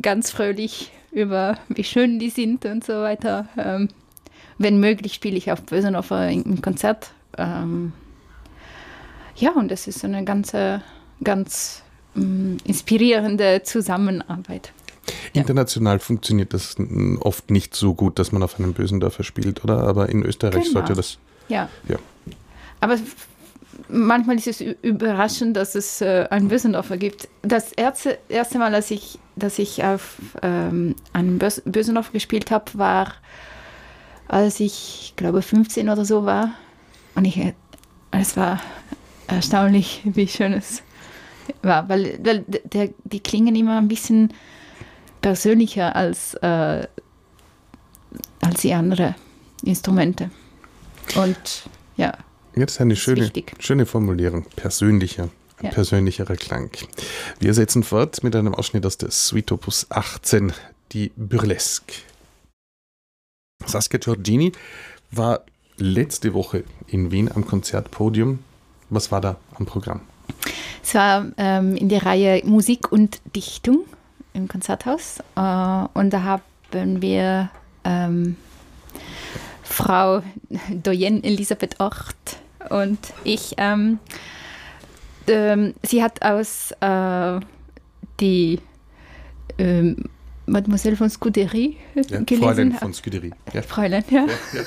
ganz 0.00 0.30
fröhlich 0.30 0.92
über, 1.10 1.58
wie 1.68 1.84
schön 1.84 2.18
die 2.18 2.30
sind 2.30 2.64
und 2.64 2.84
so 2.84 2.94
weiter. 3.02 3.48
Ähm, 3.56 3.88
wenn 4.58 4.80
möglich, 4.80 5.14
spiele 5.14 5.36
ich 5.36 5.50
auf 5.50 5.62
Bösendorfer 5.62 6.28
im 6.28 6.60
Konzert. 6.62 7.10
Ähm, 7.38 7.92
ja, 9.36 9.52
und 9.52 9.70
das 9.70 9.86
ist 9.86 10.04
eine 10.04 10.24
ganze, 10.24 10.82
ganz 11.24 11.82
Mm, 12.14 12.56
inspirierende 12.64 13.62
Zusammenarbeit. 13.62 14.72
International 15.32 15.96
ja. 15.96 15.98
funktioniert 15.98 16.54
das 16.54 16.76
oft 17.20 17.50
nicht 17.50 17.74
so 17.74 17.94
gut, 17.94 18.18
dass 18.18 18.32
man 18.32 18.42
auf 18.42 18.58
einem 18.58 18.72
bösen 18.72 19.00
Dörfer 19.00 19.24
spielt, 19.24 19.64
oder? 19.64 19.78
Aber 19.78 20.08
in 20.08 20.22
Österreich 20.22 20.64
genau. 20.64 20.72
sollte 20.74 20.94
das. 20.94 21.18
Ja. 21.48 21.68
ja. 21.88 21.96
Aber 22.80 22.98
manchmal 23.88 24.36
ist 24.36 24.46
es 24.46 24.60
überraschend, 24.60 25.56
dass 25.56 25.74
es 25.74 26.00
äh, 26.00 26.26
einen 26.30 26.48
Bösendorfer 26.48 26.96
gibt. 26.96 27.28
Das 27.42 27.72
erste, 27.72 28.18
erste 28.28 28.58
Mal, 28.58 28.72
dass 28.72 28.90
ich, 28.90 29.18
dass 29.36 29.58
ich 29.58 29.82
auf 29.84 30.16
ähm, 30.42 30.94
einem 31.12 31.38
Bös 31.38 31.62
Bösendorfer 31.64 32.12
gespielt 32.12 32.50
habe, 32.50 32.66
war, 32.74 33.14
als 34.28 34.60
ich, 34.60 35.14
glaube 35.16 35.42
15 35.42 35.88
oder 35.88 36.04
so 36.04 36.24
war. 36.24 36.52
Und 37.14 37.24
ich, 37.24 37.40
es 38.10 38.36
war 38.36 38.60
erstaunlich, 39.26 40.02
wie 40.04 40.28
schön 40.28 40.52
es 40.52 40.82
war, 41.62 41.88
weil, 41.88 42.18
weil 42.22 42.44
der, 42.46 42.90
die 43.04 43.20
klingen 43.20 43.54
immer 43.54 43.78
ein 43.78 43.88
bisschen 43.88 44.32
persönlicher 45.22 45.96
als, 45.96 46.34
äh, 46.34 46.86
als 48.42 48.60
die 48.60 48.74
anderen 48.74 49.14
Instrumente. 49.64 50.30
Und 51.14 51.64
ja. 51.96 52.12
Jetzt 52.54 52.80
eine 52.80 52.96
schöne, 52.96 53.30
schöne 53.58 53.86
Formulierung. 53.86 54.44
Persönlicher. 54.56 55.30
Ein 55.58 55.66
ja. 55.66 55.70
persönlicherer 55.70 56.36
Klang. 56.36 56.70
Wir 57.38 57.54
setzen 57.54 57.82
fort 57.82 58.22
mit 58.24 58.34
einem 58.34 58.54
Ausschnitt 58.54 58.84
aus 58.84 58.98
der 58.98 59.10
Suite 59.10 59.52
Opus 59.52 59.86
18, 59.90 60.52
die 60.92 61.12
Burlesque. 61.16 61.94
Saskia 63.64 64.00
Giorgini 64.00 64.52
war 65.12 65.44
letzte 65.76 66.34
Woche 66.34 66.64
in 66.88 67.10
Wien 67.12 67.30
am 67.32 67.46
Konzertpodium. 67.46 68.40
Was 68.90 69.12
war 69.12 69.20
da 69.20 69.38
am 69.54 69.66
Programm? 69.66 70.00
Es 70.82 70.94
war 70.94 71.26
ähm, 71.36 71.76
in 71.76 71.88
der 71.88 72.04
Reihe 72.04 72.42
Musik 72.44 72.90
und 72.90 73.20
Dichtung 73.36 73.84
im 74.34 74.48
Konzerthaus. 74.48 75.20
Äh, 75.36 75.98
und 75.98 76.10
da 76.10 76.22
haben 76.22 77.02
wir 77.02 77.50
ähm, 77.84 78.36
Frau 79.62 80.22
Doyen 80.70 81.22
Elisabeth 81.24 81.80
Ort 81.80 82.38
und 82.68 82.98
ich. 83.24 83.54
Ähm, 83.58 83.98
ähm 85.28 85.74
sie 85.82 86.02
hat 86.02 86.24
aus 86.24 86.72
äh, 86.80 87.40
die 88.20 88.60
ähm, 89.58 89.96
Mademoiselle 90.46 90.96
von 90.96 91.08
Scudery 91.08 91.76
ja, 91.94 92.02
gelesen. 92.02 92.42
Fräulein 92.42 92.72
von 92.72 92.92
Scudery. 92.92 93.32
Ja. 93.52 93.62
Fräulein, 93.62 94.04
ja. 94.10 94.26
ja, 94.26 94.62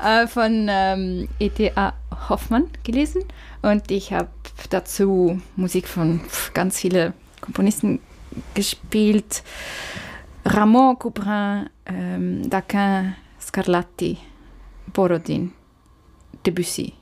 ja. 0.00 0.22
äh, 0.22 0.26
von 0.26 0.66
ähm, 0.68 1.28
E.T.A. 1.38 1.94
Hoffmann 2.28 2.68
gelesen. 2.82 3.24
Und 3.62 3.90
ich 3.90 4.12
habe 4.12 4.28
dazu 4.70 5.40
Musik 5.56 5.88
von 5.88 6.20
ganz 6.54 6.78
vielen 6.78 7.12
Komponisten 7.40 8.00
gespielt. 8.54 9.42
Ramon 10.44 10.98
Couperin, 10.98 11.68
ähm, 11.86 12.48
Daquin, 12.48 13.14
Scarlatti, 13.40 14.18
Borodin, 14.92 15.52
Debussy 16.44 16.94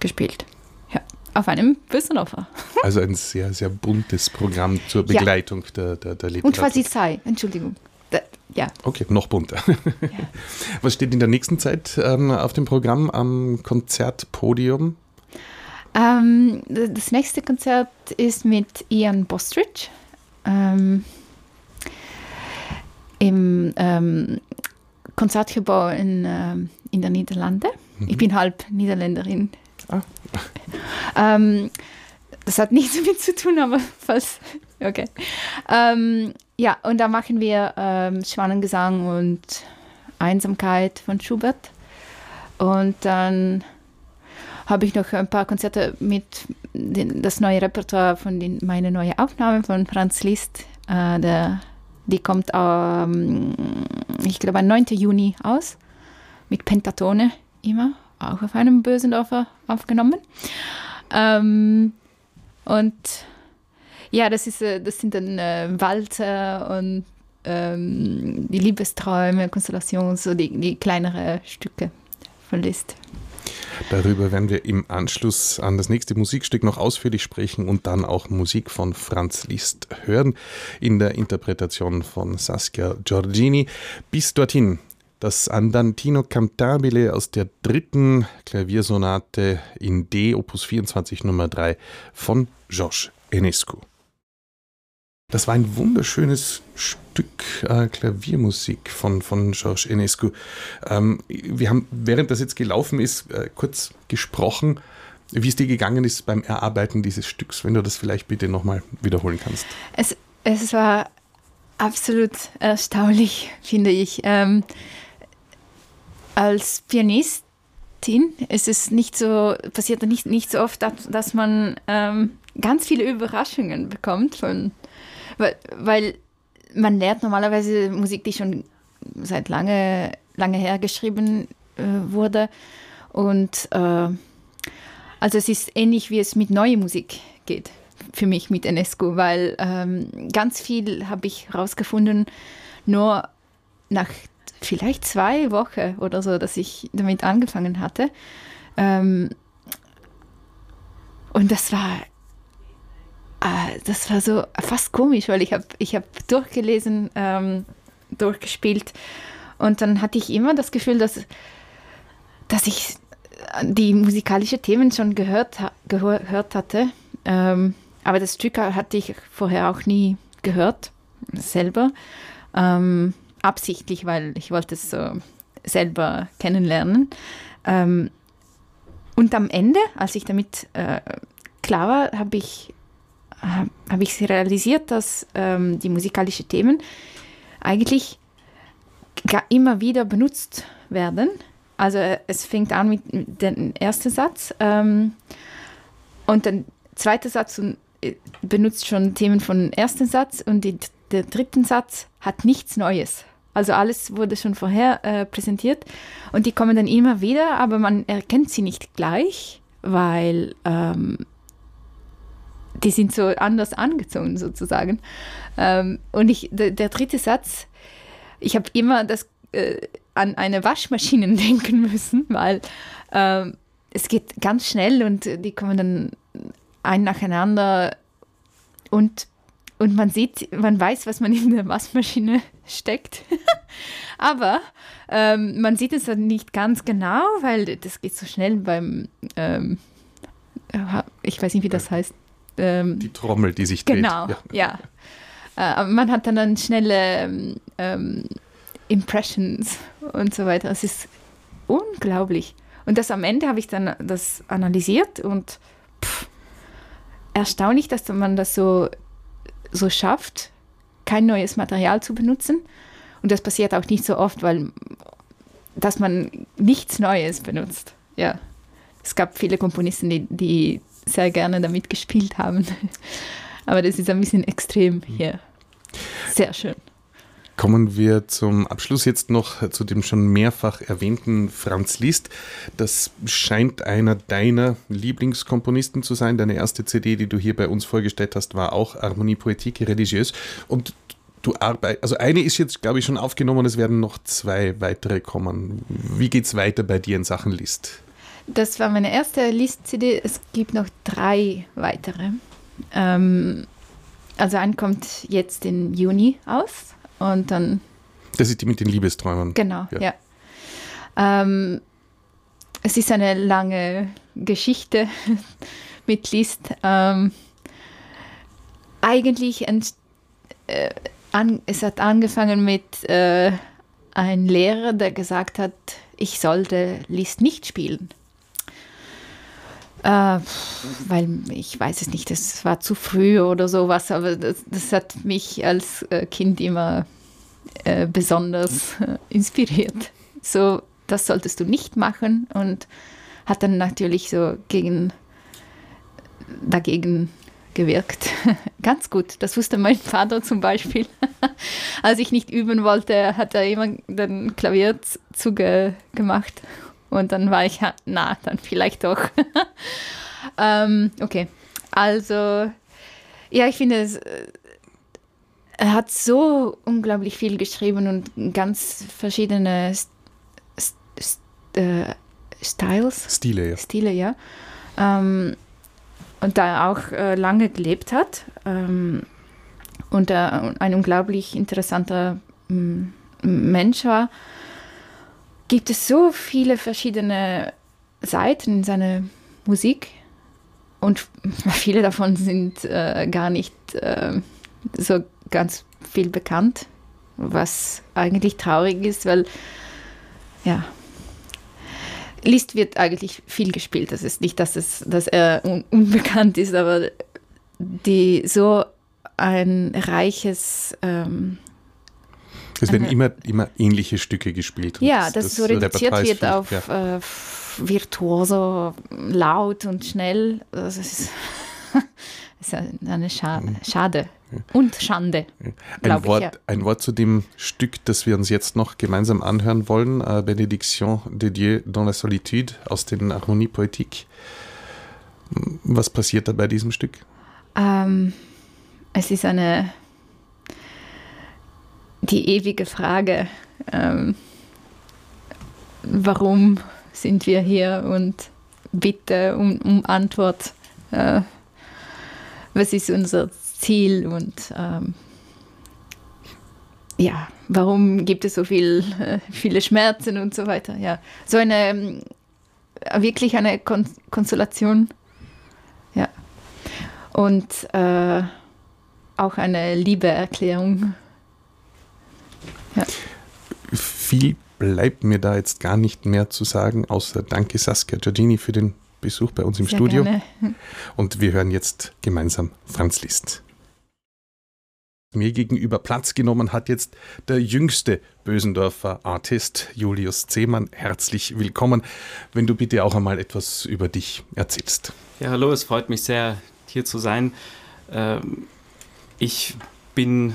gespielt. 0.00 0.44
Ja, 0.92 1.00
auf 1.34 1.48
einem 1.48 1.76
Bösenhofer. 1.88 2.46
Also 2.84 3.00
ein 3.00 3.16
sehr, 3.16 3.52
sehr 3.52 3.70
buntes 3.70 4.30
Programm 4.30 4.78
zur 4.86 5.04
Begleitung 5.04 5.64
ja. 5.64 5.70
der, 5.74 5.96
der, 5.96 6.14
der 6.14 6.30
Literatur. 6.30 6.64
Und 6.64 6.86
sei, 6.88 7.20
Entschuldigung. 7.24 7.74
Da, 8.10 8.20
ja. 8.54 8.68
Okay, 8.84 9.04
noch 9.08 9.26
bunter. 9.26 9.56
Ja. 10.00 10.08
Was 10.82 10.94
steht 10.94 11.12
in 11.12 11.18
der 11.18 11.28
nächsten 11.28 11.58
Zeit 11.58 11.98
ähm, 12.02 12.30
auf 12.30 12.52
dem 12.52 12.66
Programm 12.66 13.10
am 13.10 13.64
Konzertpodium? 13.64 14.96
Ähm, 15.94 16.62
das 16.68 17.10
nächste 17.10 17.42
Konzert 17.42 17.88
ist 18.16 18.44
mit 18.44 18.84
Ian 18.88 19.24
Bostridge 19.26 19.88
ähm, 20.44 21.04
im 23.18 23.72
ähm, 23.76 24.40
Konzertgebäude 25.16 25.96
in, 25.96 26.24
ähm, 26.26 26.70
in 26.90 27.02
der 27.02 27.10
Niederlande. 27.10 27.68
Mhm. 27.98 28.08
Ich 28.08 28.16
bin 28.16 28.34
halb 28.34 28.64
Niederländerin. 28.70 29.50
Ah. 29.88 30.00
Ähm, 31.16 31.70
das 32.44 32.58
hat 32.58 32.70
nichts 32.70 32.96
damit 33.04 33.20
zu 33.20 33.34
tun, 33.34 33.58
aber 33.58 33.80
falls. 33.98 34.38
Okay. 34.78 35.06
Ähm, 35.68 36.32
ja, 36.56 36.76
und 36.82 36.98
da 36.98 37.08
machen 37.08 37.40
wir 37.40 37.74
ähm, 37.76 38.22
Schwanengesang 38.24 39.06
und 39.08 39.40
Einsamkeit 40.18 41.00
von 41.00 41.20
Schubert. 41.20 41.70
Und 42.58 42.94
dann 43.00 43.64
habe 44.68 44.84
ich 44.84 44.94
noch 44.94 45.12
ein 45.14 45.26
paar 45.26 45.46
Konzerte 45.46 45.94
mit 45.98 46.46
den, 46.74 47.22
das 47.22 47.40
neue 47.40 47.62
Repertoire 47.62 48.16
von 48.16 48.38
den, 48.38 48.58
meine 48.62 48.90
neue 48.90 49.18
Aufnahme 49.18 49.62
von 49.62 49.86
Franz 49.86 50.22
Liszt. 50.22 50.66
Äh, 50.88 51.18
der, 51.18 51.60
die 52.06 52.18
kommt, 52.18 52.50
ähm, 52.52 53.54
ich 54.24 54.38
glaube, 54.38 54.58
am 54.58 54.66
9. 54.66 54.84
Juni 54.90 55.34
aus. 55.42 55.78
Mit 56.50 56.64
Pentatone 56.66 57.30
immer, 57.62 57.92
auch 58.18 58.42
auf 58.42 58.54
einem 58.54 58.82
Bösendorfer 58.82 59.46
aufgenommen. 59.66 60.16
Ähm, 61.12 61.92
und 62.66 62.94
ja, 64.10 64.28
das, 64.28 64.46
ist, 64.46 64.60
äh, 64.60 64.80
das 64.80 64.98
sind 64.98 65.14
dann 65.14 65.38
äh, 65.38 65.68
Walzer 65.78 66.78
und 66.78 67.04
ähm, 67.44 68.46
die 68.48 68.58
Liebesträume, 68.58 69.48
Konstellation, 69.48 70.16
so 70.16 70.34
die, 70.34 70.50
die 70.50 70.76
kleineren 70.76 71.40
Stücke 71.44 71.90
von 72.50 72.62
Liszt. 72.62 72.96
Darüber 73.90 74.32
werden 74.32 74.48
wir 74.48 74.64
im 74.64 74.84
Anschluss 74.88 75.60
an 75.60 75.76
das 75.76 75.88
nächste 75.88 76.14
Musikstück 76.14 76.62
noch 76.62 76.78
ausführlich 76.78 77.22
sprechen 77.22 77.68
und 77.68 77.86
dann 77.86 78.04
auch 78.04 78.28
Musik 78.28 78.70
von 78.70 78.94
Franz 78.94 79.46
Liszt 79.46 79.88
hören 80.04 80.34
in 80.80 80.98
der 80.98 81.14
Interpretation 81.14 82.02
von 82.02 82.38
Saskia 82.38 82.96
Giorgini. 83.04 83.66
Bis 84.10 84.34
dorthin 84.34 84.78
das 85.20 85.48
Andantino 85.48 86.22
Cantabile 86.22 87.14
aus 87.14 87.30
der 87.30 87.48
dritten 87.62 88.26
Klaviersonate 88.46 89.60
in 89.80 90.08
D, 90.10 90.34
Opus 90.34 90.64
24 90.64 91.24
Nummer 91.24 91.48
3 91.48 91.76
von 92.12 92.48
Georges 92.68 93.10
Enescu. 93.30 93.78
Das 95.30 95.46
war 95.46 95.54
ein 95.54 95.76
wunderschönes 95.76 96.62
Stück 96.74 97.44
äh, 97.68 97.88
Klaviermusik 97.88 98.88
von, 98.88 99.20
von 99.20 99.52
Georges 99.52 99.84
Enescu. 99.84 100.30
Ähm, 100.88 101.18
wir 101.28 101.68
haben, 101.68 101.86
während 101.90 102.30
das 102.30 102.40
jetzt 102.40 102.56
gelaufen 102.56 102.98
ist, 102.98 103.30
äh, 103.30 103.50
kurz 103.54 103.90
gesprochen, 104.08 104.80
wie 105.30 105.48
es 105.48 105.56
dir 105.56 105.66
gegangen 105.66 106.04
ist 106.04 106.24
beim 106.24 106.42
Erarbeiten 106.44 107.02
dieses 107.02 107.26
Stücks, 107.26 107.62
wenn 107.62 107.74
du 107.74 107.82
das 107.82 107.98
vielleicht 107.98 108.26
bitte 108.26 108.48
nochmal 108.48 108.82
wiederholen 109.02 109.38
kannst. 109.38 109.66
Es, 109.92 110.16
es 110.44 110.72
war 110.72 111.10
absolut 111.76 112.32
erstaunlich, 112.58 113.50
finde 113.62 113.90
ich. 113.90 114.22
Ähm, 114.22 114.64
als 116.36 116.84
Pianistin 116.88 118.32
ist 118.48 118.66
es 118.66 118.90
nicht 118.90 119.14
so, 119.14 119.56
passiert 119.74 120.00
nicht, 120.04 120.24
nicht 120.24 120.50
so 120.50 120.60
oft, 120.60 120.80
dass, 120.80 121.06
dass 121.10 121.34
man 121.34 121.78
ähm, 121.86 122.38
ganz 122.58 122.86
viele 122.86 123.04
Überraschungen 123.04 123.90
bekommt 123.90 124.34
von 124.34 124.72
weil, 125.38 125.56
weil 125.76 126.14
man 126.74 126.98
lernt 126.98 127.22
normalerweise 127.22 127.90
Musik, 127.90 128.24
die 128.24 128.32
schon 128.32 128.64
seit 129.14 129.48
lange, 129.48 130.12
lange 130.36 130.58
her 130.58 130.78
geschrieben 130.78 131.48
äh, 131.76 131.82
wurde. 132.08 132.48
Und 133.12 133.68
äh, 133.70 134.08
also 135.20 135.38
es 135.38 135.48
ist 135.48 135.72
ähnlich, 135.74 136.10
wie 136.10 136.20
es 136.20 136.36
mit 136.36 136.50
neuer 136.50 136.76
Musik 136.76 137.20
geht, 137.46 137.70
für 138.12 138.26
mich 138.26 138.50
mit 138.50 138.66
Enesco, 138.66 139.16
weil 139.16 139.56
ähm, 139.58 140.28
ganz 140.32 140.60
viel 140.60 141.08
habe 141.08 141.26
ich 141.26 141.48
herausgefunden, 141.48 142.26
nur 142.86 143.28
nach 143.88 144.08
vielleicht 144.60 145.04
zwei 145.04 145.50
Wochen 145.50 145.96
oder 145.98 146.22
so, 146.22 146.38
dass 146.38 146.56
ich 146.56 146.90
damit 146.92 147.24
angefangen 147.24 147.80
hatte. 147.80 148.10
Ähm, 148.76 149.30
und 151.32 151.50
das 151.50 151.72
war 151.72 151.98
das 153.84 154.10
war 154.10 154.20
so 154.20 154.44
fast 154.60 154.92
komisch, 154.92 155.28
weil 155.28 155.42
ich 155.42 155.52
habe 155.52 155.64
ich 155.78 155.94
hab 155.94 156.04
durchgelesen, 156.28 157.10
ähm, 157.14 157.64
durchgespielt 158.10 158.92
und 159.58 159.80
dann 159.80 160.00
hatte 160.00 160.18
ich 160.18 160.30
immer 160.30 160.54
das 160.54 160.70
Gefühl, 160.70 160.98
dass, 160.98 161.20
dass 162.48 162.66
ich 162.66 162.96
die 163.62 163.94
musikalischen 163.94 164.62
Themen 164.62 164.92
schon 164.92 165.14
gehört, 165.14 165.58
gehört 165.86 166.54
hatte. 166.54 166.88
Ähm, 167.24 167.74
aber 168.04 168.20
das 168.20 168.34
Stück 168.34 168.58
hatte 168.58 168.96
ich 168.96 169.14
vorher 169.30 169.70
auch 169.70 169.84
nie 169.86 170.16
gehört, 170.42 170.92
selber. 171.32 171.90
Ähm, 172.54 173.14
absichtlich, 173.42 174.04
weil 174.04 174.34
ich 174.36 174.50
wollte 174.50 174.74
es 174.74 174.90
so 174.90 175.12
selber 175.64 176.28
kennenlernen. 176.38 177.10
Ähm, 177.64 178.10
und 179.16 179.34
am 179.34 179.50
Ende, 179.50 179.80
als 179.96 180.14
ich 180.14 180.24
damit 180.24 180.68
äh, 180.72 181.00
klar 181.62 181.88
war, 181.88 182.18
habe 182.18 182.36
ich 182.36 182.72
habe 183.42 184.02
ich 184.02 184.20
realisiert, 184.20 184.90
dass 184.90 185.26
ähm, 185.34 185.78
die 185.78 185.88
musikalischen 185.88 186.48
Themen 186.48 186.82
eigentlich 187.60 188.18
immer 189.48 189.80
wieder 189.80 190.04
benutzt 190.04 190.64
werden. 190.88 191.30
Also 191.76 191.98
äh, 191.98 192.18
es 192.26 192.44
fängt 192.44 192.72
an 192.72 192.88
mit 192.88 193.02
dem 193.12 193.72
ersten 193.74 194.10
Satz 194.10 194.54
ähm, 194.60 195.12
und 196.26 196.44
der 196.44 196.64
zweite 196.94 197.28
Satz 197.28 197.60
äh, 198.00 198.14
benutzt 198.42 198.86
schon 198.86 199.14
Themen 199.14 199.40
vom 199.40 199.70
ersten 199.70 200.06
Satz 200.06 200.42
und 200.44 200.62
die, 200.62 200.78
der 201.10 201.22
dritte 201.22 201.64
Satz 201.64 202.06
hat 202.20 202.44
nichts 202.44 202.76
Neues. 202.76 203.24
Also 203.54 203.72
alles 203.72 204.16
wurde 204.16 204.36
schon 204.36 204.54
vorher 204.54 205.04
äh, 205.04 205.24
präsentiert 205.24 205.84
und 206.32 206.46
die 206.46 206.52
kommen 206.52 206.76
dann 206.76 206.86
immer 206.86 207.20
wieder, 207.20 207.58
aber 207.58 207.78
man 207.78 208.06
erkennt 208.06 208.50
sie 208.50 208.62
nicht 208.62 208.94
gleich, 208.94 209.60
weil 209.82 210.54
ähm, 210.64 211.18
die 212.82 212.90
sind 212.90 213.14
so 213.14 213.26
anders 213.26 213.72
angezogen 213.72 214.36
sozusagen. 214.36 215.00
Ähm, 215.56 215.98
und 216.12 216.28
ich, 216.28 216.48
der, 216.52 216.70
der, 216.70 216.88
dritte 216.88 217.18
Satz, 217.18 217.66
ich 218.40 218.54
habe 218.56 218.70
immer 218.72 219.04
das, 219.04 219.28
äh, 219.52 219.76
an 220.14 220.34
eine 220.36 220.64
Waschmaschine 220.64 221.28
denken 221.34 221.82
müssen, 221.82 222.26
weil 222.28 222.60
äh, 223.12 223.50
es 223.90 224.08
geht 224.08 224.40
ganz 224.40 224.68
schnell 224.68 225.02
und 225.02 225.24
die 225.24 225.52
kommen 225.52 225.76
dann 225.76 226.10
ein 226.82 227.02
nacheinander 227.02 227.96
und, 228.90 229.26
und 229.78 229.94
man 229.94 230.10
sieht, 230.10 230.52
man 230.52 230.78
weiß, 230.78 231.06
was 231.06 231.20
man 231.20 231.32
in 231.32 231.50
der 231.54 231.66
Waschmaschine 231.68 232.40
steckt. 232.66 233.22
Aber 234.18 234.60
ähm, 235.08 235.60
man 235.60 235.76
sieht 235.76 235.92
es 235.92 236.04
dann 236.04 236.26
nicht 236.26 236.52
ganz 236.52 236.84
genau, 236.84 237.22
weil 237.40 237.76
das 237.76 238.00
geht 238.00 238.14
so 238.14 238.26
schnell 238.26 238.56
beim, 238.56 239.08
ähm, 239.36 239.78
ich 241.22 241.40
weiß 241.40 241.54
nicht, 241.54 241.62
wie 241.62 241.68
das 241.68 241.90
heißt, 241.90 242.12
ähm, 242.58 242.98
die 242.98 243.12
Trommel, 243.12 243.52
die 243.52 243.66
sich 243.66 243.84
dreht. 243.84 243.96
Genau, 243.96 244.28
ja. 244.52 244.78
ja. 245.56 245.82
Äh, 245.82 245.84
man 245.84 246.10
hat 246.10 246.26
dann 246.26 246.56
schnelle 246.56 247.56
ähm, 247.78 248.24
Impressions 248.88 249.78
und 250.12 250.34
so 250.34 250.46
weiter. 250.46 250.70
Es 250.70 250.84
ist 250.84 251.08
unglaublich. 251.66 252.54
Und 252.86 252.98
das 252.98 253.10
am 253.10 253.24
Ende 253.24 253.48
habe 253.48 253.58
ich 253.58 253.66
dann 253.66 253.94
das 253.98 254.42
analysiert 254.48 255.20
und 255.20 255.58
pff, 256.02 256.28
erstaunlich, 257.34 257.88
dass 257.88 258.08
man 258.08 258.36
das 258.36 258.54
so, 258.54 258.88
so 259.72 259.90
schafft, 259.90 260.50
kein 261.04 261.26
neues 261.26 261.56
Material 261.56 262.02
zu 262.02 262.14
benutzen. 262.14 262.60
Und 263.22 263.32
das 263.32 263.40
passiert 263.40 263.74
auch 263.74 263.84
nicht 263.86 264.04
so 264.04 264.16
oft, 264.16 264.42
weil 264.42 264.70
dass 265.78 265.98
man 265.98 266.30
nichts 266.56 266.98
Neues 266.98 267.40
benutzt. 267.40 267.94
Ja. 268.16 268.38
Es 269.02 269.14
gab 269.14 269.38
viele 269.38 269.58
Komponisten, 269.58 270.10
die, 270.10 270.26
die 270.28 270.80
sehr 271.08 271.30
gerne 271.30 271.60
damit 271.60 271.90
gespielt 271.90 272.38
haben. 272.38 272.66
Aber 273.66 273.82
das 273.82 273.98
ist 273.98 274.08
ein 274.08 274.20
bisschen 274.20 274.44
extrem 274.44 275.02
hier. 275.06 275.40
Sehr 276.32 276.52
schön. 276.54 276.74
Kommen 277.58 277.96
wir 277.96 278.28
zum 278.28 278.68
Abschluss 278.68 279.04
jetzt 279.04 279.30
noch 279.30 279.68
zu 279.70 279.82
dem 279.82 280.04
schon 280.04 280.28
mehrfach 280.28 280.80
erwähnten 280.80 281.48
Franz 281.48 281.98
Liszt. 281.98 282.30
Das 282.76 283.10
scheint 283.26 283.82
einer 283.82 284.14
deiner 284.14 284.76
Lieblingskomponisten 284.88 286.04
zu 286.04 286.14
sein. 286.14 286.38
Deine 286.38 286.54
erste 286.54 286.84
CD, 286.84 287.16
die 287.16 287.26
du 287.26 287.36
hier 287.36 287.56
bei 287.56 287.66
uns 287.66 287.84
vorgestellt 287.84 288.36
hast, 288.36 288.54
war 288.54 288.72
auch 288.72 288.94
Harmonie 288.94 289.34
Poétique 289.34 289.88
Religieuse. 289.88 290.34
Und 290.68 290.94
du 291.42 291.54
arbeitest, 291.58 292.04
also 292.04 292.16
eine 292.18 292.42
ist 292.42 292.58
jetzt, 292.58 292.80
glaube 292.80 293.00
ich, 293.00 293.04
schon 293.04 293.18
aufgenommen, 293.18 293.66
es 293.66 293.76
werden 293.76 293.98
noch 293.98 294.18
zwei 294.22 294.80
weitere 294.80 295.18
kommen. 295.18 295.84
Wie 295.88 296.30
geht 296.30 296.44
es 296.44 296.54
weiter 296.54 296.84
bei 296.84 297.00
dir 297.00 297.16
in 297.16 297.24
Sachen 297.24 297.50
Liszt? 297.50 298.02
Das 298.48 298.80
war 298.80 298.88
meine 298.88 299.12
erste 299.12 299.50
List-CD. 299.50 300.20
Es 300.24 300.40
gibt 300.52 300.74
noch 300.74 300.86
drei 301.04 301.66
weitere. 301.74 302.30
Ähm, 302.92 303.66
also 304.36 304.56
ein 304.56 304.76
kommt 304.76 305.06
jetzt 305.28 305.66
im 305.66 305.92
Juni 305.94 306.38
aus 306.46 306.94
und 307.18 307.50
dann. 307.50 307.80
Das 308.36 308.48
ist 308.48 308.62
die 308.62 308.66
mit 308.66 308.80
den 308.80 308.88
Liebesträumen. 308.88 309.54
Genau, 309.54 309.86
ja. 309.90 310.00
ja. 310.00 310.14
Ähm, 311.16 311.80
es 312.82 312.96
ist 312.96 313.12
eine 313.12 313.34
lange 313.34 314.08
Geschichte 314.34 315.08
mit 316.06 316.30
List. 316.30 316.70
Ähm, 316.82 317.32
eigentlich, 319.00 319.66
äh, 319.68 320.90
an, 321.32 321.60
es 321.66 321.82
hat 321.82 322.00
angefangen 322.00 322.64
mit 322.64 323.04
äh, 323.08 323.52
einem 324.14 324.46
Lehrer, 324.46 324.92
der 324.92 325.12
gesagt 325.12 325.58
hat, 325.58 325.74
ich 326.16 326.40
sollte 326.40 327.00
List 327.08 327.40
nicht 327.40 327.66
spielen. 327.66 328.08
Äh, 330.02 330.38
weil 331.08 331.28
ich 331.50 331.78
weiß 331.78 332.02
es 332.02 332.08
nicht, 332.08 332.30
es 332.30 332.64
war 332.64 332.80
zu 332.80 332.94
früh 332.94 333.40
oder 333.40 333.68
sowas, 333.68 334.10
aber 334.10 334.36
das, 334.36 334.64
das 334.66 334.92
hat 334.92 335.24
mich 335.24 335.64
als 335.64 336.02
äh, 336.10 336.26
Kind 336.26 336.60
immer 336.60 337.06
äh, 337.84 338.06
besonders 338.06 339.00
äh, 339.00 339.18
inspiriert. 339.28 340.12
So, 340.40 340.82
das 341.06 341.26
solltest 341.26 341.60
du 341.60 341.64
nicht 341.64 341.96
machen 341.96 342.46
und 342.54 342.86
hat 343.46 343.62
dann 343.62 343.76
natürlich 343.78 344.30
so 344.30 344.56
gegen, 344.68 345.12
dagegen 346.62 347.30
gewirkt. 347.74 348.30
Ganz 348.82 349.10
gut. 349.10 349.36
Das 349.40 349.56
wusste 349.56 349.78
mein 349.78 349.96
Vater 349.96 350.42
zum 350.42 350.60
Beispiel. 350.60 351.06
Als 352.02 352.18
ich 352.18 352.30
nicht 352.30 352.50
üben 352.50 352.84
wollte, 352.84 353.36
hat 353.36 353.54
er 353.54 353.66
immer 353.68 353.88
den 354.06 354.54
Klavier 354.54 354.98
zugemacht 355.32 356.62
und 357.10 357.32
dann 357.32 357.50
war 357.50 357.64
ich, 357.64 357.80
na, 358.04 358.36
dann 358.44 358.58
vielleicht 358.58 359.04
doch. 359.04 359.18
ähm, 360.58 361.10
okay, 361.20 361.48
also, 361.90 362.70
ja, 363.50 363.66
ich 363.66 363.76
finde 363.76 363.96
es, 363.96 364.16
äh, 364.16 364.46
er 365.78 365.92
hat 365.92 366.10
so 366.10 366.76
unglaublich 366.84 367.36
viel 367.36 367.56
geschrieben 367.56 368.08
und 368.08 368.52
ganz 368.52 369.04
verschiedene 369.16 369.94
St 369.94 370.10
St 371.20 371.40
äh, 371.74 372.14
Styles. 372.60 373.36
Stile, 373.36 373.70
ja. 373.70 373.76
Stile, 373.76 374.10
ja. 374.10 374.34
Ähm, 374.96 375.56
und 376.40 376.58
da 376.58 376.90
auch 376.90 377.12
äh, 377.12 377.34
lange 377.34 377.68
gelebt 377.68 378.12
hat 378.12 378.44
ähm, 378.64 379.22
und 380.10 380.30
äh, 380.30 380.34
ein 380.34 380.94
unglaublich 380.94 381.56
interessanter 381.56 382.38
mm, 382.68 383.02
Mensch 383.42 384.04
war, 384.04 384.30
gibt 385.68 385.90
es 385.90 386.08
so 386.08 386.32
viele 386.32 386.76
verschiedene 386.76 387.72
Seiten 388.22 388.78
in 388.78 388.84
seiner 388.84 389.22
Musik 389.66 390.08
und 391.00 391.28
viele 391.70 392.02
davon 392.02 392.36
sind 392.36 392.84
äh, 392.84 393.28
gar 393.30 393.50
nicht 393.50 393.74
äh, 393.94 394.40
so 394.96 395.22
ganz 395.50 395.84
viel 396.10 396.28
bekannt, 396.28 396.86
was 397.36 398.02
eigentlich 398.14 398.56
traurig 398.56 399.04
ist, 399.04 399.26
weil 399.26 399.46
ja, 400.64 400.84
Liszt 402.44 402.74
wird 402.74 402.96
eigentlich 402.96 403.42
viel 403.46 403.72
gespielt. 403.72 404.12
Das 404.12 404.22
ist 404.22 404.40
nicht, 404.40 404.60
dass, 404.60 404.76
es, 404.76 405.04
dass 405.06 405.26
er 405.26 405.62
un 405.64 405.84
unbekannt 405.90 406.56
ist, 406.56 406.74
aber 406.74 407.10
die 407.78 408.42
so 408.46 408.84
ein 409.36 409.92
reiches 409.94 410.96
ähm, 411.02 411.58
es 412.80 412.92
werden 412.92 413.08
immer, 413.08 413.32
immer 413.44 413.68
ähnliche 413.78 414.18
Stücke 414.18 414.52
gespielt. 414.52 414.98
Ja, 415.00 415.30
das, 415.30 415.44
das 415.44 415.56
so 415.56 415.64
reduziert 415.64 416.22
wird 416.22 416.44
auf 416.44 416.70
ja. 416.70 417.16
äh, 417.16 417.20
virtuoso, 417.78 418.94
laut 419.10 419.84
und 419.84 420.04
schnell. 420.04 420.60
Das 420.70 420.96
ist, 420.96 421.30
ist 422.60 422.74
eine 423.06 423.30
Scha 423.30 423.60
mhm. 423.60 423.76
Schade 423.88 424.28
und 424.72 424.96
Schande. 424.96 425.46
Ein 426.02 426.24
Wort, 426.24 426.42
ich, 426.42 426.52
ja. 426.52 426.58
ein 426.66 426.84
Wort 426.84 427.02
zu 427.02 427.12
dem 427.12 427.44
Stück, 427.56 428.04
das 428.04 428.26
wir 428.26 428.36
uns 428.36 428.48
jetzt 428.48 428.76
noch 428.76 428.98
gemeinsam 428.98 429.42
anhören 429.42 429.88
wollen, 429.88 430.20
äh, 430.20 430.42
Benediction 430.44 431.20
de 431.26 431.50
Dieu 431.50 431.80
dans 431.84 432.06
la 432.06 432.12
solitude 432.12 432.74
aus 432.86 433.04
den 433.04 433.32
Harmonie 433.32 433.68
Poétique. 433.68 434.26
Was 435.84 436.10
passiert 436.10 436.48
da 436.48 436.52
bei 436.52 436.66
diesem 436.66 436.92
Stück? 436.92 437.18
Ähm, 437.74 438.32
es 439.12 439.30
ist 439.30 439.44
eine 439.44 439.92
die 442.30 442.48
ewige 442.48 442.86
Frage, 442.86 443.46
ähm, 443.92 444.34
warum 446.02 446.78
sind 447.12 447.46
wir 447.46 447.60
hier 447.60 448.04
und 448.06 448.50
bitte 448.92 449.56
um, 449.56 449.78
um 449.78 450.04
Antwort, 450.06 450.72
äh, 451.10 451.40
was 452.74 452.92
ist 452.92 453.10
unser 453.10 453.50
Ziel 453.50 454.26
und 454.26 454.72
ähm, 454.76 455.14
ja, 457.16 457.48
warum 457.68 458.24
gibt 458.24 458.44
es 458.44 458.54
so 458.54 458.64
viel, 458.64 459.04
äh, 459.18 459.38
viele 459.50 459.80
Schmerzen 459.80 460.38
und 460.38 460.54
so 460.54 460.66
weiter. 460.66 460.96
Ja, 460.96 461.18
so 461.46 461.56
eine 461.56 462.22
äh, 463.00 463.22
wirklich 463.22 463.56
eine 463.56 463.78
Kon 463.78 464.06
Konsolation. 464.30 465.08
Ja. 466.14 466.28
Und 467.32 467.92
äh, 467.92 468.42
auch 469.36 469.56
eine 469.56 469.94
Liebeerklärung 469.94 471.14
ja. 472.98 473.06
Viel 473.92 474.56
bleibt 474.78 475.24
mir 475.24 475.38
da 475.38 475.56
jetzt 475.56 475.80
gar 475.80 475.96
nicht 475.96 476.26
mehr 476.26 476.50
zu 476.50 476.64
sagen, 476.64 477.04
außer 477.06 477.42
danke 477.42 477.78
Saskia 477.78 478.18
Giorgini 478.18 478.58
für 478.58 478.72
den 478.72 478.94
Besuch 479.20 479.50
bei 479.52 479.64
uns 479.64 479.80
im 479.80 479.86
Sehr 479.86 479.96
Studio. 479.96 480.24
Gerne. 480.24 480.42
Und 481.16 481.40
wir 481.40 481.52
hören 481.52 481.70
jetzt 481.70 482.12
gemeinsam 482.22 482.70
Franz 482.86 483.22
Liszt. 483.22 483.62
Mir 485.34 485.52
gegenüber 485.52 485.98
Platz 485.98 486.32
genommen 486.32 486.72
hat 486.72 486.88
jetzt 486.88 487.14
der 487.48 487.60
jüngste 487.60 488.20
Bösendorfer 488.44 489.20
Artist 489.24 489.88
Julius 489.94 490.46
Zehmann. 490.46 490.88
Herzlich 490.92 491.58
willkommen. 491.58 492.02
Wenn 492.54 492.66
du 492.66 492.74
bitte 492.74 493.04
auch 493.04 493.14
einmal 493.14 493.38
etwas 493.38 493.84
über 493.84 494.08
dich 494.08 494.42
erzählst. 494.54 495.12
Ja, 495.38 495.50
hallo, 495.50 495.70
es 495.70 495.84
freut 495.84 496.08
mich 496.08 496.22
sehr, 496.22 496.56
hier 496.86 497.04
zu 497.04 497.18
sein. 497.18 497.52
Ähm, 498.10 498.68
ich 499.38 499.76
bin 500.14 500.54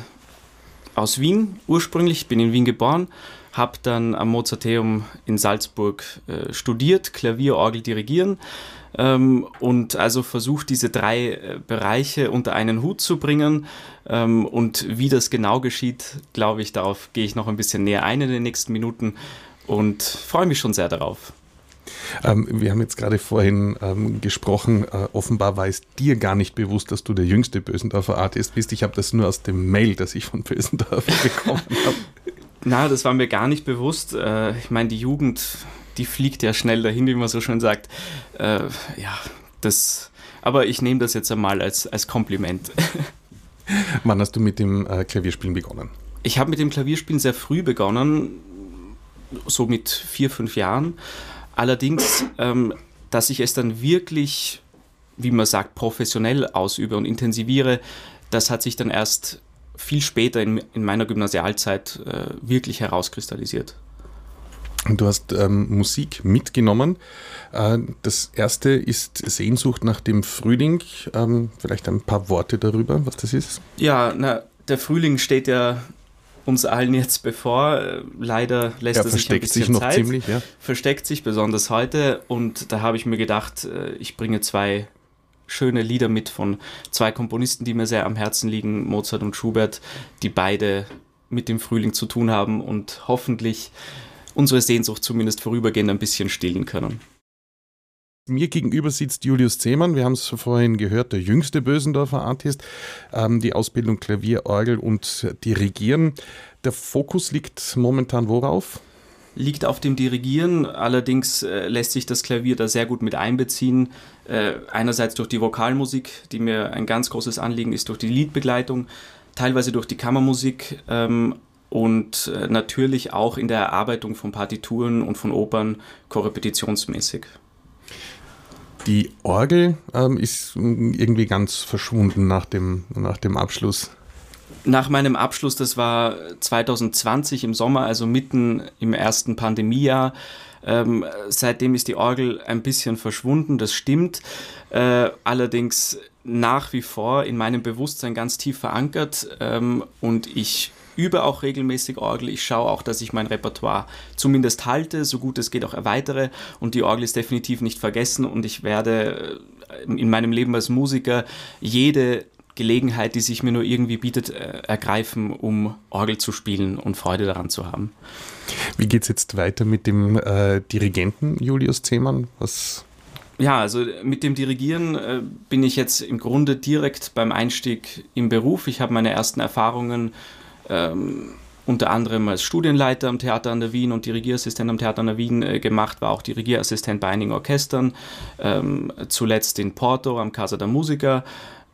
aus 0.95 1.19
Wien 1.19 1.59
ursprünglich, 1.67 2.27
bin 2.27 2.39
in 2.39 2.53
Wien 2.53 2.65
geboren, 2.65 3.07
habe 3.51 3.77
dann 3.83 4.15
am 4.15 4.29
Mozarteum 4.29 5.05
in 5.25 5.37
Salzburg 5.37 6.03
äh, 6.27 6.53
studiert, 6.53 7.13
Klavier, 7.13 7.55
Orgel, 7.55 7.81
Dirigieren 7.81 8.37
ähm, 8.97 9.47
und 9.59 9.95
also 9.95 10.23
versucht, 10.23 10.69
diese 10.69 10.89
drei 10.89 11.31
äh, 11.31 11.59
Bereiche 11.65 12.31
unter 12.31 12.53
einen 12.53 12.81
Hut 12.81 13.01
zu 13.01 13.17
bringen. 13.17 13.65
Ähm, 14.07 14.45
und 14.45 14.85
wie 14.89 15.09
das 15.09 15.29
genau 15.29 15.59
geschieht, 15.59 16.17
glaube 16.33 16.61
ich, 16.61 16.73
darauf 16.73 17.09
gehe 17.13 17.25
ich 17.25 17.35
noch 17.35 17.47
ein 17.47 17.57
bisschen 17.57 17.83
näher 17.83 18.03
ein 18.03 18.21
in 18.21 18.29
den 18.29 18.43
nächsten 18.43 18.73
Minuten 18.73 19.15
und 19.67 20.03
freue 20.03 20.45
mich 20.45 20.59
schon 20.59 20.73
sehr 20.73 20.89
darauf. 20.89 21.33
Ähm, 22.23 22.47
wir 22.49 22.71
haben 22.71 22.81
jetzt 22.81 22.97
gerade 22.97 23.17
vorhin 23.17 23.75
ähm, 23.81 24.21
gesprochen, 24.21 24.85
äh, 24.85 25.07
offenbar 25.13 25.57
war 25.57 25.67
es 25.67 25.81
dir 25.99 26.15
gar 26.15 26.35
nicht 26.35 26.55
bewusst, 26.55 26.91
dass 26.91 27.03
du 27.03 27.13
der 27.13 27.25
jüngste 27.25 27.61
Bösendorfer 27.61 28.17
Artist 28.17 28.55
bist. 28.55 28.71
Ich 28.71 28.83
habe 28.83 28.93
das 28.95 29.13
nur 29.13 29.27
aus 29.27 29.41
dem 29.41 29.69
Mail, 29.69 29.95
das 29.95 30.15
ich 30.15 30.25
von 30.25 30.43
Bösendorfer 30.43 31.13
bekommen 31.23 31.61
habe. 31.85 31.95
Na, 32.65 32.87
das 32.87 33.03
war 33.05 33.13
mir 33.13 33.27
gar 33.27 33.47
nicht 33.47 33.65
bewusst. 33.65 34.13
Äh, 34.13 34.57
ich 34.57 34.71
meine, 34.71 34.89
die 34.89 34.97
Jugend, 34.97 35.57
die 35.97 36.05
fliegt 36.05 36.43
ja 36.43 36.53
schnell 36.53 36.81
dahin, 36.81 37.07
wie 37.07 37.15
man 37.15 37.27
so 37.27 37.41
schön 37.41 37.59
sagt. 37.59 37.89
Äh, 38.37 38.63
ja, 38.97 39.17
das. 39.61 40.09
Aber 40.41 40.65
ich 40.65 40.81
nehme 40.81 40.99
das 40.99 41.13
jetzt 41.13 41.31
einmal 41.31 41.61
als, 41.61 41.87
als 41.87 42.07
Kompliment. 42.07 42.71
Wann 44.03 44.19
hast 44.19 44.35
du 44.35 44.39
mit 44.39 44.59
dem 44.59 44.85
äh, 44.87 45.05
Klavierspielen 45.05 45.53
begonnen? 45.53 45.89
Ich 46.21 46.37
habe 46.37 46.49
mit 46.49 46.59
dem 46.59 46.69
Klavierspielen 46.69 47.19
sehr 47.19 47.33
früh 47.33 47.63
begonnen, 47.63 48.41
so 49.45 49.65
mit 49.65 49.89
vier, 49.89 50.29
fünf 50.29 50.55
Jahren. 50.55 50.93
Allerdings, 51.55 52.25
ähm, 52.37 52.73
dass 53.09 53.29
ich 53.29 53.39
es 53.39 53.53
dann 53.53 53.81
wirklich, 53.81 54.61
wie 55.17 55.31
man 55.31 55.45
sagt, 55.45 55.75
professionell 55.75 56.47
ausübe 56.47 56.97
und 56.97 57.05
intensiviere, 57.05 57.79
das 58.31 58.49
hat 58.49 58.61
sich 58.61 58.75
dann 58.75 58.89
erst 58.89 59.41
viel 59.75 60.01
später 60.01 60.41
in, 60.41 60.63
in 60.73 60.83
meiner 60.83 61.05
Gymnasialzeit 61.05 61.99
äh, 62.05 62.25
wirklich 62.41 62.79
herauskristallisiert. 62.79 63.75
Du 64.89 65.05
hast 65.05 65.31
ähm, 65.31 65.77
Musik 65.77 66.25
mitgenommen. 66.25 66.97
Äh, 67.53 67.79
das 68.01 68.31
erste 68.35 68.71
ist 68.71 69.17
Sehnsucht 69.17 69.83
nach 69.83 70.01
dem 70.01 70.23
Frühling. 70.23 70.83
Ähm, 71.13 71.51
vielleicht 71.57 71.87
ein 71.87 72.01
paar 72.01 72.27
Worte 72.29 72.57
darüber, 72.57 73.05
was 73.05 73.15
das 73.15 73.33
ist? 73.33 73.61
Ja, 73.77 74.13
na, 74.15 74.43
der 74.67 74.77
Frühling 74.77 75.17
steht 75.17 75.47
ja 75.47 75.81
uns 76.45 76.65
allen 76.65 76.93
jetzt 76.93 77.23
bevor. 77.23 78.03
Leider 78.19 78.73
lässt 78.79 78.97
ja, 78.97 79.03
er 79.03 79.09
sich 79.09 79.29
ein 79.29 79.39
bisschen 79.39 79.63
sich 79.63 79.69
noch 79.69 79.79
Zeit. 79.79 79.95
Ziemlich, 79.95 80.27
ja. 80.27 80.41
Versteckt 80.59 81.05
sich 81.05 81.23
besonders 81.23 81.69
heute. 81.69 82.21
Und 82.27 82.71
da 82.71 82.81
habe 82.81 82.97
ich 82.97 83.05
mir 83.05 83.17
gedacht, 83.17 83.65
äh, 83.65 83.93
ich 83.93 84.17
bringe 84.17 84.41
zwei 84.41 84.87
schöne 85.47 85.81
Lieder 85.81 86.09
mit 86.09 86.29
von 86.29 86.57
zwei 86.91 87.11
Komponisten, 87.11 87.65
die 87.65 87.73
mir 87.73 87.87
sehr 87.87 88.05
am 88.05 88.15
Herzen 88.15 88.49
liegen, 88.49 88.87
Mozart 88.87 89.23
und 89.23 89.35
Schubert, 89.35 89.81
die 90.21 90.29
beide 90.29 90.85
mit 91.29 91.49
dem 91.49 91.59
Frühling 91.59 91.93
zu 91.93 92.05
tun 92.05 92.31
haben 92.31 92.61
und 92.61 93.07
hoffentlich 93.07 93.71
unsere 94.35 94.61
Sehnsucht 94.61 95.03
zumindest 95.03 95.41
vorübergehend 95.41 95.89
ein 95.89 95.99
bisschen 95.99 96.29
stillen 96.29 96.65
können. 96.65 96.99
Mir 98.25 98.47
gegenüber 98.47 98.89
sitzt 98.89 99.25
Julius 99.25 99.57
Zehmann, 99.57 99.97
wir 99.97 100.05
haben 100.05 100.13
es 100.13 100.25
vorhin 100.25 100.77
gehört, 100.77 101.11
der 101.11 101.19
jüngste 101.19 101.61
Bösendorfer 101.61 102.21
Artist, 102.21 102.63
ähm, 103.11 103.41
die 103.41 103.51
Ausbildung 103.51 103.99
Klavier, 103.99 104.45
Orgel 104.45 104.77
und 104.77 105.35
Dirigieren. 105.43 106.13
Der 106.63 106.71
Fokus 106.71 107.33
liegt 107.33 107.75
momentan 107.75 108.29
worauf? 108.29 108.79
Liegt 109.35 109.65
auf 109.65 109.81
dem 109.81 109.97
Dirigieren, 109.97 110.65
allerdings 110.65 111.43
äh, 111.43 111.67
lässt 111.67 111.91
sich 111.91 112.05
das 112.05 112.23
Klavier 112.23 112.55
da 112.55 112.69
sehr 112.69 112.85
gut 112.85 113.01
mit 113.01 113.13
einbeziehen. 113.13 113.89
Äh, 114.23 114.53
einerseits 114.71 115.15
durch 115.15 115.27
die 115.27 115.41
Vokalmusik, 115.41 116.09
die 116.31 116.39
mir 116.39 116.71
ein 116.71 116.85
ganz 116.85 117.09
großes 117.09 117.39
Anliegen 117.39 117.73
ist, 117.73 117.89
durch 117.89 117.97
die 117.97 118.07
Liedbegleitung, 118.07 118.87
teilweise 119.35 119.73
durch 119.73 119.85
die 119.85 119.97
Kammermusik 119.97 120.81
ähm, 120.87 121.35
und 121.69 122.31
äh, 122.33 122.47
natürlich 122.47 123.11
auch 123.11 123.37
in 123.37 123.49
der 123.49 123.59
Erarbeitung 123.59 124.15
von 124.15 124.31
Partituren 124.31 125.01
und 125.01 125.17
von 125.17 125.33
Opern 125.33 125.81
korrepetitionsmäßig. 126.07 127.25
Die 128.85 129.11
Orgel 129.23 129.77
ähm, 129.93 130.17
ist 130.17 130.55
irgendwie 130.55 131.25
ganz 131.25 131.57
verschwunden 131.57 132.27
nach 132.27 132.45
dem, 132.45 132.83
nach 132.93 133.17
dem 133.17 133.37
Abschluss. 133.37 133.91
Nach 134.65 134.89
meinem 134.89 135.15
Abschluss, 135.15 135.55
das 135.55 135.77
war 135.77 136.15
2020 136.39 137.43
im 137.43 137.53
Sommer, 137.53 137.81
also 137.81 138.05
mitten 138.05 138.63
im 138.79 138.93
ersten 138.93 139.35
Pandemiejahr, 139.35 140.13
ähm, 140.65 141.05
seitdem 141.29 141.75
ist 141.75 141.87
die 141.87 141.95
Orgel 141.95 142.41
ein 142.41 142.61
bisschen 142.61 142.97
verschwunden, 142.97 143.57
das 143.57 143.73
stimmt. 143.73 144.21
Äh, 144.69 145.09
allerdings 145.23 145.97
nach 146.23 146.71
wie 146.73 146.81
vor 146.81 147.25
in 147.25 147.35
meinem 147.37 147.63
Bewusstsein 147.63 148.13
ganz 148.13 148.37
tief 148.37 148.59
verankert 148.59 149.27
ähm, 149.39 149.83
und 149.99 150.27
ich 150.35 150.71
übe 150.95 151.23
auch 151.23 151.43
regelmäßig 151.43 151.97
Orgel. 151.97 152.29
Ich 152.29 152.43
schaue 152.43 152.69
auch, 152.69 152.81
dass 152.81 153.01
ich 153.01 153.13
mein 153.13 153.27
Repertoire 153.27 153.85
zumindest 154.15 154.65
halte, 154.65 155.05
so 155.05 155.19
gut 155.19 155.37
es 155.37 155.51
geht 155.51 155.65
auch 155.65 155.73
erweitere. 155.73 156.29
Und 156.59 156.75
die 156.75 156.83
Orgel 156.83 157.03
ist 157.03 157.15
definitiv 157.15 157.61
nicht 157.61 157.79
vergessen 157.79 158.25
und 158.25 158.45
ich 158.45 158.63
werde 158.63 159.39
äh, 159.69 159.91
in 159.91 160.09
meinem 160.09 160.31
Leben 160.31 160.55
als 160.55 160.69
Musiker 160.69 161.25
jede 161.61 162.25
Gelegenheit, 162.55 163.15
die 163.15 163.21
sich 163.21 163.41
mir 163.41 163.51
nur 163.51 163.63
irgendwie 163.63 163.97
bietet, 163.97 164.29
äh, 164.29 164.61
ergreifen, 164.67 165.31
um 165.31 165.75
Orgel 165.89 166.17
zu 166.17 166.31
spielen 166.31 166.77
und 166.77 166.95
Freude 166.95 167.25
daran 167.25 167.49
zu 167.49 167.71
haben. 167.71 167.91
Wie 168.77 168.87
geht 168.87 169.03
es 169.03 169.07
jetzt 169.07 169.37
weiter 169.37 169.65
mit 169.65 169.87
dem 169.87 170.17
äh, 170.17 170.61
Dirigenten 170.61 171.43
Julius 171.43 171.81
Zehmann? 171.81 172.27
Was 172.39 172.85
ja, 173.39 173.59
also 173.59 173.83
mit 174.03 174.21
dem 174.21 174.35
Dirigieren 174.35 174.95
äh, 174.95 175.21
bin 175.49 175.63
ich 175.63 175.75
jetzt 175.75 176.01
im 176.01 176.19
Grunde 176.19 176.55
direkt 176.55 177.15
beim 177.15 177.31
Einstieg 177.31 178.05
im 178.13 178.29
Beruf. 178.29 178.67
Ich 178.67 178.79
habe 178.79 178.93
meine 178.93 179.09
ersten 179.09 179.39
Erfahrungen 179.39 180.13
ähm, 180.69 181.33
unter 181.65 181.89
anderem 181.89 182.27
als 182.27 182.43
Studienleiter 182.43 183.07
am 183.07 183.19
Theater 183.19 183.51
an 183.51 183.61
der 183.61 183.71
Wien 183.71 183.91
und 183.91 184.05
Dirigierassistent 184.05 184.69
am 184.69 184.77
Theater 184.77 184.99
an 184.99 185.07
der 185.07 185.17
Wien 185.17 185.41
äh, 185.41 185.59
gemacht, 185.59 186.01
war 186.01 186.11
auch 186.11 186.21
Dirigierassistent 186.21 186.99
bei 186.99 187.07
einigen 187.07 187.31
Orchestern, 187.31 187.93
ähm, 188.39 188.91
zuletzt 189.07 189.59
in 189.59 189.73
Porto 189.73 190.19
am 190.19 190.31
Casa 190.31 190.57
da 190.57 190.67
Musica 190.67 191.23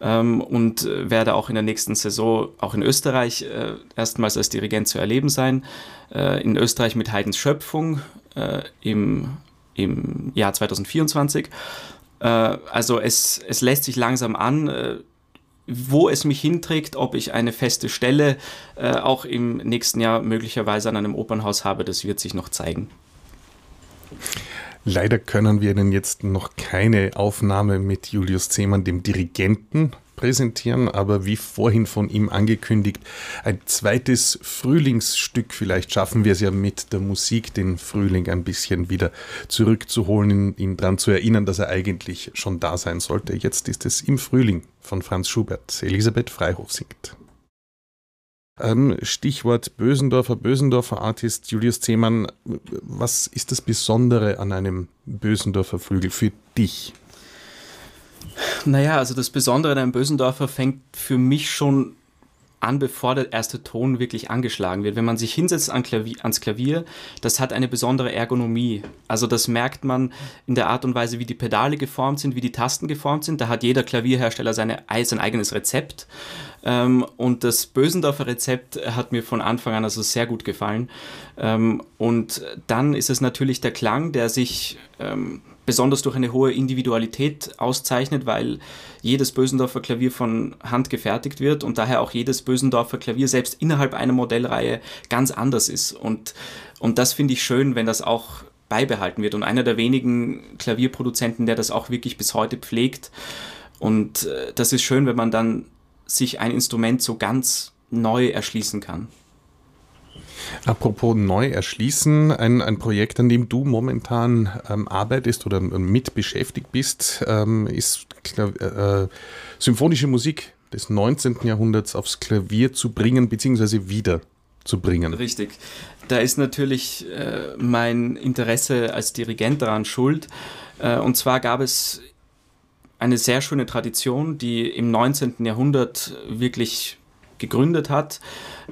ähm, 0.02 0.42
und 0.42 0.86
äh, 0.86 1.10
werde 1.10 1.34
auch 1.34 1.50
in 1.50 1.56
der 1.56 1.64
nächsten 1.64 1.96
Saison 1.96 2.50
auch 2.60 2.74
in 2.74 2.84
Österreich 2.84 3.42
äh, 3.44 3.74
erstmals 3.96 4.38
als 4.38 4.50
Dirigent 4.50 4.88
zu 4.88 5.00
erleben 5.00 5.30
sein. 5.30 5.66
Äh, 6.14 6.44
in 6.44 6.56
Österreich 6.56 6.96
mit 6.96 7.12
Haydns 7.12 7.38
Schöpfung 7.38 8.02
äh, 8.36 8.62
im, 8.82 9.38
im 9.74 10.32
Jahr 10.36 10.54
2024. 10.54 11.50
Äh, 12.20 12.28
also 12.28 13.00
es, 13.00 13.40
es 13.48 13.62
lässt 13.62 13.86
sich 13.86 13.96
langsam 13.96 14.36
an 14.36 15.02
wo 15.70 16.09
es 16.09 16.26
mich 16.26 16.41
hinträgt, 16.41 16.95
ob 16.95 17.15
ich 17.15 17.34
eine 17.34 17.51
feste 17.51 17.89
Stelle 17.89 18.38
äh, 18.76 18.91
auch 18.91 19.26
im 19.26 19.57
nächsten 19.57 19.99
Jahr 19.99 20.22
möglicherweise 20.22 20.89
an 20.89 20.97
einem 20.97 21.15
Opernhaus 21.15 21.65
habe, 21.65 21.84
das 21.84 22.03
wird 22.03 22.20
sich 22.20 22.34
noch 22.34 22.49
zeigen. 22.49 22.89
Leider 24.86 25.19
können 25.19 25.61
wir 25.61 25.71
Ihnen 25.71 25.91
jetzt 25.91 26.23
noch 26.23 26.55
keine 26.55 27.11
Aufnahme 27.15 27.80
mit 27.80 28.07
Julius 28.07 28.49
Zehmann, 28.49 28.84
dem 28.84 29.03
Dirigenten, 29.03 29.91
präsentieren, 30.19 30.89
aber 30.89 31.25
wie 31.25 31.38
vorhin 31.38 31.86
von 31.86 32.09
ihm 32.09 32.27
angekündigt, 32.27 32.99
ein 33.45 33.61
zweites 33.63 34.38
Frühlingsstück. 34.41 35.53
Vielleicht 35.53 35.93
schaffen 35.93 36.25
wir 36.25 36.34
es 36.34 36.41
ja 36.41 36.51
mit 36.51 36.91
der 36.91 36.99
Musik, 36.99 37.53
den 37.53 37.77
Frühling 37.77 38.30
ein 38.30 38.43
bisschen 38.43 38.89
wieder 38.89 39.13
zurückzuholen, 39.47 40.57
ihn 40.57 40.75
daran 40.75 40.97
zu 40.97 41.11
erinnern, 41.11 41.45
dass 41.45 41.59
er 41.59 41.69
eigentlich 41.69 42.32
schon 42.34 42.59
da 42.59 42.77
sein 42.77 42.99
sollte. 42.99 43.34
Jetzt 43.34 43.69
ist 43.69 43.86
es 43.86 44.01
im 44.01 44.17
Frühling 44.17 44.63
von 44.82 45.01
Franz 45.01 45.30
Schubert. 45.30 45.82
Elisabeth 45.84 46.30
Freihof 46.30 46.73
singt. 46.73 47.15
Ähm, 48.60 48.97
Stichwort 49.01 49.78
Bösendorfer, 49.78 50.36
Bösendorfer 50.36 51.01
Artist 51.01 51.51
Julius 51.51 51.80
Zehmann. 51.82 52.28
Was 52.43 53.28
ist 53.28 53.51
das 53.51 53.62
Besondere 53.62 54.39
an 54.39 54.51
einem 54.51 54.88
Bösendorfer 55.05 55.80
Flügel 55.80 56.10
für 56.10 56.32
dich? 56.57 56.93
Naja, 58.66 58.97
also 58.97 59.14
das 59.14 59.30
Besondere 59.30 59.72
an 59.74 59.78
einem 59.78 59.91
Bösendorfer 59.91 60.47
fängt 60.47 60.82
für 60.95 61.18
mich 61.18 61.49
schon 61.49 61.95
an, 62.60 62.80
bevor 62.80 63.16
der 63.16 63.32
erste 63.32 63.64
Ton 63.64 63.99
wirklich 63.99 64.30
angeschlagen 64.30 64.84
wird. 64.84 64.95
Wenn 64.95 65.05
man 65.05 65.18
sich 65.18 65.34
hinsetzt 65.34 65.70
an 65.70 65.84
Klavier, 65.84 66.18
ans 66.22 66.41
Klavier, 66.41 66.86
das 67.22 67.39
hat 67.39 67.53
eine 67.53 67.68
besondere 67.68 68.14
Ergonomie. 68.14 68.84
Also 69.07 69.28
das 69.28 69.47
merkt 69.47 69.84
man 69.84 70.14
in 70.47 70.55
der 70.55 70.70
Art 70.70 70.86
und 70.86 70.95
Weise, 70.95 71.20
wie 71.20 71.26
die 71.26 71.36
Pedale 71.36 71.78
geformt 71.78 72.20
sind, 72.20 72.36
wie 72.36 72.41
die 72.41 72.51
Tasten 72.51 72.88
geformt 72.88 73.24
sind. 73.24 73.41
Da 73.41 73.47
hat 73.47 73.64
jeder 73.64 73.84
Klavierhersteller 73.84 74.53
seine, 74.53 74.84
sein 75.03 75.20
eigenes 75.20 75.53
Rezept. 75.53 76.07
Ähm, 76.64 77.05
und 77.18 77.43
das 77.43 77.66
Bösendorfer 77.66 78.28
Rezept 78.28 78.80
hat 78.95 79.12
mir 79.12 79.24
von 79.24 79.41
Anfang 79.41 79.74
an 79.74 79.84
also 79.84 80.01
sehr 80.01 80.26
gut 80.26 80.43
gefallen. 80.43 80.89
Ähm, 81.38 81.82
und 81.97 82.41
dann 82.68 82.93
ist 82.93 83.10
es 83.10 83.22
natürlich 83.22 83.62
der 83.62 83.72
Klang, 83.72 84.12
der 84.12 84.30
sich 84.30 84.78
ähm, 84.99 85.41
besonders 85.70 86.01
durch 86.01 86.15
eine 86.15 86.34
hohe 86.34 86.51
Individualität 86.51 87.59
auszeichnet, 87.59 88.26
weil 88.26 88.57
jedes 89.03 89.32
Bösendorfer 89.32 89.82
Klavier 89.82 90.11
von 90.11 90.55
Hand 90.63 90.89
gefertigt 90.89 91.39
wird 91.41 91.63
und 91.63 91.78
daher 91.78 92.01
auch 92.01 92.09
jedes 92.09 92.41
Bösendorfer 92.41 92.97
Klavier 92.97 93.28
selbst 93.28 93.57
innerhalb 93.59 93.93
einer 93.93 94.13
Modellreihe 94.13 94.82
ganz 95.09 95.30
anders 95.30 95.70
ist. 95.70 95.91
Und, 95.91 96.34
und 96.80 96.97
das 96.97 97.13
finde 97.13 97.34
ich 97.34 97.43
schön, 97.43 97.76
wenn 97.76 97.86
das 97.86 98.01
auch 98.01 98.41
beibehalten 98.67 99.22
wird. 99.22 99.36
Und 99.36 99.43
einer 99.43 99.61
der 99.61 99.78
wenigen 99.78 100.57
Klavierproduzenten, 100.57 101.45
der 101.45 101.53
das 101.53 101.70
auch 101.70 101.91
wirklich 101.91 102.17
bis 102.17 102.34
heute 102.34 102.57
pflegt. 102.57 103.11
Und 103.78 104.26
äh, 104.26 104.51
das 104.55 104.74
ist 104.74 104.82
schön, 104.82 105.05
wenn 105.05 105.15
man 105.15 105.30
dann 105.30 105.65
sich 106.07 106.39
ein 106.39 106.49
Instrument 106.49 107.03
so 107.03 107.15
ganz 107.15 107.74
neu 107.91 108.30
erschließen 108.30 108.80
kann. 108.80 109.07
Apropos 110.66 111.16
neu 111.16 111.50
erschließen, 111.50 112.32
ein, 112.32 112.62
ein 112.62 112.80
Projekt, 112.80 113.20
an 113.20 113.30
dem 113.30 113.50
du 113.50 113.64
momentan 113.66 114.50
ähm, 114.70 114.88
arbeitest 114.88 115.46
oder 115.46 115.60
mit 115.60 116.14
beschäftigt 116.14 116.72
bist, 116.72 117.24
ähm, 117.28 117.68
ist 117.68 118.08
äh, 118.38 119.08
symphonische 119.58 120.08
Musik 120.08 120.54
des 120.74 120.90
19. 120.90 121.38
Jahrhunderts 121.44 121.96
aufs 121.96 122.20
Klavier 122.20 122.74
zu 122.74 122.92
bringen, 122.92 123.30
beziehungsweise 123.30 123.90
wieder 123.90 124.22
zu 124.64 124.80
bringen. 124.80 125.14
Richtig. 125.14 125.52
Da 126.08 126.18
ist 126.18 126.38
natürlich 126.38 127.06
äh, 127.10 127.56
mein 127.58 128.16
Interesse 128.16 128.94
als 128.94 129.14
Dirigent 129.14 129.62
daran 129.62 129.86
schuld. 129.86 130.28
Äh, 130.80 130.98
und 130.98 131.18
zwar 131.18 131.40
gab 131.40 131.62
es 131.62 132.02
eine 133.00 133.18
sehr 133.18 133.42
schöne 133.42 133.66
Tradition, 133.66 134.38
die 134.38 134.70
im 134.70 134.92
19. 134.92 135.36
Jahrhundert 135.40 136.14
wirklich 136.28 136.98
gegründet 137.38 137.90
hat. 137.90 138.20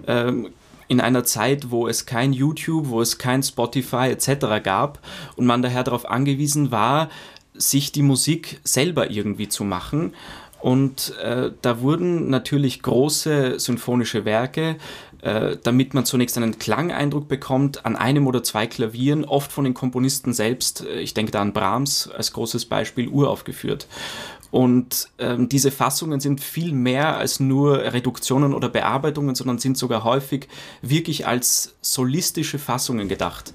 Ähm, 0.06 0.50
in 0.88 1.02
einer 1.02 1.24
Zeit, 1.24 1.72
wo 1.72 1.88
es 1.88 2.06
kein 2.06 2.34
YouTube, 2.34 2.90
wo 2.90 3.02
es 3.02 3.18
kein 3.18 3.44
Spotify 3.44 4.10
etc. 4.10 4.64
gab 4.64 5.00
und 5.36 5.46
man 5.46 5.62
daher 5.62 5.84
darauf 5.84 6.10
angewiesen 6.10 6.72
war, 6.72 7.10
sich 7.54 7.92
die 7.92 8.04
Musik 8.04 8.60
selber 8.64 9.10
irgendwie 9.10 9.50
zu 9.50 9.64
machen. 9.64 10.14
Und 10.60 11.16
äh, 11.22 11.52
da 11.62 11.82
wurden 11.82 12.30
natürlich 12.30 12.82
große 12.82 13.60
symphonische 13.60 14.26
Werke, 14.26 14.78
äh, 15.22 15.58
damit 15.62 15.94
man 15.94 16.06
zunächst 16.06 16.38
einen 16.38 16.58
Klangeindruck 16.58 17.28
bekommt, 17.28 17.86
an 17.86 17.96
einem 17.96 18.28
oder 18.28 18.44
zwei 18.44 18.66
Klavieren, 18.66 19.24
oft 19.24 19.52
von 19.52 19.66
den 19.66 19.74
Komponisten 19.74 20.34
selbst, 20.34 20.86
äh, 20.86 21.00
ich 21.00 21.14
denke 21.14 21.32
da 21.32 21.42
an 21.42 21.54
Brahms 21.54 22.10
als 22.10 22.34
großes 22.34 22.66
Beispiel, 22.66 23.08
uraufgeführt. 23.08 23.88
Und 24.58 25.10
ähm, 25.20 25.50
diese 25.50 25.70
Fassungen 25.70 26.20
sind 26.20 26.42
viel 26.42 26.74
mehr 26.74 27.16
als 27.18 27.40
nur 27.40 27.78
Reduktionen 27.78 28.56
oder 28.56 28.70
Bearbeitungen, 28.70 29.36
sondern 29.36 29.60
sind 29.60 29.78
sogar 29.78 30.04
häufig 30.04 30.48
wirklich 30.82 31.28
als 31.28 31.76
solistische 31.82 32.58
Fassungen 32.58 33.08
gedacht. 33.08 33.54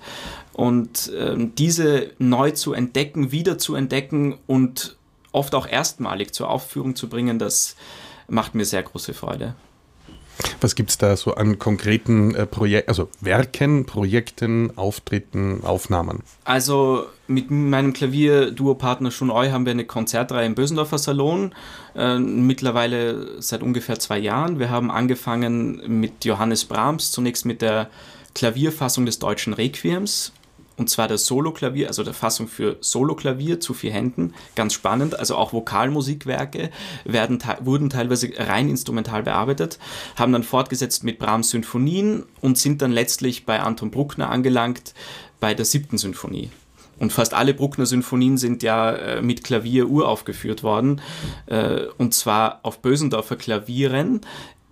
Und 0.53 1.11
ähm, 1.19 1.57
diese 1.57 2.13
neu 2.21 2.53
zu 2.53 2.73
entdecken, 2.73 3.33
wieder 3.33 3.59
zu 3.59 3.75
entdecken 3.75 4.39
und 4.47 4.97
oft 5.33 5.57
auch 5.57 5.67
erstmalig 5.67 6.35
zur 6.35 6.49
Aufführung 6.49 6.95
zu 6.95 7.09
bringen, 7.09 7.41
das 7.41 7.75
macht 8.29 8.55
mir 8.55 8.65
sehr 8.65 8.85
große 8.85 9.13
Freude. 9.13 9.57
Was 10.63 10.77
gibt 10.77 10.91
es 10.91 10.99
da 10.99 11.17
so 11.17 11.35
an 11.35 11.59
konkreten 11.59 12.35
äh, 12.35 12.47
Projekten, 12.47 12.89
also 12.89 13.09
Werken, 13.21 13.85
Projekten, 13.85 14.77
Auftritten, 14.77 15.65
Aufnahmen? 15.65 16.23
Also 16.45 17.07
mit 17.27 17.51
meinem 17.51 17.93
Klavier-Duo-Partner 17.93 19.11
Shun 19.11 19.31
Oi 19.31 19.51
haben 19.51 19.67
wir 19.67 19.73
eine 19.73 19.85
Konzertreihe 19.85 20.47
im 20.47 20.55
Bösendorfer 20.55 20.99
Salon, 20.99 21.53
äh, 21.97 22.19
mittlerweile 22.19 23.43
seit 23.43 23.63
ungefähr 23.63 23.99
zwei 23.99 24.19
Jahren. 24.19 24.61
Wir 24.61 24.71
haben 24.71 24.91
angefangen 24.91 25.83
mit 26.01 26.25
Johannes 26.25 26.65
Brahms, 26.65 27.11
zunächst 27.11 27.45
mit 27.45 27.61
der 27.61 27.91
Klavierfassung 28.35 29.05
des 29.05 29.19
deutschen 29.19 29.55
Requiems 29.55 30.33
und 30.83 30.89
zwar 30.89 31.07
das 31.07 31.27
Solo-Klavier, 31.27 31.87
also 31.87 32.03
der 32.03 32.13
Fassung 32.13 32.49
für 32.49 32.77
Solo-Klavier 32.81 33.61
zu 33.61 33.73
vier 33.73 33.93
Händen. 33.93 34.35
Ganz 34.57 34.75
spannend. 34.75 35.17
Also 35.17 35.37
auch 35.37 35.53
Vokalmusikwerke 35.53 36.71
werden, 37.05 37.39
wurden 37.61 37.89
teilweise 37.89 38.33
rein 38.37 38.69
instrumental 38.69 39.23
bearbeitet, 39.23 39.79
haben 40.17 40.33
dann 40.33 40.43
fortgesetzt 40.43 41.05
mit 41.05 41.21
Brahms 41.21 41.51
Symphonien 41.51 42.25
und 42.41 42.59
sind 42.59 42.83
dann 42.83 42.91
letztlich 42.91 43.47
bei 43.47 43.61
Anton 43.61 43.93
Bruckner 43.93 44.29
angelangt 44.29 44.93
bei 45.39 45.55
der 45.55 45.67
siebten 45.67 45.99
Symphonie. 45.99 46.51
Und 46.99 47.13
fast 47.13 47.33
alle 47.33 47.55
Bruckner-Symphonien 47.55 48.37
sind 48.37 48.65
ja 48.65 48.91
äh, 48.91 49.23
mit 49.23 49.45
Klavier 49.45 49.89
uraufgeführt 49.89 50.65
worden. 50.65 51.01
Äh, 51.47 51.83
und 51.97 52.13
zwar 52.13 52.59
auf 52.65 52.83
Bösendorfer 52.83 53.37
Klavieren 53.37 54.23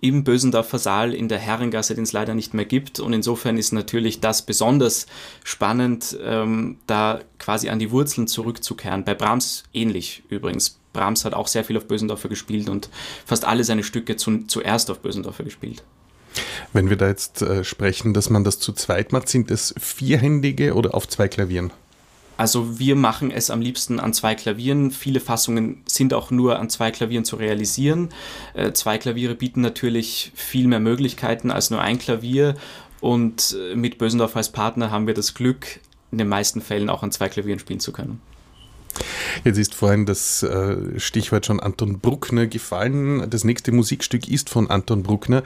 im 0.01 0.23
Bösendorfer 0.23 0.79
Saal 0.79 1.13
in 1.13 1.29
der 1.29 1.37
Herrengasse, 1.37 1.95
den 1.95 2.03
es 2.03 2.11
leider 2.11 2.33
nicht 2.33 2.53
mehr 2.53 2.65
gibt. 2.65 2.99
Und 2.99 3.13
insofern 3.13 3.57
ist 3.57 3.71
natürlich 3.71 4.19
das 4.19 4.41
besonders 4.41 5.05
spannend, 5.43 6.17
ähm, 6.23 6.77
da 6.87 7.21
quasi 7.37 7.69
an 7.69 7.79
die 7.79 7.91
Wurzeln 7.91 8.27
zurückzukehren. 8.27 9.05
Bei 9.05 9.13
Brahms 9.13 9.63
ähnlich 9.73 10.23
übrigens. 10.29 10.79
Brahms 10.91 11.23
hat 11.23 11.33
auch 11.33 11.47
sehr 11.47 11.63
viel 11.63 11.77
auf 11.77 11.87
Bösendorfer 11.87 12.27
gespielt 12.27 12.67
und 12.67 12.89
fast 13.25 13.45
alle 13.45 13.63
seine 13.63 13.83
Stücke 13.83 14.17
zu, 14.17 14.45
zuerst 14.47 14.89
auf 14.91 14.99
Bösendorfer 14.99 15.43
gespielt. 15.43 15.83
Wenn 16.73 16.89
wir 16.89 16.97
da 16.97 17.07
jetzt 17.07 17.41
äh, 17.41 17.63
sprechen, 17.63 18.13
dass 18.13 18.29
man 18.29 18.43
das 18.43 18.59
zu 18.59 18.73
zweit 18.73 19.11
macht, 19.11 19.29
sind 19.29 19.51
das 19.51 19.73
vierhändige 19.79 20.73
oder 20.73 20.95
auf 20.95 21.07
zwei 21.07 21.27
Klavieren? 21.27 21.71
Also 22.41 22.79
wir 22.79 22.95
machen 22.95 23.29
es 23.29 23.51
am 23.51 23.61
liebsten 23.61 23.99
an 23.99 24.13
zwei 24.13 24.33
Klavieren. 24.33 24.89
Viele 24.89 25.19
Fassungen 25.19 25.83
sind 25.85 26.11
auch 26.11 26.31
nur 26.31 26.57
an 26.57 26.71
zwei 26.71 26.89
Klavieren 26.89 27.23
zu 27.23 27.35
realisieren. 27.35 28.09
Äh, 28.55 28.71
zwei 28.73 28.97
Klaviere 28.97 29.35
bieten 29.35 29.61
natürlich 29.61 30.31
viel 30.33 30.67
mehr 30.67 30.79
Möglichkeiten 30.79 31.51
als 31.51 31.69
nur 31.69 31.81
ein 31.81 31.99
Klavier. 31.99 32.55
Und 32.99 33.55
äh, 33.71 33.75
mit 33.75 33.99
Bösendorf 33.99 34.35
als 34.35 34.49
Partner 34.49 34.89
haben 34.89 35.05
wir 35.05 35.13
das 35.13 35.35
Glück, 35.35 35.81
in 36.11 36.17
den 36.17 36.29
meisten 36.29 36.61
Fällen 36.61 36.89
auch 36.89 37.03
an 37.03 37.11
zwei 37.11 37.29
Klavieren 37.29 37.59
spielen 37.59 37.79
zu 37.79 37.91
können. 37.91 38.19
Jetzt 39.43 39.59
ist 39.59 39.75
vorhin 39.75 40.07
das 40.07 40.41
äh, 40.41 40.99
Stichwort 40.99 41.45
schon 41.45 41.59
Anton 41.59 41.99
Bruckner 41.99 42.47
gefallen. 42.47 43.29
Das 43.29 43.43
nächste 43.43 43.71
Musikstück 43.71 44.27
ist 44.27 44.49
von 44.49 44.67
Anton 44.71 45.03
Bruckner. 45.03 45.43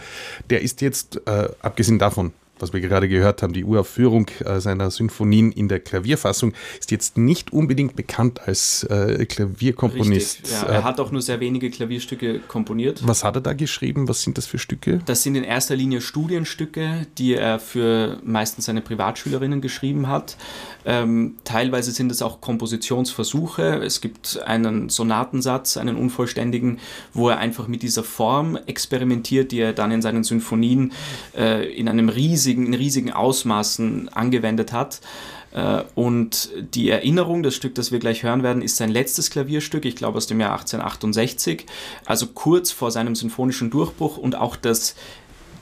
Der 0.49 0.61
ist 0.61 0.79
jetzt, 0.79 1.19
äh, 1.27 1.49
abgesehen 1.59 1.99
davon, 1.99 2.31
was 2.59 2.73
wir 2.73 2.81
gerade 2.81 3.07
gehört 3.07 3.41
haben, 3.41 3.53
die 3.53 3.63
Uraufführung 3.63 4.27
äh, 4.43 4.59
seiner 4.59 4.91
Sinfonien 4.91 5.51
in 5.51 5.67
der 5.67 5.79
Klavierfassung, 5.79 6.53
ist 6.79 6.91
jetzt 6.91 7.17
nicht 7.17 7.53
unbedingt 7.53 7.95
bekannt 7.95 8.41
als 8.47 8.83
äh, 8.83 9.25
Klavierkomponist. 9.25 10.39
Richtig, 10.43 10.51
ja, 10.51 10.67
er 10.67 10.83
hat 10.83 10.99
auch 10.99 11.11
nur 11.11 11.21
sehr 11.21 11.39
wenige 11.39 11.69
Klavierstücke 11.69 12.39
komponiert. 12.47 13.05
Was 13.05 13.23
hat 13.23 13.35
er 13.35 13.41
da 13.41 13.53
geschrieben? 13.53 14.07
Was 14.07 14.21
sind 14.21 14.37
das 14.37 14.45
für 14.45 14.59
Stücke? 14.59 15.01
Das 15.05 15.23
sind 15.23 15.35
in 15.35 15.43
erster 15.43 15.75
Linie 15.75 16.01
Studienstücke, 16.01 17.07
die 17.17 17.35
er 17.35 17.59
für 17.59 18.19
meistens 18.23 18.65
seine 18.65 18.81
Privatschülerinnen 18.81 19.61
geschrieben 19.61 20.07
hat. 20.07 20.37
Ähm, 20.85 21.35
teilweise 21.43 21.91
sind 21.91 22.11
es 22.11 22.21
auch 22.21 22.41
Kompositionsversuche. 22.41 23.81
Es 23.83 24.01
gibt 24.01 24.41
einen 24.45 24.89
Sonatensatz, 24.89 25.77
einen 25.77 25.95
unvollständigen, 25.95 26.79
wo 27.13 27.29
er 27.29 27.37
einfach 27.37 27.67
mit 27.67 27.81
dieser 27.81 28.03
Form 28.03 28.57
experimentiert, 28.67 29.51
die 29.51 29.59
er 29.59 29.73
dann 29.73 29.91
in 29.91 30.01
seinen 30.01 30.23
Sinfonien 30.23 30.93
äh, 31.35 31.73
in 31.73 31.89
einem 31.89 32.09
riesigen, 32.09 32.44
in 32.53 32.73
riesigen 32.73 33.11
Ausmaßen 33.11 34.09
angewendet 34.09 34.71
hat. 34.71 35.01
Äh, 35.51 35.83
und 35.95 36.49
die 36.73 36.89
Erinnerung, 36.89 37.41
das 37.41 37.55
Stück, 37.55 37.75
das 37.75 37.91
wir 37.91 37.99
gleich 37.99 38.23
hören 38.23 38.43
werden, 38.43 38.61
ist 38.61 38.77
sein 38.77 38.89
letztes 38.89 39.29
Klavierstück, 39.29 39.85
ich 39.85 39.95
glaube 39.95 40.17
aus 40.17 40.27
dem 40.27 40.39
Jahr 40.39 40.51
1868, 40.51 41.65
also 42.05 42.27
kurz 42.27 42.71
vor 42.71 42.91
seinem 42.91 43.15
sinfonischen 43.15 43.69
Durchbruch 43.69 44.17
und 44.17 44.35
auch 44.35 44.55
das, 44.55 44.95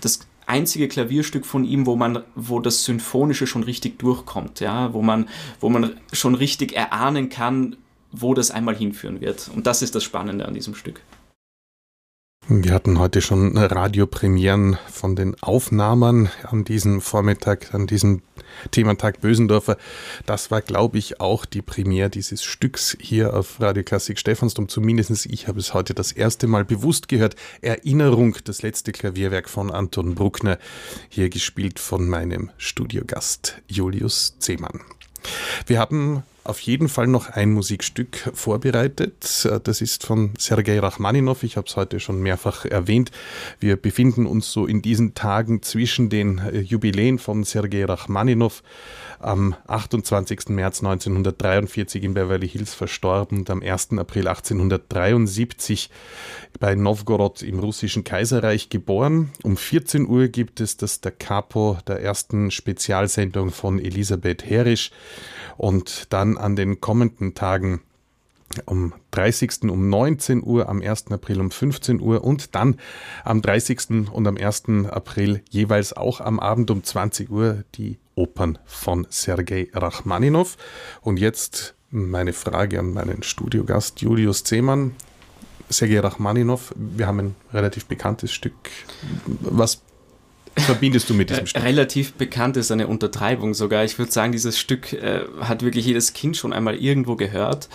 das 0.01 0.21
einzige 0.45 0.87
Klavierstück 0.87 1.45
von 1.45 1.63
ihm, 1.63 1.85
wo 1.85 1.95
man, 1.95 2.23
wo 2.35 2.59
das 2.59 2.83
Symphonische 2.83 3.47
schon 3.47 3.63
richtig 3.63 3.99
durchkommt, 3.99 4.59
ja, 4.59 4.93
wo 4.93 5.01
man, 5.01 5.29
wo 5.59 5.69
man 5.69 5.95
schon 6.11 6.35
richtig 6.35 6.75
erahnen 6.75 7.29
kann, 7.29 7.77
wo 8.11 8.33
das 8.33 8.51
einmal 8.51 8.75
hinführen 8.75 9.21
wird. 9.21 9.49
Und 9.53 9.67
das 9.67 9.81
ist 9.81 9.95
das 9.95 10.03
Spannende 10.03 10.45
an 10.45 10.53
diesem 10.53 10.75
Stück. 10.75 11.01
Wir 12.49 12.73
hatten 12.73 12.99
heute 12.99 13.21
schon 13.21 13.57
Radiopremieren 13.57 14.77
von 14.91 15.15
den 15.15 15.41
Aufnahmen 15.41 16.29
an 16.43 16.65
diesem 16.65 16.99
Vormittag, 16.99 17.73
an 17.73 17.87
diesem 17.87 18.21
Thementag 18.71 19.21
Bösendorfer. 19.21 19.77
Das 20.25 20.51
war, 20.51 20.61
glaube 20.61 20.97
ich, 20.97 21.21
auch 21.21 21.45
die 21.45 21.61
Premiere 21.61 22.09
dieses 22.09 22.43
Stücks 22.43 22.97
hier 22.99 23.33
auf 23.33 23.61
Radio 23.61 23.83
Klassik 23.83 24.19
Stephansdom. 24.19 24.67
Zumindest 24.67 25.25
ich 25.25 25.47
habe 25.47 25.59
es 25.59 25.73
heute 25.73 25.93
das 25.93 26.11
erste 26.11 26.47
Mal 26.47 26.65
bewusst 26.65 27.07
gehört. 27.07 27.37
Erinnerung, 27.61 28.35
das 28.43 28.61
letzte 28.61 28.91
Klavierwerk 28.91 29.47
von 29.47 29.71
Anton 29.71 30.13
Bruckner, 30.13 30.59
hier 31.07 31.29
gespielt 31.29 31.79
von 31.79 32.09
meinem 32.09 32.51
Studiogast 32.57 33.61
Julius 33.69 34.37
Zehmann. 34.39 34.81
Wir 35.65 35.79
haben 35.79 36.23
auf 36.43 36.59
jeden 36.59 36.89
Fall 36.89 37.07
noch 37.07 37.29
ein 37.29 37.51
Musikstück 37.51 38.31
vorbereitet. 38.33 39.47
Das 39.63 39.81
ist 39.81 40.05
von 40.05 40.33
Sergei 40.37 40.79
Rachmaninov. 40.79 41.43
Ich 41.43 41.55
habe 41.55 41.67
es 41.67 41.75
heute 41.75 41.99
schon 41.99 42.21
mehrfach 42.21 42.65
erwähnt. 42.65 43.11
Wir 43.59 43.77
befinden 43.77 44.25
uns 44.25 44.51
so 44.51 44.65
in 44.65 44.81
diesen 44.81 45.13
Tagen 45.13 45.61
zwischen 45.61 46.09
den 46.09 46.39
äh, 46.39 46.59
Jubiläen 46.59 47.19
von 47.19 47.43
Sergei 47.43 47.85
Rachmaninov. 47.85 48.61
Am 49.23 49.55
28. 49.67 50.49
März 50.49 50.83
1943 50.83 52.03
in 52.03 52.13
Beverly 52.13 52.47
Hills 52.47 52.73
verstorben 52.73 53.39
und 53.39 53.49
am 53.49 53.61
1. 53.61 53.97
April 53.97 54.27
1873 54.27 55.89
bei 56.59 56.75
Novgorod 56.75 57.41
im 57.41 57.59
russischen 57.59 58.03
Kaiserreich 58.03 58.69
geboren. 58.69 59.31
Um 59.43 59.55
14 59.55 60.07
Uhr 60.07 60.27
gibt 60.27 60.59
es 60.59 60.75
das 60.75 60.99
Da 60.99 61.09
Capo 61.09 61.77
der 61.87 62.01
ersten 62.01 62.51
Spezialsendung 62.51 63.51
von 63.51 63.79
Elisabeth 63.79 64.43
Herisch 64.43 64.91
und 65.57 66.11
dann 66.11 66.37
an 66.37 66.55
den 66.55 66.81
kommenden 66.81 67.33
Tagen 67.33 67.81
am 68.65 68.93
30. 69.11 69.63
um 69.63 69.89
19 69.89 70.43
Uhr, 70.43 70.69
am 70.69 70.81
1. 70.81 71.11
April 71.11 71.41
um 71.41 71.51
15 71.51 71.99
Uhr 71.99 72.23
und 72.23 72.55
dann 72.55 72.77
am 73.23 73.41
30. 73.41 74.09
und 74.11 74.27
am 74.27 74.37
1. 74.37 74.63
April 74.89 75.41
jeweils 75.49 75.93
auch 75.93 76.21
am 76.21 76.39
Abend 76.39 76.71
um 76.71 76.83
20 76.83 77.29
Uhr 77.29 77.63
die 77.75 77.97
Opern 78.15 78.59
von 78.65 79.07
Sergei 79.09 79.69
Rachmaninov. 79.73 80.57
Und 81.01 81.19
jetzt 81.19 81.75
meine 81.89 82.33
Frage 82.33 82.79
an 82.79 82.93
meinen 82.93 83.23
Studiogast 83.23 84.01
Julius 84.01 84.43
Zehmann. 84.43 84.95
Sergei 85.69 85.99
Rachmaninov, 85.99 86.73
wir 86.75 87.07
haben 87.07 87.19
ein 87.19 87.35
relativ 87.53 87.85
bekanntes 87.85 88.31
Stück. 88.31 88.53
Was 89.25 89.81
verbindest 90.55 91.09
du 91.09 91.13
mit 91.13 91.29
diesem 91.29 91.47
Stück? 91.47 91.63
Relativ 91.63 92.13
bekannt 92.13 92.57
ist 92.57 92.71
eine 92.71 92.87
Untertreibung 92.87 93.53
sogar. 93.53 93.83
Ich 93.83 93.97
würde 93.97 94.11
sagen, 94.11 94.31
dieses 94.31 94.59
Stück 94.59 94.93
äh, 94.93 95.21
hat 95.41 95.63
wirklich 95.63 95.85
jedes 95.85 96.13
Kind 96.13 96.37
schon 96.37 96.53
einmal 96.53 96.75
irgendwo 96.75 97.15
gehört. 97.15 97.69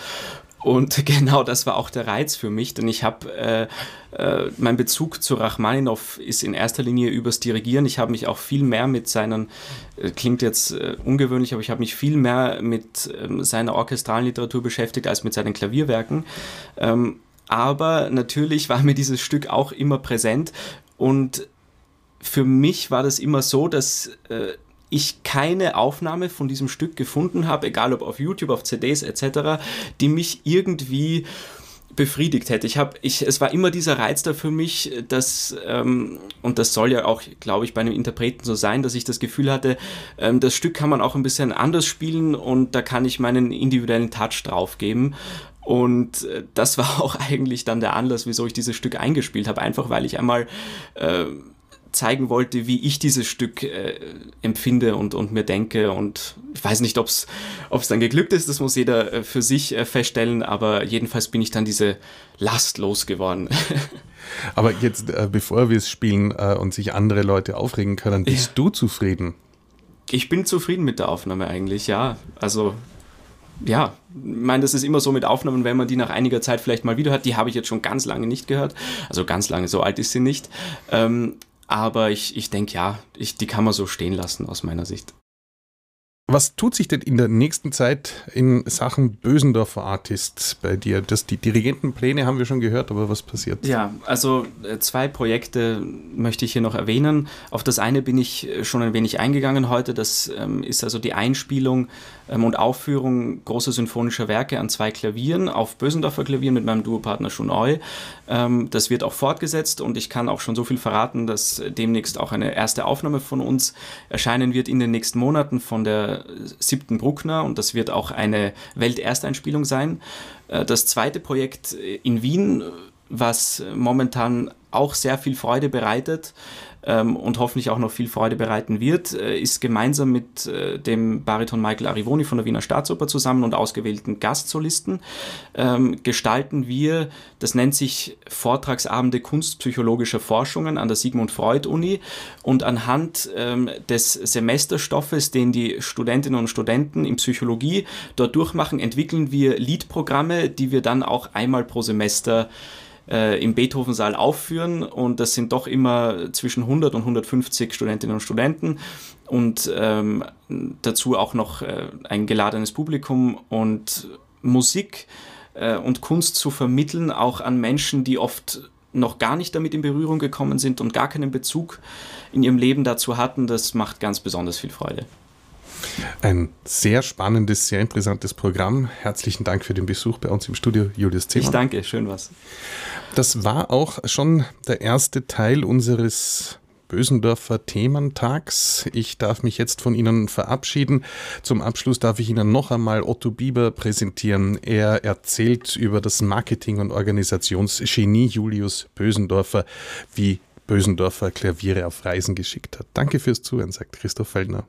Und 0.61 1.05
genau 1.05 1.43
das 1.43 1.65
war 1.65 1.77
auch 1.77 1.89
der 1.89 2.07
Reiz 2.07 2.35
für 2.35 2.49
mich, 2.49 2.73
denn 2.73 2.87
ich 2.87 3.03
habe, 3.03 3.33
äh, 3.33 3.67
äh, 4.11 4.51
mein 4.57 4.77
Bezug 4.77 5.23
zu 5.23 5.35
Rachmaninow 5.35 6.17
ist 6.17 6.43
in 6.43 6.53
erster 6.53 6.83
Linie 6.83 7.09
übers 7.09 7.39
Dirigieren. 7.39 7.85
Ich 7.85 7.99
habe 7.99 8.11
mich 8.11 8.27
auch 8.27 8.37
viel 8.37 8.63
mehr 8.63 8.87
mit 8.87 9.07
seinen, 9.07 9.49
äh, 9.97 10.11
klingt 10.11 10.41
jetzt 10.41 10.71
äh, 10.71 10.97
ungewöhnlich, 11.03 11.53
aber 11.53 11.61
ich 11.61 11.69
habe 11.69 11.79
mich 11.79 11.95
viel 11.95 12.17
mehr 12.17 12.61
mit 12.61 13.09
ähm, 13.21 13.43
seiner 13.43 13.75
orchestralen 13.75 14.25
Literatur 14.25 14.61
beschäftigt 14.61 15.07
als 15.07 15.23
mit 15.23 15.33
seinen 15.33 15.53
Klavierwerken. 15.53 16.25
Ähm, 16.77 17.19
aber 17.47 18.09
natürlich 18.11 18.69
war 18.69 18.83
mir 18.83 18.93
dieses 18.93 19.21
Stück 19.21 19.47
auch 19.47 19.71
immer 19.71 19.97
präsent 19.97 20.53
und 20.97 21.47
für 22.21 22.43
mich 22.43 22.91
war 22.91 23.01
das 23.01 23.17
immer 23.17 23.41
so, 23.41 23.67
dass 23.67 24.11
äh, 24.29 24.53
ich 24.89 25.23
keine 25.23 25.75
Aufnahme 25.75 26.29
von 26.29 26.47
diesem 26.47 26.67
Stück 26.67 26.95
gefunden 26.95 27.47
habe, 27.47 27.67
egal 27.67 27.93
ob 27.93 28.01
auf 28.01 28.19
YouTube, 28.19 28.49
auf 28.49 28.63
CDs 28.63 29.03
etc., 29.03 29.61
die 30.01 30.09
mich 30.09 30.41
irgendwie 30.43 31.25
befriedigt 31.95 32.49
hätte. 32.49 32.67
Ich 32.67 32.77
habe, 32.77 32.95
ich, 33.01 33.27
es 33.27 33.41
war 33.41 33.51
immer 33.51 33.71
dieser 33.71 33.97
Reiz 33.97 34.23
da 34.23 34.33
für 34.33 34.51
mich, 34.51 35.03
dass, 35.07 35.55
ähm, 35.67 36.19
und 36.41 36.59
das 36.59 36.73
soll 36.73 36.91
ja 36.91 37.05
auch, 37.05 37.21
glaube 37.39 37.65
ich, 37.65 37.73
bei 37.73 37.81
einem 37.81 37.93
Interpreten 37.93 38.43
so 38.43 38.55
sein, 38.55 38.83
dass 38.83 38.95
ich 38.95 39.03
das 39.03 39.19
Gefühl 39.19 39.51
hatte, 39.51 39.75
ähm, 40.17 40.39
das 40.39 40.55
Stück 40.55 40.75
kann 40.75 40.89
man 40.89 41.01
auch 41.01 41.15
ein 41.15 41.23
bisschen 41.23 41.51
anders 41.51 41.85
spielen 41.85 42.35
und 42.35 42.73
da 42.75 42.81
kann 42.81 43.05
ich 43.05 43.19
meinen 43.19 43.51
individuellen 43.51 44.11
Touch 44.11 44.43
drauf 44.43 44.77
geben. 44.77 45.15
Und 45.61 46.23
äh, 46.23 46.43
das 46.53 46.77
war 46.79 47.01
auch 47.01 47.15
eigentlich 47.15 47.65
dann 47.65 47.79
der 47.79 47.95
Anlass, 47.95 48.25
wieso 48.25 48.45
ich 48.45 48.53
dieses 48.53 48.75
Stück 48.75 48.99
eingespielt 48.99 49.47
habe. 49.47 49.61
Einfach 49.61 49.89
weil 49.89 50.05
ich 50.05 50.17
einmal 50.17 50.47
äh, 50.95 51.25
zeigen 51.91 52.29
wollte, 52.29 52.67
wie 52.67 52.79
ich 52.85 52.99
dieses 52.99 53.27
Stück 53.27 53.63
äh, 53.63 53.99
empfinde 54.41 54.95
und, 54.95 55.13
und 55.13 55.31
mir 55.31 55.43
denke. 55.43 55.91
Und 55.91 56.35
ich 56.53 56.63
weiß 56.63 56.81
nicht, 56.81 56.97
ob 56.97 57.07
es 57.07 57.27
dann 57.87 57.99
geglückt 57.99 58.33
ist, 58.33 58.49
das 58.49 58.59
muss 58.59 58.75
jeder 58.75 59.13
äh, 59.13 59.23
für 59.23 59.41
sich 59.41 59.75
äh, 59.75 59.85
feststellen, 59.85 60.43
aber 60.43 60.83
jedenfalls 60.83 61.27
bin 61.29 61.41
ich 61.41 61.51
dann 61.51 61.65
diese 61.65 61.97
Last 62.37 62.77
losgeworden. 62.77 63.49
aber 64.55 64.73
jetzt, 64.81 65.09
äh, 65.09 65.27
bevor 65.31 65.69
wir 65.69 65.77
es 65.77 65.89
spielen 65.89 66.31
äh, 66.37 66.55
und 66.59 66.73
sich 66.73 66.93
andere 66.93 67.23
Leute 67.23 67.57
aufregen 67.57 67.95
können, 67.95 68.23
bist 68.23 68.47
ja. 68.47 68.53
du 68.55 68.69
zufrieden? 68.69 69.35
Ich 70.11 70.29
bin 70.29 70.45
zufrieden 70.45 70.83
mit 70.83 70.99
der 70.99 71.09
Aufnahme 71.09 71.47
eigentlich, 71.47 71.87
ja. 71.87 72.17
Also 72.35 72.73
ja, 73.65 73.93
ich 74.09 74.21
meine, 74.23 74.61
das 74.61 74.73
ist 74.73 74.83
immer 74.83 74.99
so 74.99 75.11
mit 75.11 75.25
Aufnahmen, 75.25 75.63
wenn 75.63 75.77
man 75.77 75.87
die 75.87 75.95
nach 75.95 76.09
einiger 76.09 76.41
Zeit 76.41 76.61
vielleicht 76.61 76.85
mal 76.85 76.97
wieder 76.97 77.11
hört. 77.11 77.25
Die 77.25 77.35
habe 77.35 77.49
ich 77.49 77.55
jetzt 77.55 77.67
schon 77.67 77.81
ganz 77.81 78.05
lange 78.05 78.27
nicht 78.27 78.47
gehört. 78.47 78.73
Also 79.09 79.25
ganz 79.25 79.49
lange, 79.49 79.67
so 79.67 79.81
alt 79.81 79.99
ist 79.99 80.11
sie 80.11 80.19
nicht. 80.19 80.49
Ähm, 80.91 81.35
aber 81.69 82.09
ich, 82.09 82.35
ich 82.35 82.49
denke, 82.49 82.73
ja, 82.73 82.99
ich, 83.15 83.35
die 83.35 83.47
kann 83.47 83.63
man 83.63 83.73
so 83.73 83.85
stehen 83.85 84.13
lassen 84.13 84.49
aus 84.49 84.63
meiner 84.63 84.85
Sicht. 84.85 85.13
Was 86.31 86.55
tut 86.55 86.75
sich 86.75 86.87
denn 86.87 87.01
in 87.01 87.17
der 87.17 87.27
nächsten 87.27 87.71
Zeit 87.71 88.13
in 88.35 88.63
Sachen 88.67 89.13
Bösendorfer 89.13 89.83
Artists 89.83 90.53
bei 90.53 90.75
dir? 90.75 91.01
Das, 91.01 91.25
die 91.25 91.37
Dirigentenpläne 91.37 92.27
haben 92.27 92.37
wir 92.37 92.45
schon 92.45 92.59
gehört, 92.59 92.91
aber 92.91 93.09
was 93.09 93.23
passiert? 93.23 93.65
Ja, 93.65 93.95
also 94.05 94.45
äh, 94.61 94.77
zwei 94.77 95.07
Projekte 95.07 95.81
möchte 96.15 96.45
ich 96.45 96.53
hier 96.53 96.61
noch 96.61 96.75
erwähnen. 96.75 97.29
Auf 97.49 97.63
das 97.63 97.79
eine 97.79 98.03
bin 98.03 98.19
ich 98.19 98.47
äh, 98.47 98.63
schon 98.63 98.83
ein 98.83 98.93
wenig 98.93 99.19
eingegangen 99.19 99.69
heute. 99.69 99.95
Das 99.95 100.31
ähm, 100.37 100.61
ist 100.61 100.83
also 100.83 100.99
die 100.99 101.13
Einspielung 101.13 101.87
ähm, 102.29 102.43
und 102.43 102.59
Aufführung 102.59 103.43
großer 103.43 103.71
symphonischer 103.71 104.27
Werke 104.27 104.59
an 104.59 104.69
zwei 104.69 104.91
Klavieren 104.91 105.49
auf 105.49 105.77
Bösendorfer 105.77 106.25
Klavieren 106.25 106.53
mit 106.53 106.63
meinem 106.63 106.83
Duopartner 106.83 107.31
Shunoi. 107.31 107.79
Ähm, 108.27 108.69
das 108.69 108.91
wird 108.91 109.03
auch 109.03 109.13
fortgesetzt 109.13 109.81
und 109.81 109.97
ich 109.97 110.11
kann 110.11 110.29
auch 110.29 110.41
schon 110.41 110.55
so 110.55 110.63
viel 110.63 110.77
verraten, 110.77 111.25
dass 111.25 111.59
demnächst 111.69 112.19
auch 112.19 112.31
eine 112.31 112.53
erste 112.53 112.85
Aufnahme 112.85 113.19
von 113.19 113.41
uns 113.41 113.73
erscheinen 114.09 114.53
wird 114.53 114.67
in 114.67 114.77
den 114.77 114.91
nächsten 114.91 115.17
Monaten 115.17 115.59
von 115.59 115.83
der 115.83 116.18
siebten 116.59 116.97
Bruckner 116.97 117.43
und 117.43 117.57
das 117.57 117.73
wird 117.73 117.89
auch 117.89 118.11
eine 118.11 118.53
Weltersteinspielung 118.75 119.65
sein. 119.65 120.01
Äh, 120.47 120.65
das 120.65 120.85
zweite 120.85 121.19
Projekt 121.19 121.73
in 121.73 122.21
Wien, 122.21 122.63
was 123.09 123.63
momentan 123.75 124.51
auch 124.71 124.93
sehr 124.93 125.17
viel 125.17 125.35
Freude 125.35 125.69
bereitet 125.69 126.33
ähm, 126.83 127.15
und 127.15 127.39
hoffentlich 127.39 127.69
auch 127.69 127.77
noch 127.77 127.91
viel 127.91 128.07
Freude 128.07 128.35
bereiten 128.35 128.79
wird, 128.79 129.13
äh, 129.13 129.37
ist 129.37 129.59
gemeinsam 129.59 130.11
mit 130.11 130.45
äh, 130.47 130.79
dem 130.79 131.23
Bariton 131.23 131.61
Michael 131.61 131.87
Arrivoni 131.87 132.23
von 132.23 132.37
der 132.37 132.45
Wiener 132.45 132.61
Staatsoper 132.61 133.07
zusammen 133.07 133.43
und 133.43 133.53
ausgewählten 133.53 134.19
Gastsolisten 134.19 134.99
ähm, 135.55 136.01
gestalten 136.03 136.67
wir, 136.67 137.09
das 137.39 137.55
nennt 137.55 137.75
sich 137.75 138.17
Vortragsabende 138.27 139.19
kunstpsychologischer 139.19 140.19
Forschungen 140.19 140.77
an 140.77 140.87
der 140.87 140.95
Sigmund 140.95 141.31
Freud 141.31 141.67
Uni. 141.67 141.99
Und 142.43 142.63
anhand 142.63 143.29
ähm, 143.35 143.69
des 143.89 144.13
Semesterstoffes, 144.13 145.31
den 145.31 145.51
die 145.51 145.77
Studentinnen 145.81 146.39
und 146.39 146.47
Studenten 146.47 147.05
in 147.05 147.17
Psychologie 147.17 147.85
dort 148.15 148.35
durchmachen, 148.35 148.79
entwickeln 148.79 149.31
wir 149.31 149.57
Liedprogramme, 149.57 150.49
die 150.49 150.71
wir 150.71 150.81
dann 150.81 151.03
auch 151.03 151.29
einmal 151.33 151.63
pro 151.63 151.81
Semester 151.81 152.49
äh, 153.09 153.41
im 153.43 153.53
Beethoven-Saal 153.53 154.15
aufführen. 154.15 154.83
Und 154.83 155.19
das 155.19 155.33
sind 155.33 155.51
doch 155.51 155.67
immer 155.67 156.31
zwischen 156.33 156.63
100 156.63 156.95
und 156.95 157.01
150 157.01 157.73
Studentinnen 157.73 158.15
und 158.15 158.21
Studenten. 158.21 158.79
Und 159.27 159.71
ähm, 159.75 160.23
dazu 160.81 161.17
auch 161.17 161.33
noch 161.33 161.61
äh, 161.61 161.87
ein 162.03 162.27
geladenes 162.27 162.71
Publikum. 162.71 163.39
Und 163.49 164.07
Musik 164.41 165.07
äh, 165.53 165.75
und 165.75 166.01
Kunst 166.01 166.35
zu 166.35 166.51
vermitteln, 166.51 167.11
auch 167.11 167.41
an 167.41 167.59
Menschen, 167.59 168.03
die 168.03 168.17
oft 168.17 168.69
noch 168.91 169.19
gar 169.19 169.35
nicht 169.35 169.53
damit 169.53 169.73
in 169.73 169.81
Berührung 169.81 170.19
gekommen 170.19 170.57
sind 170.57 170.81
und 170.81 170.93
gar 170.93 171.09
keinen 171.09 171.31
Bezug 171.31 171.79
in 172.31 172.43
ihrem 172.43 172.57
Leben 172.57 172.83
dazu 172.83 173.17
hatten, 173.17 173.45
das 173.45 173.73
macht 173.73 173.99
ganz 173.99 174.19
besonders 174.19 174.57
viel 174.57 174.71
Freude. 174.71 175.05
Ein 176.21 176.49
sehr 176.65 177.01
spannendes, 177.01 177.67
sehr 177.67 177.79
interessantes 177.79 178.33
Programm. 178.33 178.89
Herzlichen 179.01 179.43
Dank 179.43 179.63
für 179.63 179.73
den 179.73 179.85
Besuch 179.85 180.17
bei 180.17 180.29
uns 180.29 180.47
im 180.47 180.55
Studio, 180.55 180.91
Julius 180.95 181.27
Zimmer. 181.27 181.45
Ich 181.45 181.51
danke, 181.51 181.83
schön 181.83 182.07
was. 182.07 182.29
Das 183.15 183.43
war 183.43 183.71
auch 183.71 183.99
schon 184.05 184.45
der 184.67 184.81
erste 184.81 185.27
Teil 185.27 185.63
unseres 185.63 186.59
Bösendorfer 186.89 187.65
Thementags. 187.65 188.89
Ich 188.93 189.17
darf 189.17 189.43
mich 189.43 189.57
jetzt 189.57 189.81
von 189.81 189.93
Ihnen 189.93 190.27
verabschieden. 190.27 191.05
Zum 191.43 191.61
Abschluss 191.61 191.99
darf 191.99 192.19
ich 192.19 192.29
Ihnen 192.29 192.51
noch 192.51 192.71
einmal 192.71 193.03
Otto 193.03 193.31
Bieber 193.31 193.71
präsentieren. 193.71 194.57
Er 194.61 195.05
erzählt 195.05 195.75
über 195.75 196.01
das 196.01 196.21
Marketing- 196.21 196.79
und 196.79 196.91
Organisationsgenie 196.91 198.25
Julius 198.25 198.87
Bösendorfer, 198.95 199.65
wie 200.15 200.39
Bösendorfer 200.67 201.31
Klaviere 201.31 201.85
auf 201.85 202.03
Reisen 202.05 202.35
geschickt 202.35 202.79
hat. 202.79 202.87
Danke 202.93 203.19
fürs 203.19 203.43
Zuhören, 203.43 203.71
sagt 203.71 203.93
Christoph 203.93 204.29
Feldner. 204.29 204.65